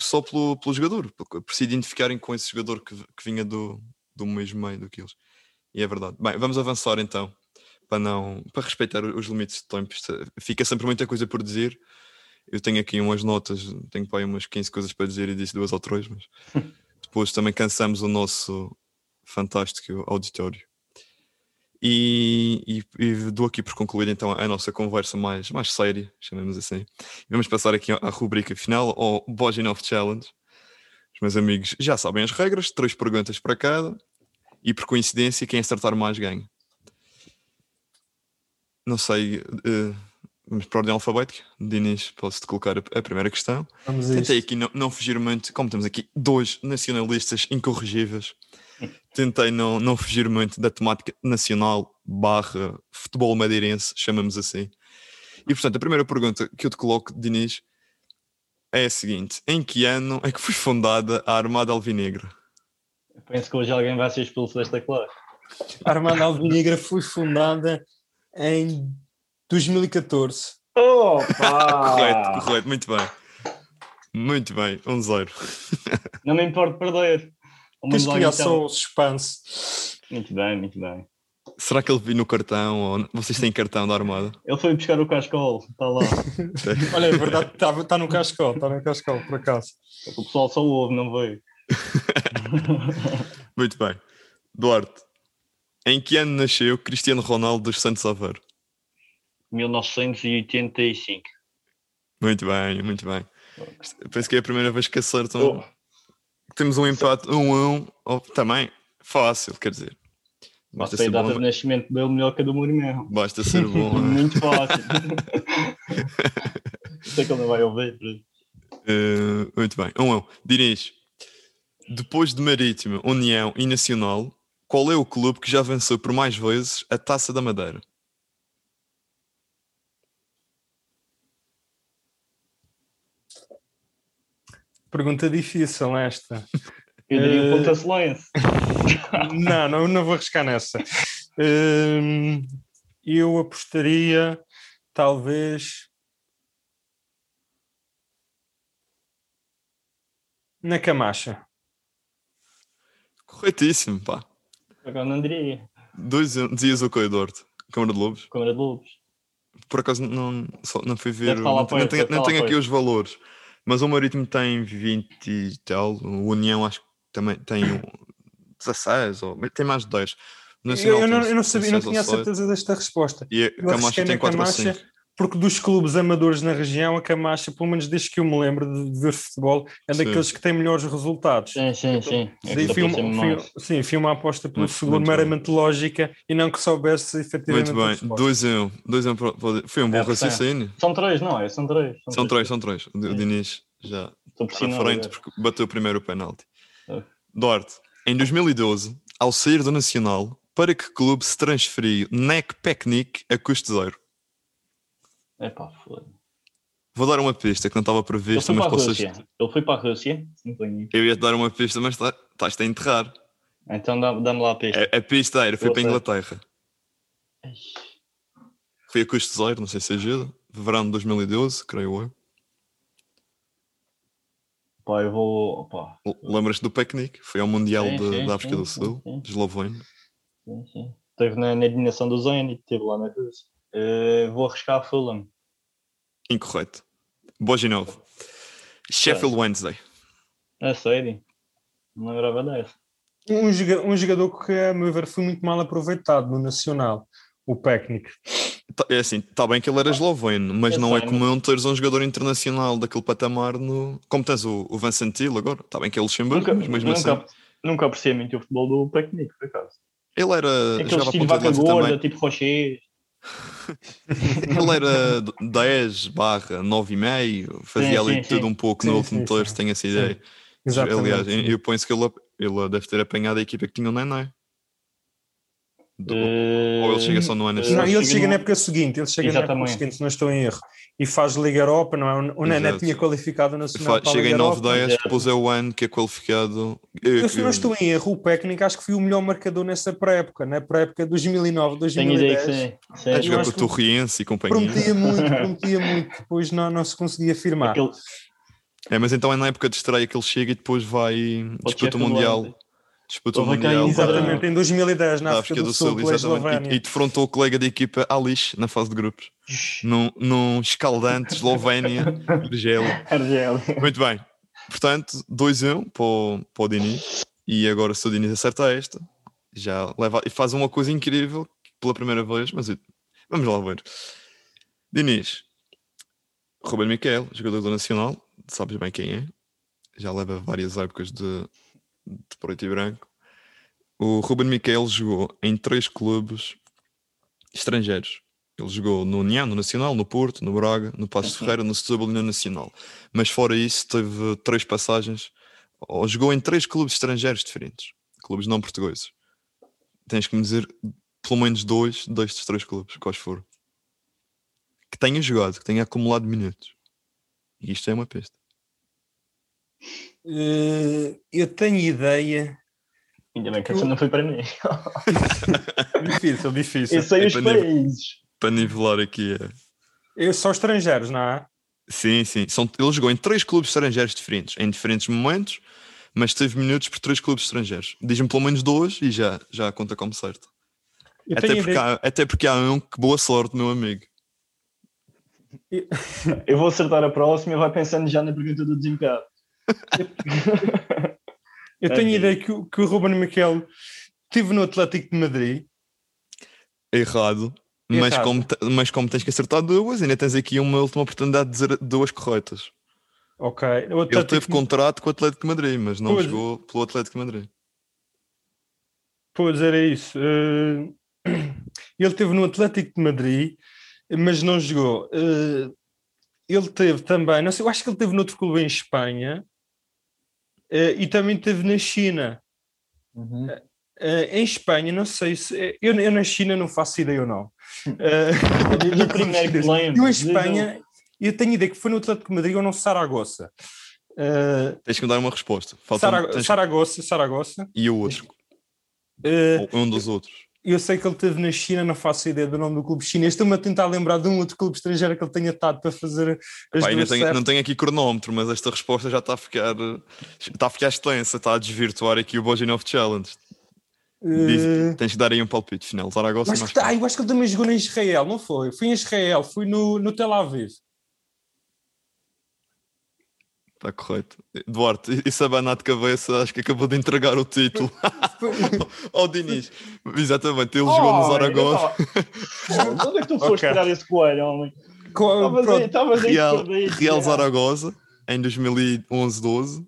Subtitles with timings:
[0.00, 3.82] só pelo, pelo jogador, por, por se identificarem com esse jogador que, que vinha do,
[4.20, 5.14] do mesmo meio do que eles.
[5.74, 6.16] E é verdade.
[6.20, 7.32] Bem, vamos avançar então,
[7.88, 9.94] para não para respeitar os limites de tempo.
[10.40, 11.78] Fica sempre muita coisa por dizer.
[12.50, 15.54] Eu tenho aqui umas notas, tenho para aí umas 15 coisas para dizer e disse
[15.54, 16.24] duas ou três, mas
[17.02, 18.76] depois também cansamos o nosso
[19.24, 20.60] fantástico auditório.
[21.82, 22.62] E,
[22.98, 26.84] e, e, dou aqui por concluir então a nossa conversa mais, mais séria, chamemos assim.
[27.28, 30.28] Vamos passar aqui à rubrica final, ao Boginov Challenge.
[31.14, 33.96] Os meus amigos já sabem as regras, três perguntas para cada,
[34.62, 36.48] e por coincidência, quem acertar mais ganha.
[38.86, 39.96] Não sei, uh,
[40.46, 41.44] vamos para a ordem alfabética.
[41.60, 43.66] Dinis, posso-te colocar a, a, primeira questão.
[43.86, 48.34] Vamos Tentei aqui não, não, fugir muito, como temos aqui dois nacionalistas incorrigíveis,
[49.14, 54.70] tentei não, não fugir muito da temática nacional barra futebol madeirense, chamamos assim.
[55.48, 57.62] E portanto, a primeira pergunta que eu te coloco, Dinis,
[58.72, 62.39] é a seguinte: em que ano é que foi fundada a Armada Alvinegra?
[63.26, 65.12] Penso que hoje alguém vai ser expulso desta classe.
[65.84, 67.84] A Armada Alvinegra foi fundada
[68.36, 68.88] em
[69.48, 70.60] 2014.
[70.76, 71.92] Opa!
[71.92, 73.08] correto, correto, muito bem.
[74.14, 75.30] Muito bem, um zero.
[76.24, 77.32] Não me importo perder.
[77.90, 79.98] Tens que criar só o suspense.
[80.10, 81.06] Muito bem, muito bem.
[81.56, 82.80] Será que ele viu no cartão?
[82.80, 84.32] Ou vocês têm cartão da Armada?
[84.46, 86.00] Ele foi buscar o cascol, está lá.
[86.94, 89.68] Olha, é verdade, está tá no cascol, está no cascol, por acaso.
[90.16, 91.40] O pessoal só ouve, não veio.
[93.56, 93.94] Muito bem.
[94.54, 95.02] Duarte,
[95.86, 98.40] Em que ano nasceu Cristiano Ronaldo dos Santos Aveiro?
[99.52, 101.22] 1985.
[102.22, 103.26] Muito bem, muito bem.
[104.10, 105.58] Penso que é a primeira vez que acertam.
[105.58, 105.64] Oh.
[106.54, 108.70] Temos um empate 1 um, um, oh, também
[109.02, 109.96] fácil, quer dizer.
[110.72, 111.34] Basta ser a data bom.
[111.34, 113.08] de nascimento dele melhor que a do Mourinho.
[113.10, 113.90] Basta ser bom.
[113.96, 114.00] É?
[114.00, 114.84] Muito fácil.
[117.02, 117.98] Sei que ele não vai ouvir.
[118.72, 119.90] Uh, muito bem.
[119.98, 120.22] Um, um.
[120.44, 120.92] Diniz,
[121.90, 124.32] depois de Marítimo, União e Nacional,
[124.68, 127.80] qual é o clube que já venceu por mais vezes a Taça da Madeira?
[134.88, 136.46] Pergunta difícil esta.
[137.08, 137.58] Eu diria uh...
[137.58, 138.30] Ponta Silêncio.
[139.32, 140.78] não, não, não vou arriscar nessa.
[140.78, 142.46] Uh,
[143.04, 144.40] eu apostaria,
[144.94, 145.88] talvez,
[150.62, 151.49] na Camacha.
[153.40, 154.22] Corretíssimo, pá.
[154.84, 155.66] Agora não diria.
[155.96, 157.32] Dois dias o corredor.
[157.72, 158.28] Câmara de Lobos.
[158.30, 158.90] Câmara de Lobos.
[159.66, 161.38] Por acaso não, só, não fui ver.
[161.38, 163.16] Não, não, tenho, não tenho aqui os valores.
[163.64, 165.94] Mas o Marítimo tem 20 e tal.
[165.94, 167.62] O União acho que também tem
[168.58, 170.16] 16, ou tem mais de 10.
[170.62, 173.26] Eu, eu, não, eu não sabia, não tinha a certeza desta resposta.
[173.30, 174.86] E a Camacha tem 4 Camacha, 5
[175.16, 178.66] porque dos clubes amadores na região, a Camacha, pelo menos desde que eu me lembro
[178.66, 180.34] de ver futebol, é daqueles sim.
[180.34, 181.52] que têm melhores resultados.
[181.52, 182.30] Sim, sim, sim.
[182.46, 185.54] É fui, uma, fui, sim, fui uma aposta pelo muito, futebol muito meramente bem.
[185.54, 187.72] lógica e não que soubesse efetivamente.
[187.72, 188.70] Muito bem, 2 em 1.
[188.86, 189.14] Dois um.
[189.66, 190.72] Foi um bom é, raciocínio.
[190.78, 191.48] São três, não é?
[191.48, 191.96] São três.
[192.04, 192.86] São, são três, são três.
[192.94, 196.44] O Diniz já está frente porque bateu primeiro o penalti.
[196.88, 197.02] É.
[197.34, 197.74] Duarte,
[198.06, 203.74] em 2012, ao sair do Nacional, para que clube se transferiu Nek Peknik a custo
[203.74, 203.99] zero?
[205.40, 206.06] É foda.
[206.94, 209.00] Vou dar uma pista que não estava prevista, mas vocês.
[209.00, 210.26] Ele foi para a Rússia?
[210.92, 213.12] Eu ia te dar uma pista, mas tá, estás a enterrar.
[213.68, 214.88] Então dá-me lá a pista.
[214.92, 216.40] A, a pista era, foi para a Inglaterra.
[218.90, 220.30] Foi a custo zero, não sei se ajuda.
[220.52, 222.12] Verão de 2012, creio eu.
[224.84, 225.68] Pá, eu vou.
[226.22, 227.20] Lembras-te do Pecnic?
[227.22, 229.80] Foi ao Mundial sim, de, sim, da África sim, do Sul, de Eslovénia.
[230.44, 230.94] Sim, sim.
[231.12, 233.46] Esteve na, na eliminação do Zenit, esteve lá na Rússia.
[233.74, 235.26] Uh, vou arriscar Fulham.
[236.30, 236.82] Incorreto.
[237.40, 237.98] Boginov.
[238.90, 239.38] Sheffield é.
[239.38, 239.78] Wednesday.
[240.60, 241.22] É sério?
[241.96, 242.74] Não lembrava dessa.
[243.28, 247.06] Um, jogador, um jogador que, a meu ver, foi muito mal aproveitado no Nacional,
[247.46, 248.10] o Pecnic.
[248.74, 251.74] Tá, é assim, está bem que ele era esloveno, mas não é comum teres um
[251.74, 254.00] jogador internacional daquele patamar no.
[254.08, 256.90] Como tens o, o Vincent Till agora, está bem que é Luxemburgo, nunca, mas mesmo
[256.90, 257.24] nunca, assim.
[257.64, 259.76] Nunca apreciei muito o futebol do Pecnic, por acaso.
[260.16, 260.76] Ele era.
[260.76, 261.98] Aquele estilo vaca gorda, também.
[261.98, 262.80] tipo Rocher.
[264.08, 268.52] Ele era 10 barra 9,5, fazia sim, ali sim, tudo sim.
[268.52, 270.20] um pouco no último terço, tenho essa ideia.
[270.98, 274.32] Aliás, eu penso que ele, ele deve ter apanhado a equipa que tinha o Nené.
[276.00, 279.06] Do, uh, ou ele chega só no ano Não, ele chega na época seguinte, ele
[279.06, 279.48] chega Exatamente.
[279.48, 280.60] na época seguinte, se não estou em erro,
[280.98, 282.32] e faz Liga Europa, não é?
[282.36, 285.88] O Nené tinha qualificado na Nacional Chega em 9-10, depois é o ano que é
[285.88, 286.78] qualificado.
[287.02, 289.64] Eu, eu, se não estou em erro, o Pécnico acho que foi o melhor marcador
[289.64, 291.94] nessa pré-época, na pré-época 2009, 2010.
[291.94, 293.10] Tenho ideia que sim.
[293.10, 294.70] A jogar com o Torriense e companhia.
[294.70, 297.70] Prometia muito, prometia muito, depois não, não se conseguia firmar.
[297.70, 297.90] Aquele...
[298.90, 301.14] É, mas então é na época de estreia que ele chega e depois vai
[301.64, 302.46] disputa o Mundial
[303.10, 303.88] disputou o Mundial.
[303.88, 306.38] Exatamente, em 2010, na África, do, Sul, Sul
[306.70, 309.30] e, e defrontou o colega da equipa Alice na fase de grupos,
[309.82, 313.04] num, num escaldante Eslovénia, Argélia.
[313.80, 314.20] Muito bem,
[314.68, 319.00] portanto, 2-1 para, o, para o Diniz, e agora se o Diniz acerta esta,
[319.52, 321.46] já leva e faz uma coisa incrível
[321.80, 322.68] pela primeira vez, mas
[323.28, 323.82] vamos lá ver.
[324.92, 325.42] Diniz,
[326.64, 329.26] Ruben Miquel, jogador do Nacional, sabes bem quem é,
[329.96, 331.44] já leva várias épocas de
[332.06, 333.08] de preto e branco,
[333.98, 336.56] o Ruben Miquel jogou em três clubes
[337.52, 338.22] estrangeiros.
[338.58, 341.74] Ele jogou no União, no Nacional, no Porto, no Braga, no Passo de Ferreira, no
[341.74, 342.72] Setúbal e no Nacional.
[343.12, 345.30] Mas fora isso, teve três passagens,
[345.80, 347.92] ou jogou em três clubes estrangeiros diferentes,
[348.22, 349.12] clubes não portugueses.
[350.08, 350.66] Tens que me dizer
[351.22, 353.44] pelo menos dois destes três clubes, quais foram.
[354.90, 356.74] Que tenha jogado, que tenha acumulado minutos.
[357.60, 358.34] E isto é uma pista.
[360.24, 362.58] Uh, eu tenho ideia.
[363.34, 364.38] Ainda bem que essa não foi para mim.
[366.04, 366.98] difícil, difícil.
[366.98, 368.04] Eu sei é os para países.
[368.38, 369.34] Para nivelar aqui.
[369.34, 369.48] É.
[370.16, 371.46] Eu sou estrangeiros, não é?
[371.88, 372.46] Sim, sim.
[372.48, 375.60] São, ele jogou em três clubes estrangeiros diferentes, em diferentes momentos,
[376.14, 377.96] mas teve minutos por três clubes estrangeiros.
[378.00, 380.48] Diz-me pelo menos dois e já, já conta como certo.
[381.36, 384.02] Até porque, há, até porque há um que boa sorte, meu amigo.
[386.46, 389.18] Eu vou acertar a próxima e vai pensando já na pergunta do desempenho.
[391.80, 393.66] Eu tenho a ideia que, que o Ruben Miquel
[394.24, 395.66] esteve no Atlético de Madrid
[396.92, 397.54] errado,
[397.90, 398.24] mas Errado.
[398.24, 401.78] como, mas como tens que acertar duas, ainda tens aqui uma última oportunidade de dizer
[401.78, 402.70] duas corretas.
[403.38, 403.66] Ok.
[403.66, 406.26] O Ele Atlético- teve contrato com o Atlético de Madrid, mas não Pois.
[406.26, 407.48] jogou pelo Atlético de Madrid.
[409.34, 410.18] Pois era isso.
[410.18, 410.92] Eh,
[411.98, 413.56] ele teve no Atlético de Madrid,
[414.10, 415.08] mas não jogou.
[415.12, 415.70] Eh,
[416.48, 419.44] ele teve também, não sei, eu acho que ele teve noutro clube em Espanha
[420.70, 422.40] e também teve na China.
[423.14, 423.48] Uhum.
[423.98, 425.76] Eh, em Espanha, não sei se.
[425.82, 427.50] Eu, eu na China não faço ideia ou não.
[427.98, 428.30] Eh,
[428.90, 430.02] Diz o primeiro que lembro.
[430.02, 430.80] eu em Espanha,
[431.20, 433.50] eu tenho ideia que foi no Atlético de Madrid ou no Saragossa.
[434.16, 435.76] Eh, Tens que me dar uma resposta.
[435.84, 437.68] Falta Sara- tens- Saragossa, Saragossa.
[437.74, 438.26] E o outro,
[439.24, 440.32] Eh, ou um dos outros.
[440.62, 443.32] Eu sei que ele teve na China, não faço ideia do nome do clube chinês.
[443.32, 446.38] Estou-me a tentar lembrar de um outro clube estrangeiro que ele tenha estado para fazer
[446.74, 449.74] as ainda duas tenho- não tenho aqui cronómetro, mas esta resposta já está a ficar
[450.38, 453.30] está a ficar extensa, está a desvirtuar aqui o Boginov Challenge.
[454.22, 456.10] Diz- Eh, tens que dar aí um palpite final.
[456.10, 458.38] Zaragoza eu acho que, tá- ah, eu acho que ele também jogou em Israel, não
[458.38, 458.70] foi?
[458.70, 460.68] Foi em Israel, fui no, no Tel Aviv.
[463.82, 464.36] Está correto.
[464.68, 467.90] Duarte, isso abanar de cabeça, acho que acabou de entregar o título
[469.10, 469.72] ao Diniz.
[470.18, 471.92] Exatamente, ele jogou no Oh, Zaragoza.
[472.68, 473.68] Oh, Onde é que tu foste Ok.
[473.70, 474.74] tirar esse coelho, homem?
[475.86, 477.22] Estavas aí- aí Real.
[477.22, 477.94] Zaragoza
[478.28, 479.86] em 2011-12.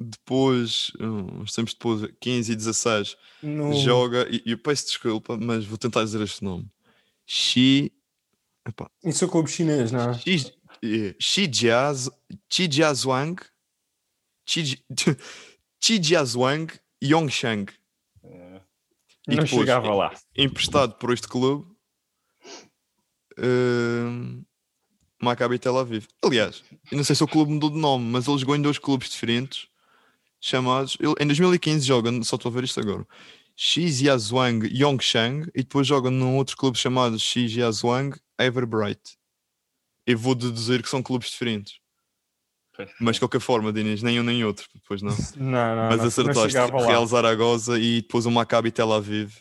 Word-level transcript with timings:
Depois, 0.00 0.92
uns 1.00 1.52
tempos 1.52 1.74
depois, 1.74 2.08
15 2.20 2.52
e 2.52 2.56
16, 2.56 3.16
no- 3.42 3.74
joga. 3.74 4.26
E 4.30 4.42
eu 4.52 4.56
peço 4.58 4.86
desculpa, 4.86 5.36
mas 5.36 5.66
vou 5.66 5.76
tentar 5.76 6.02
dizer 6.04 6.20
este 6.22 6.42
nome: 6.42 6.64
Xi. 7.26 7.92
Epá, 8.66 8.88
Isso 9.04 9.24
é 9.24 9.26
o 9.26 9.30
clube 9.30 9.50
chinês, 9.50 9.90
não 9.90 10.10
é? 10.10 10.14
Xi, 10.14 10.52
Xi 11.20 11.46
Jiaz- 11.52 12.10
Xi 12.52 12.68
Jiazhuang. 12.70 13.36
Xi 14.46 14.64
Ji- 14.64 14.84
Xi 15.80 15.98
Jiazhuang 16.02 16.68
Yongshang. 17.02 17.66
E 18.24 19.34
não 19.36 19.44
depois, 19.44 19.50
chegava 19.50 19.94
lá. 19.94 20.14
emprestado 20.34 20.94
por 20.94 21.12
este 21.12 21.28
clube, 21.28 21.66
hum, 23.38 24.42
Maccabi 25.22 25.58
Tel 25.58 25.76
Aviv. 25.78 26.06
Aliás, 26.24 26.64
não 26.92 27.04
sei 27.04 27.14
se 27.14 27.22
o 27.24 27.28
clube 27.28 27.52
mudou 27.52 27.70
de 27.70 27.76
nome, 27.78 28.04
mas 28.06 28.26
ele 28.26 28.38
jogou 28.38 28.56
em 28.56 28.62
dois 28.62 28.78
clubes 28.78 29.10
diferentes, 29.10 29.68
chamados. 30.40 30.96
ele- 31.00 31.14
em 31.20 31.26
2015 31.26 31.86
joga, 31.86 32.10
só 32.22 32.36
estou 32.36 32.50
a 32.50 32.54
ver 32.54 32.64
isto 32.64 32.80
agora, 32.80 33.06
Shijiazhuang 33.56 34.66
Yongshang, 34.72 35.50
e 35.54 35.62
depois 35.62 35.86
joga 35.86 36.10
num 36.10 36.36
outro 36.36 36.56
clube 36.56 36.78
chamado 36.78 37.18
Shijiazhuang 37.18 38.16
Everbright. 38.38 39.18
Eu 40.08 40.18
vou 40.18 40.34
deduzir 40.34 40.82
que 40.82 40.88
são 40.88 41.02
clubes 41.02 41.30
diferentes. 41.30 41.74
Mas 43.00 43.16
de 43.16 43.20
qualquer 43.20 43.40
forma, 43.40 43.72
Dinis, 43.72 44.02
nem 44.04 44.20
um 44.20 44.22
nem 44.22 44.44
outro, 44.44 44.64
depois 44.72 45.02
não. 45.02 45.10
Não, 45.36 45.50
não, 45.76 45.88
Mas 45.88 45.90
não, 45.90 45.96
não 45.96 46.04
acertaste 46.04 46.56
lá. 46.56 46.86
Real 46.86 47.04
Zaragoza 47.06 47.78
e 47.78 48.00
depois 48.02 48.24
o 48.24 48.30
Maccabi 48.30 48.70
Tel 48.70 48.92
Aviv 48.92 49.34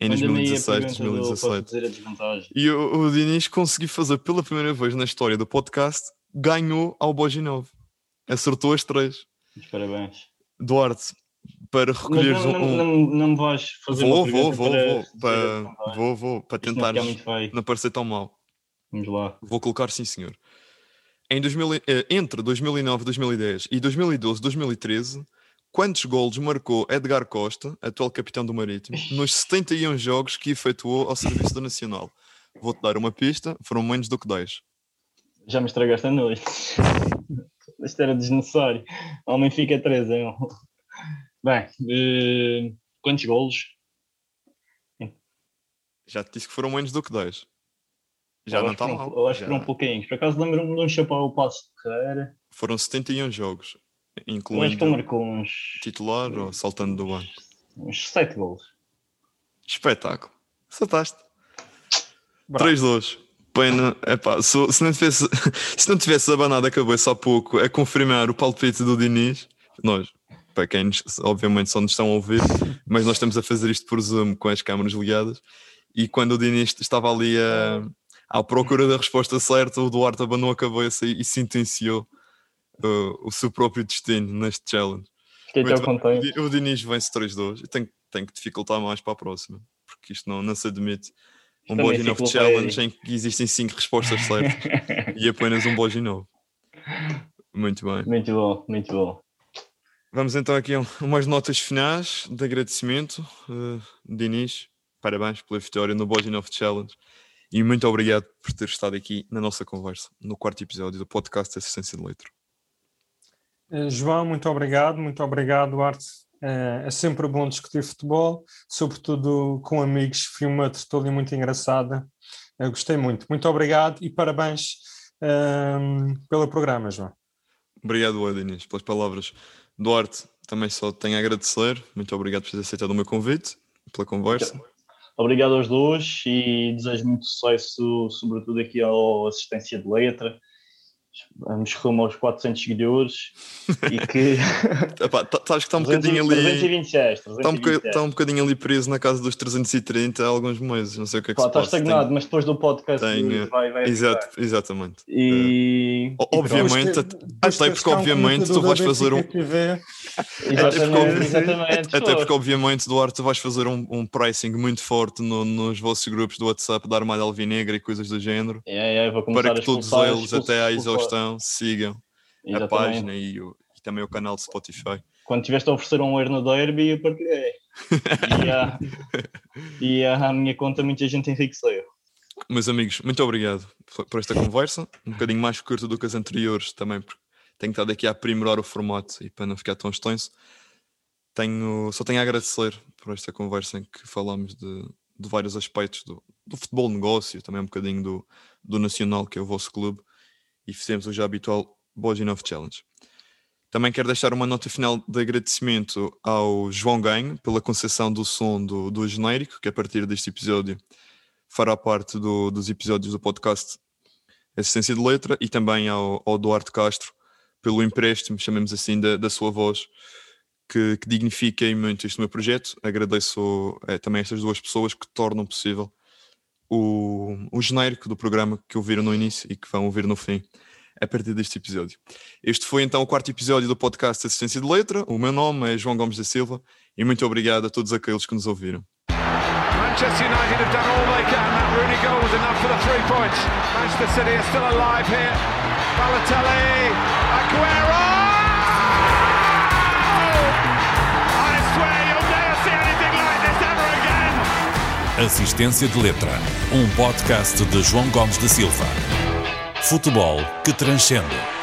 em 0.00 0.08
Manda-me 0.10 0.38
aí 0.40 0.46
a 0.46 0.50
2016, 0.60 0.96
pergunta 0.98 1.20
do- 1.22 1.28
Posso 1.28 1.48
2017. 1.48 1.64
dizer 1.64 1.84
a 1.84 1.88
desvantagem. 1.88 2.48
E 2.54 2.70
o, 2.70 3.00
o 3.02 3.10
Diniz 3.10 3.48
conseguiu 3.48 3.88
fazer 3.88 4.18
pela 4.18 4.42
primeira 4.44 4.72
vez 4.72 4.94
na 4.94 5.02
história 5.04 5.36
do 5.36 5.44
podcast, 5.46 6.02
ganhou 6.34 6.96
ao 7.00 7.12
Boginov. 7.12 7.68
Acertou 8.28 8.72
as 8.72 8.84
três. 8.84 9.24
Mas 9.56 9.66
Parabéns. 9.66 10.16
Duarte, 10.60 11.14
para 11.70 11.92
Mas 11.92 12.00
recolheres 12.02 12.44
não, 12.44 12.52
não, 12.52 12.62
um. 12.62 12.76
não, 12.76 12.96
não 13.16 13.28
me 13.28 13.36
vais 13.36 13.70
fazer 13.84 14.04
Vou, 14.06 14.22
uma 14.24 14.30
vou, 14.32 14.52
vou, 14.52 14.70
para 14.70 14.86
vou, 14.94 15.04
para, 15.20 15.94
vou, 15.96 16.16
vou, 16.16 16.42
para 16.42 16.60
não 16.92 17.04
feio. 17.16 17.50
não 17.52 17.62
parecer 17.64 17.90
tão 17.90 18.04
mal. 18.04 18.38
Vamos 18.92 19.08
lá. 19.08 19.38
Vou 19.40 19.58
colocar 19.58 19.90
sim, 19.90 20.04
senhor. 20.04 20.36
Em 21.30 21.40
2000, 21.40 21.74
e- 21.76 21.82
eh, 21.88 22.06
entre 22.10 22.42
2009, 22.42 23.04
2010 23.04 23.66
e 23.72 23.80
2012, 23.80 24.40
2013, 24.40 25.24
quantos 25.70 26.04
golos 26.04 26.36
marcou 26.36 26.86
Edgar 26.90 27.24
Costa, 27.24 27.76
atual 27.80 28.10
capitão 28.10 28.44
do 28.44 28.52
Marítimo, 28.52 28.98
nos 29.12 29.32
71 29.34 29.96
jogos 29.96 30.36
que 30.36 30.50
efetuou 30.50 31.08
ao 31.08 31.16
serviço 31.16 31.54
do 31.54 31.60
Nacional? 31.62 32.10
Vou-te 32.60 32.82
dar 32.82 32.98
uma 32.98 33.10
pista, 33.10 33.56
foram 33.64 33.82
menos 33.82 34.08
do 34.08 34.18
que 34.18 34.28
10. 34.28 34.60
Já 35.48 35.58
me 35.60 35.66
estragaste 35.66 36.06
a 36.06 36.10
noite. 36.10 36.42
Isto 37.82 38.02
era 38.02 38.14
desnecessário. 38.14 38.84
O 39.26 39.32
homem 39.32 39.50
fica 39.50 39.80
3 39.80 40.08
em 40.10 40.26
1. 40.28 40.36
Bem, 41.42 41.68
eh, 41.90 42.72
quantos 43.00 43.24
golos? 43.24 43.68
Já 46.06 46.22
te 46.22 46.32
disse 46.32 46.48
que 46.48 46.54
foram 46.54 46.70
menos 46.70 46.92
do 46.92 47.02
que 47.02 47.12
10. 47.12 47.46
Já 48.46 48.58
Eu 48.58 48.64
não 48.64 48.72
está 48.72 48.88
mal. 48.88 49.12
Eu 49.14 49.28
acho 49.28 49.38
que 49.40 49.44
Já. 49.46 49.50
foram 49.52 49.64
pouquinhos. 49.64 50.06
Por 50.06 50.14
acaso 50.14 50.38
lembro-me 50.40 50.74
de 50.74 50.84
um 50.84 50.88
chapéu 50.88 51.30
passo 51.30 51.64
de 51.68 51.82
carreira. 51.82 52.36
Foram 52.50 52.76
71 52.76 53.30
jogos, 53.30 53.76
Eu 53.76 53.78
acho 53.78 54.24
que 54.24 54.30
ele 54.30 54.38
incluindo 54.38 54.86
marcou 54.86 55.24
uns, 55.24 55.50
titular 55.82 56.32
ou 56.36 56.52
saltando 56.52 56.96
do 56.96 57.06
banco. 57.06 57.30
uns 57.76 58.08
7 58.10 58.34
golos. 58.34 58.62
Espetáculo. 59.66 60.32
Acertaste. 60.70 61.16
Bravo. 62.48 62.70
3-2. 62.70 63.18
Pena, 63.54 63.94
epá, 64.06 64.40
se, 64.42 64.72
se, 64.72 64.82
não 64.82 64.92
tivesse, 64.92 65.28
se 65.76 65.88
não 65.88 65.98
tivesse 65.98 66.32
abanado 66.32 66.66
a 66.66 66.70
cabeça 66.70 67.10
há 67.10 67.14
pouco 67.14 67.58
a 67.58 67.68
confirmar 67.68 68.30
o 68.30 68.34
palpite 68.34 68.82
do 68.82 68.96
Diniz, 68.96 69.46
nós, 69.84 70.08
para 70.54 70.66
quem 70.66 70.84
nos- 70.84 71.02
obviamente 71.20 71.68
só 71.68 71.78
nos 71.80 71.92
estão 71.92 72.06
a 72.06 72.14
ouvir, 72.14 72.40
mas 72.86 73.04
nós 73.04 73.16
estamos 73.16 73.36
a 73.36 73.42
fazer 73.42 73.70
isto 73.70 73.84
por 73.86 74.00
Zoom 74.00 74.34
com 74.34 74.48
as 74.48 74.62
câmaras 74.62 74.94
ligadas, 74.94 75.42
e 75.94 76.08
quando 76.08 76.32
o 76.32 76.38
Diniz 76.38 76.74
estava 76.80 77.12
ali 77.12 77.36
a, 77.38 77.82
à 78.32 78.42
procura 78.42 78.88
da 78.88 78.96
resposta 78.96 79.38
certa, 79.38 79.80
o 79.80 79.90
Duarte 79.90 80.22
abanou 80.22 80.50
a 80.50 80.56
cabeça 80.56 81.04
e, 81.04 81.20
e 81.20 81.24
sentenciou 81.24 82.08
uh, 82.82 83.26
o 83.26 83.30
seu 83.30 83.50
próprio 83.50 83.84
destino 83.84 84.32
neste 84.32 84.70
challenge. 84.70 85.04
Fiquei 85.48 85.64
Muito 85.64 85.90
até 85.90 86.20
bem. 86.20 86.32
O 86.38 86.48
Diniz 86.48 86.80
vence 86.80 87.10
3-2 87.12 87.64
e 87.64 87.68
tem, 87.68 88.24
que 88.26 88.32
dificultar 88.32 88.80
mais 88.80 89.02
para 89.02 89.12
a 89.12 89.16
próxima, 89.16 89.60
porque 89.86 90.14
isto 90.14 90.28
não, 90.30 90.42
não 90.42 90.54
se 90.54 90.66
admite. 90.66 91.12
Um 91.68 91.76
Também 91.76 92.02
ficou 92.02 92.26
Challenge 92.26 92.80
em 92.80 92.90
que 92.90 93.14
existem 93.14 93.46
5 93.46 93.74
respostas 93.74 94.20
certas 94.22 94.52
e 95.16 95.28
apenas 95.28 95.64
um 95.66 95.76
Boginov. 95.76 96.26
Muito 97.54 97.84
bem. 97.84 98.02
Muito 98.04 98.32
bom, 98.32 98.64
muito 98.66 98.92
bom. 98.92 99.20
Vamos 100.12 100.34
então 100.34 100.56
aqui 100.56 100.74
a 100.74 100.80
um- 100.80 100.86
umas 101.02 101.26
notas 101.26 101.58
finais 101.58 102.26
de 102.30 102.44
agradecimento. 102.44 103.24
Uh, 103.48 103.80
Diniz, 104.04 104.68
parabéns 105.00 105.40
pela 105.42 105.60
vitória 105.60 105.94
no 105.94 106.06
Boginov 106.06 106.48
Challenge 106.50 106.92
e 107.52 107.62
muito 107.62 107.86
obrigado 107.86 108.24
por 108.42 108.52
ter 108.54 108.64
estado 108.64 108.96
aqui 108.96 109.26
na 109.30 109.40
nossa 109.40 109.64
conversa, 109.64 110.08
no 110.20 110.36
quarto 110.36 110.62
episódio 110.62 110.98
do 110.98 111.06
podcast 111.06 111.58
Assistência 111.58 111.98
de 111.98 112.04
Letra. 112.04 112.28
Eh, 113.70 113.90
João, 113.90 114.24
muito 114.24 114.48
obrigado, 114.48 114.98
muito 114.98 115.22
obrigado, 115.22 115.72
Duarte. 115.72 116.06
Eh, 116.42 116.84
É 116.86 116.90
sempre 116.90 117.28
bom 117.28 117.48
discutir 117.48 117.84
futebol, 117.84 118.44
sobretudo 118.68 119.60
com 119.64 119.82
amigos. 119.82 120.24
Foi 120.24 120.46
uma 120.46 120.70
tertúlia 120.70 121.12
muito 121.12 121.34
engraçada. 121.34 122.06
Eu 122.58 122.70
gostei 122.70 122.96
muito. 122.96 123.26
Muito 123.28 123.48
obrigado 123.48 123.98
e 124.02 124.08
parabéns 124.08 124.76
ehm, 125.20 126.14
pelo 126.30 126.48
programa, 126.48 126.90
João. 126.90 127.12
Obrigado, 127.84 128.26
eu, 128.26 128.34
Diniz, 128.34 128.66
pelas 128.66 128.82
palavras. 128.82 129.34
Duarte, 129.78 130.24
também 130.46 130.70
só 130.70 130.92
tenho 130.92 131.16
a 131.16 131.18
agradecer. 131.18 131.82
Muito 131.94 132.14
obrigado 132.14 132.44
por 132.44 132.50
ter 132.50 132.60
aceitado 132.60 132.90
o 132.90 132.94
meu 132.94 133.04
convite, 133.04 133.56
pela 133.92 134.06
conversa. 134.06 134.58
Obrigado 135.16 135.54
aos 135.54 135.68
dois 135.68 136.22
e 136.26 136.72
desejo 136.74 137.06
muito 137.06 137.26
sucesso, 137.26 138.08
sobretudo 138.10 138.60
aqui 138.60 138.80
ao 138.80 139.26
Assistência 139.26 139.78
de 139.78 139.88
Letra. 139.88 140.40
Vamos 141.38 141.74
rumo 141.74 142.04
aos 142.04 142.16
400 142.16 142.62
seguidores 142.62 143.14
e 143.90 143.98
que. 144.06 144.36
Epá, 145.04 145.24
tá- 145.24 145.40
Sabes 145.46 145.64
que 145.64 145.68
está 145.68 145.78
um 145.78 145.82
bocadinho 145.82 146.24
ali. 146.24 146.34
326. 146.42 147.18
Está 147.18 147.30
um, 147.30 147.34
boca- 147.34 147.48
326. 147.62 147.84
está 147.84 148.02
um 148.02 148.08
bocadinho 148.10 148.44
ali 148.44 148.54
preso 148.54 148.88
na 148.90 148.98
casa 148.98 149.22
dos 149.22 149.36
330 149.36 150.22
há 150.22 150.26
alguns 150.26 150.58
meses. 150.58 150.96
Não 150.96 151.06
sei 151.06 151.20
o 151.20 151.22
que 151.22 151.32
é 151.32 151.34
que 151.34 151.36
Pá, 151.36 151.42
se 151.44 151.48
está 151.48 151.60
passa. 151.60 151.76
estagnado, 151.76 152.12
mas 152.12 152.24
depois 152.24 152.44
do 152.44 152.54
podcast 152.56 153.04
tenho- 153.06 153.46
vai, 153.48 153.70
vai 153.72 153.84
Exato, 153.84 154.26
ficar. 154.30 154.42
exatamente. 154.42 155.02
E. 155.08 156.14
O- 156.18 156.38
Obviamente, 156.38 156.98
até 157.42 157.70
porque 157.70 157.90
obviamente 157.90 158.46
tu 158.46 158.60
vais 158.62 158.80
fazer 158.80 159.12
um. 159.12 159.22
Até 161.92 162.14
porque, 162.16 162.32
obviamente, 162.32 162.88
Duarte, 162.88 163.14
tu 163.16 163.22
vais 163.22 163.38
fazer 163.38 163.66
um, 163.66 163.86
um 163.90 164.06
pricing 164.06 164.50
muito 164.52 164.82
forte 164.82 165.22
no, 165.22 165.44
nos 165.44 165.80
vossos 165.80 166.06
grupos 166.08 166.38
do 166.38 166.46
WhatsApp 166.46 166.88
da 166.88 166.96
Armada 166.96 167.22
Alvinegra 167.22 167.76
e 167.76 167.80
coisas 167.80 168.08
do 168.08 168.18
género. 168.20 168.62
É, 168.66 169.06
é, 169.06 169.10
para 169.32 169.54
que 169.54 169.62
todos 169.62 169.90
eles, 169.92 170.32
até 170.32 170.62
à 170.64 170.72
exaustão, 171.02 171.38
sigam 171.38 171.96
exatamente. 172.44 172.62
a 172.62 172.68
página 172.68 173.14
e, 173.14 173.40
o, 173.40 173.56
e, 173.76 173.82
também 173.82 174.02
o 174.02 174.08
canal 174.08 174.36
de 174.36 174.42
Spotify. 174.42 175.02
Quando 175.24 175.44
tiveste 175.44 175.70
a 175.70 175.72
oferecer 175.72 176.00
um 176.00 176.18
euro 176.18 176.32
no 176.32 176.42
derby, 176.42 176.88
eu 176.88 177.00
partilhei. 177.00 177.52
e, 178.44 178.50
a, 178.50 178.78
e 179.80 180.04
a, 180.04 180.28
a 180.28 180.32
minha 180.32 180.54
conta, 180.54 180.82
muita 180.82 181.06
gente 181.08 181.30
enriqueceu. 181.30 181.84
Meus 182.48 182.68
amigos, 182.68 183.00
muito 183.02 183.22
obrigado 183.22 183.66
por 184.10 184.18
esta 184.18 184.34
conversa. 184.34 184.88
Um 185.06 185.12
bocadinho 185.12 185.40
mais 185.40 185.60
curta 185.60 185.86
do 185.86 185.98
que 185.98 186.06
as 186.06 186.14
anteriores 186.14 186.72
também, 186.72 187.00
porque 187.00 187.20
tenho 187.58 187.70
estado 187.70 187.92
aqui 187.92 188.06
a 188.06 188.10
aprimorar 188.10 188.58
o 188.58 188.62
formato 188.62 189.22
e 189.24 189.30
para 189.30 189.46
não 189.46 189.56
ficar 189.56 189.76
tão 189.76 189.90
extenso. 189.90 190.30
Tenho, 191.34 191.90
só 191.92 192.04
tenho 192.04 192.18
a 192.18 192.22
agradecer 192.22 192.78
por 192.96 193.12
esta 193.12 193.32
conversa 193.32 193.78
em 193.78 193.84
que 193.84 194.06
falamos 194.06 194.54
de, 194.54 194.82
de 195.18 195.28
vários 195.28 195.56
aspectos 195.56 196.02
do, 196.04 196.22
do, 196.46 196.56
futebol 196.56 196.88
negócio, 196.88 197.40
também 197.40 197.60
um 197.60 197.66
bocadinho 197.66 198.02
do, 198.02 198.26
do 198.62 198.78
Nacional, 198.78 199.26
que 199.26 199.38
é 199.38 199.42
o 199.42 199.46
vosso 199.46 199.70
clube, 199.70 200.00
e 200.66 200.72
fizemos 200.72 201.06
o 201.06 201.12
já 201.12 201.24
habitual 201.24 201.76
Bold 201.94 202.22
Enough 202.22 202.40
Challenge. 202.46 202.82
Também 203.70 203.90
quero 203.90 204.08
deixar 204.08 204.34
uma 204.34 204.46
nota 204.46 204.68
final 204.68 205.02
de 205.08 205.20
agradecimento 205.20 206.12
ao 206.22 206.70
João 206.70 207.00
Ganho 207.00 207.38
pela 207.38 207.60
concessão 207.60 208.12
do 208.12 208.24
som 208.24 208.64
do, 208.64 208.90
do 208.90 209.08
genérico, 209.08 209.58
que 209.60 209.68
a 209.68 209.72
partir 209.72 210.04
deste 210.04 210.28
episódio 210.28 210.76
fará 211.48 211.76
parte 211.76 212.18
do, 212.18 212.50
dos 212.50 212.68
episódios 212.68 213.12
do 213.12 213.18
podcast 213.18 213.78
Assistência 214.56 214.94
de 214.94 215.00
Letra, 215.00 215.38
e 215.40 215.48
também 215.48 215.88
ao, 215.88 216.22
ao 216.26 216.36
Duarte 216.36 216.70
Castro 216.70 217.12
pelo 217.62 217.82
empréstimo, 217.82 218.38
chamemos 218.38 218.72
assim, 218.72 219.00
da, 219.00 219.16
da 219.16 219.30
sua 219.30 219.50
voz, 219.50 219.86
que, 220.68 220.98
que 220.98 221.08
dignifica 221.08 221.64
muito 221.74 222.06
este 222.06 222.18
meu 222.18 222.28
projeto. 222.28 222.74
Agradeço 222.82 223.78
é, 223.86 223.98
também 223.98 224.20
a 224.20 224.22
estas 224.22 224.40
duas 224.40 224.60
pessoas 224.60 224.92
que 224.92 225.06
tornam 225.14 225.46
possível 225.46 225.90
o, 226.74 227.36
o 227.52 227.60
genérico 227.60 228.08
do 228.08 228.16
programa 228.16 228.58
que 228.66 228.78
ouviram 228.78 229.02
no 229.02 229.14
início 229.14 229.46
e 229.52 229.54
que 229.54 229.70
vão 229.70 229.84
ouvir 229.84 230.06
no 230.06 230.16
fim 230.16 230.42
a 230.98 231.06
partir 231.06 231.34
deste 231.34 231.58
episódio. 231.58 231.98
Este 232.42 232.64
foi 232.64 232.82
então 232.82 233.02
o 233.02 233.06
quarto 233.06 233.30
episódio 233.30 233.68
do 233.68 233.76
podcast 233.76 234.26
Assistência 234.26 234.58
de 234.58 234.66
Letra. 234.66 235.04
O 235.06 235.18
meu 235.18 235.32
nome 235.32 235.74
é 235.74 235.76
João 235.76 235.98
Gomes 235.98 236.16
da 236.16 236.24
Silva 236.24 236.62
e 236.96 237.04
muito 237.04 237.26
obrigado 237.26 237.66
a 237.66 237.70
todos 237.70 237.92
aqueles 237.92 238.24
que 238.24 238.34
nos 238.34 238.46
ouviram. 238.46 238.82
Manchester 239.10 240.26
United 240.26 240.56
have 240.62 240.72
done 240.72 240.88
all 240.88 241.04
they 241.12 241.24
can. 241.28 241.44
That 241.52 241.76
Rooney 241.76 242.00
goal 242.00 242.16
was 242.22 242.32
enough 242.32 242.56
for 242.62 242.68
the 242.68 242.78
three 242.80 243.04
points. 243.04 243.38
Manchester 243.76 244.08
City 244.16 244.32
are 244.36 244.46
still 244.48 244.64
alive 244.64 245.06
here. 245.06 245.36
Balotelli, 245.98 246.88
Aguero! 247.36 248.21
Assistência 255.24 255.86
de 255.86 256.02
Letra, 256.02 256.32
um 256.72 256.88
podcast 256.96 257.64
de 257.64 257.82
João 257.82 258.08
Gomes 258.10 258.38
da 258.38 258.48
Silva. 258.48 258.84
Futebol 259.80 260.40
que 260.64 260.72
transcende. 260.72 261.61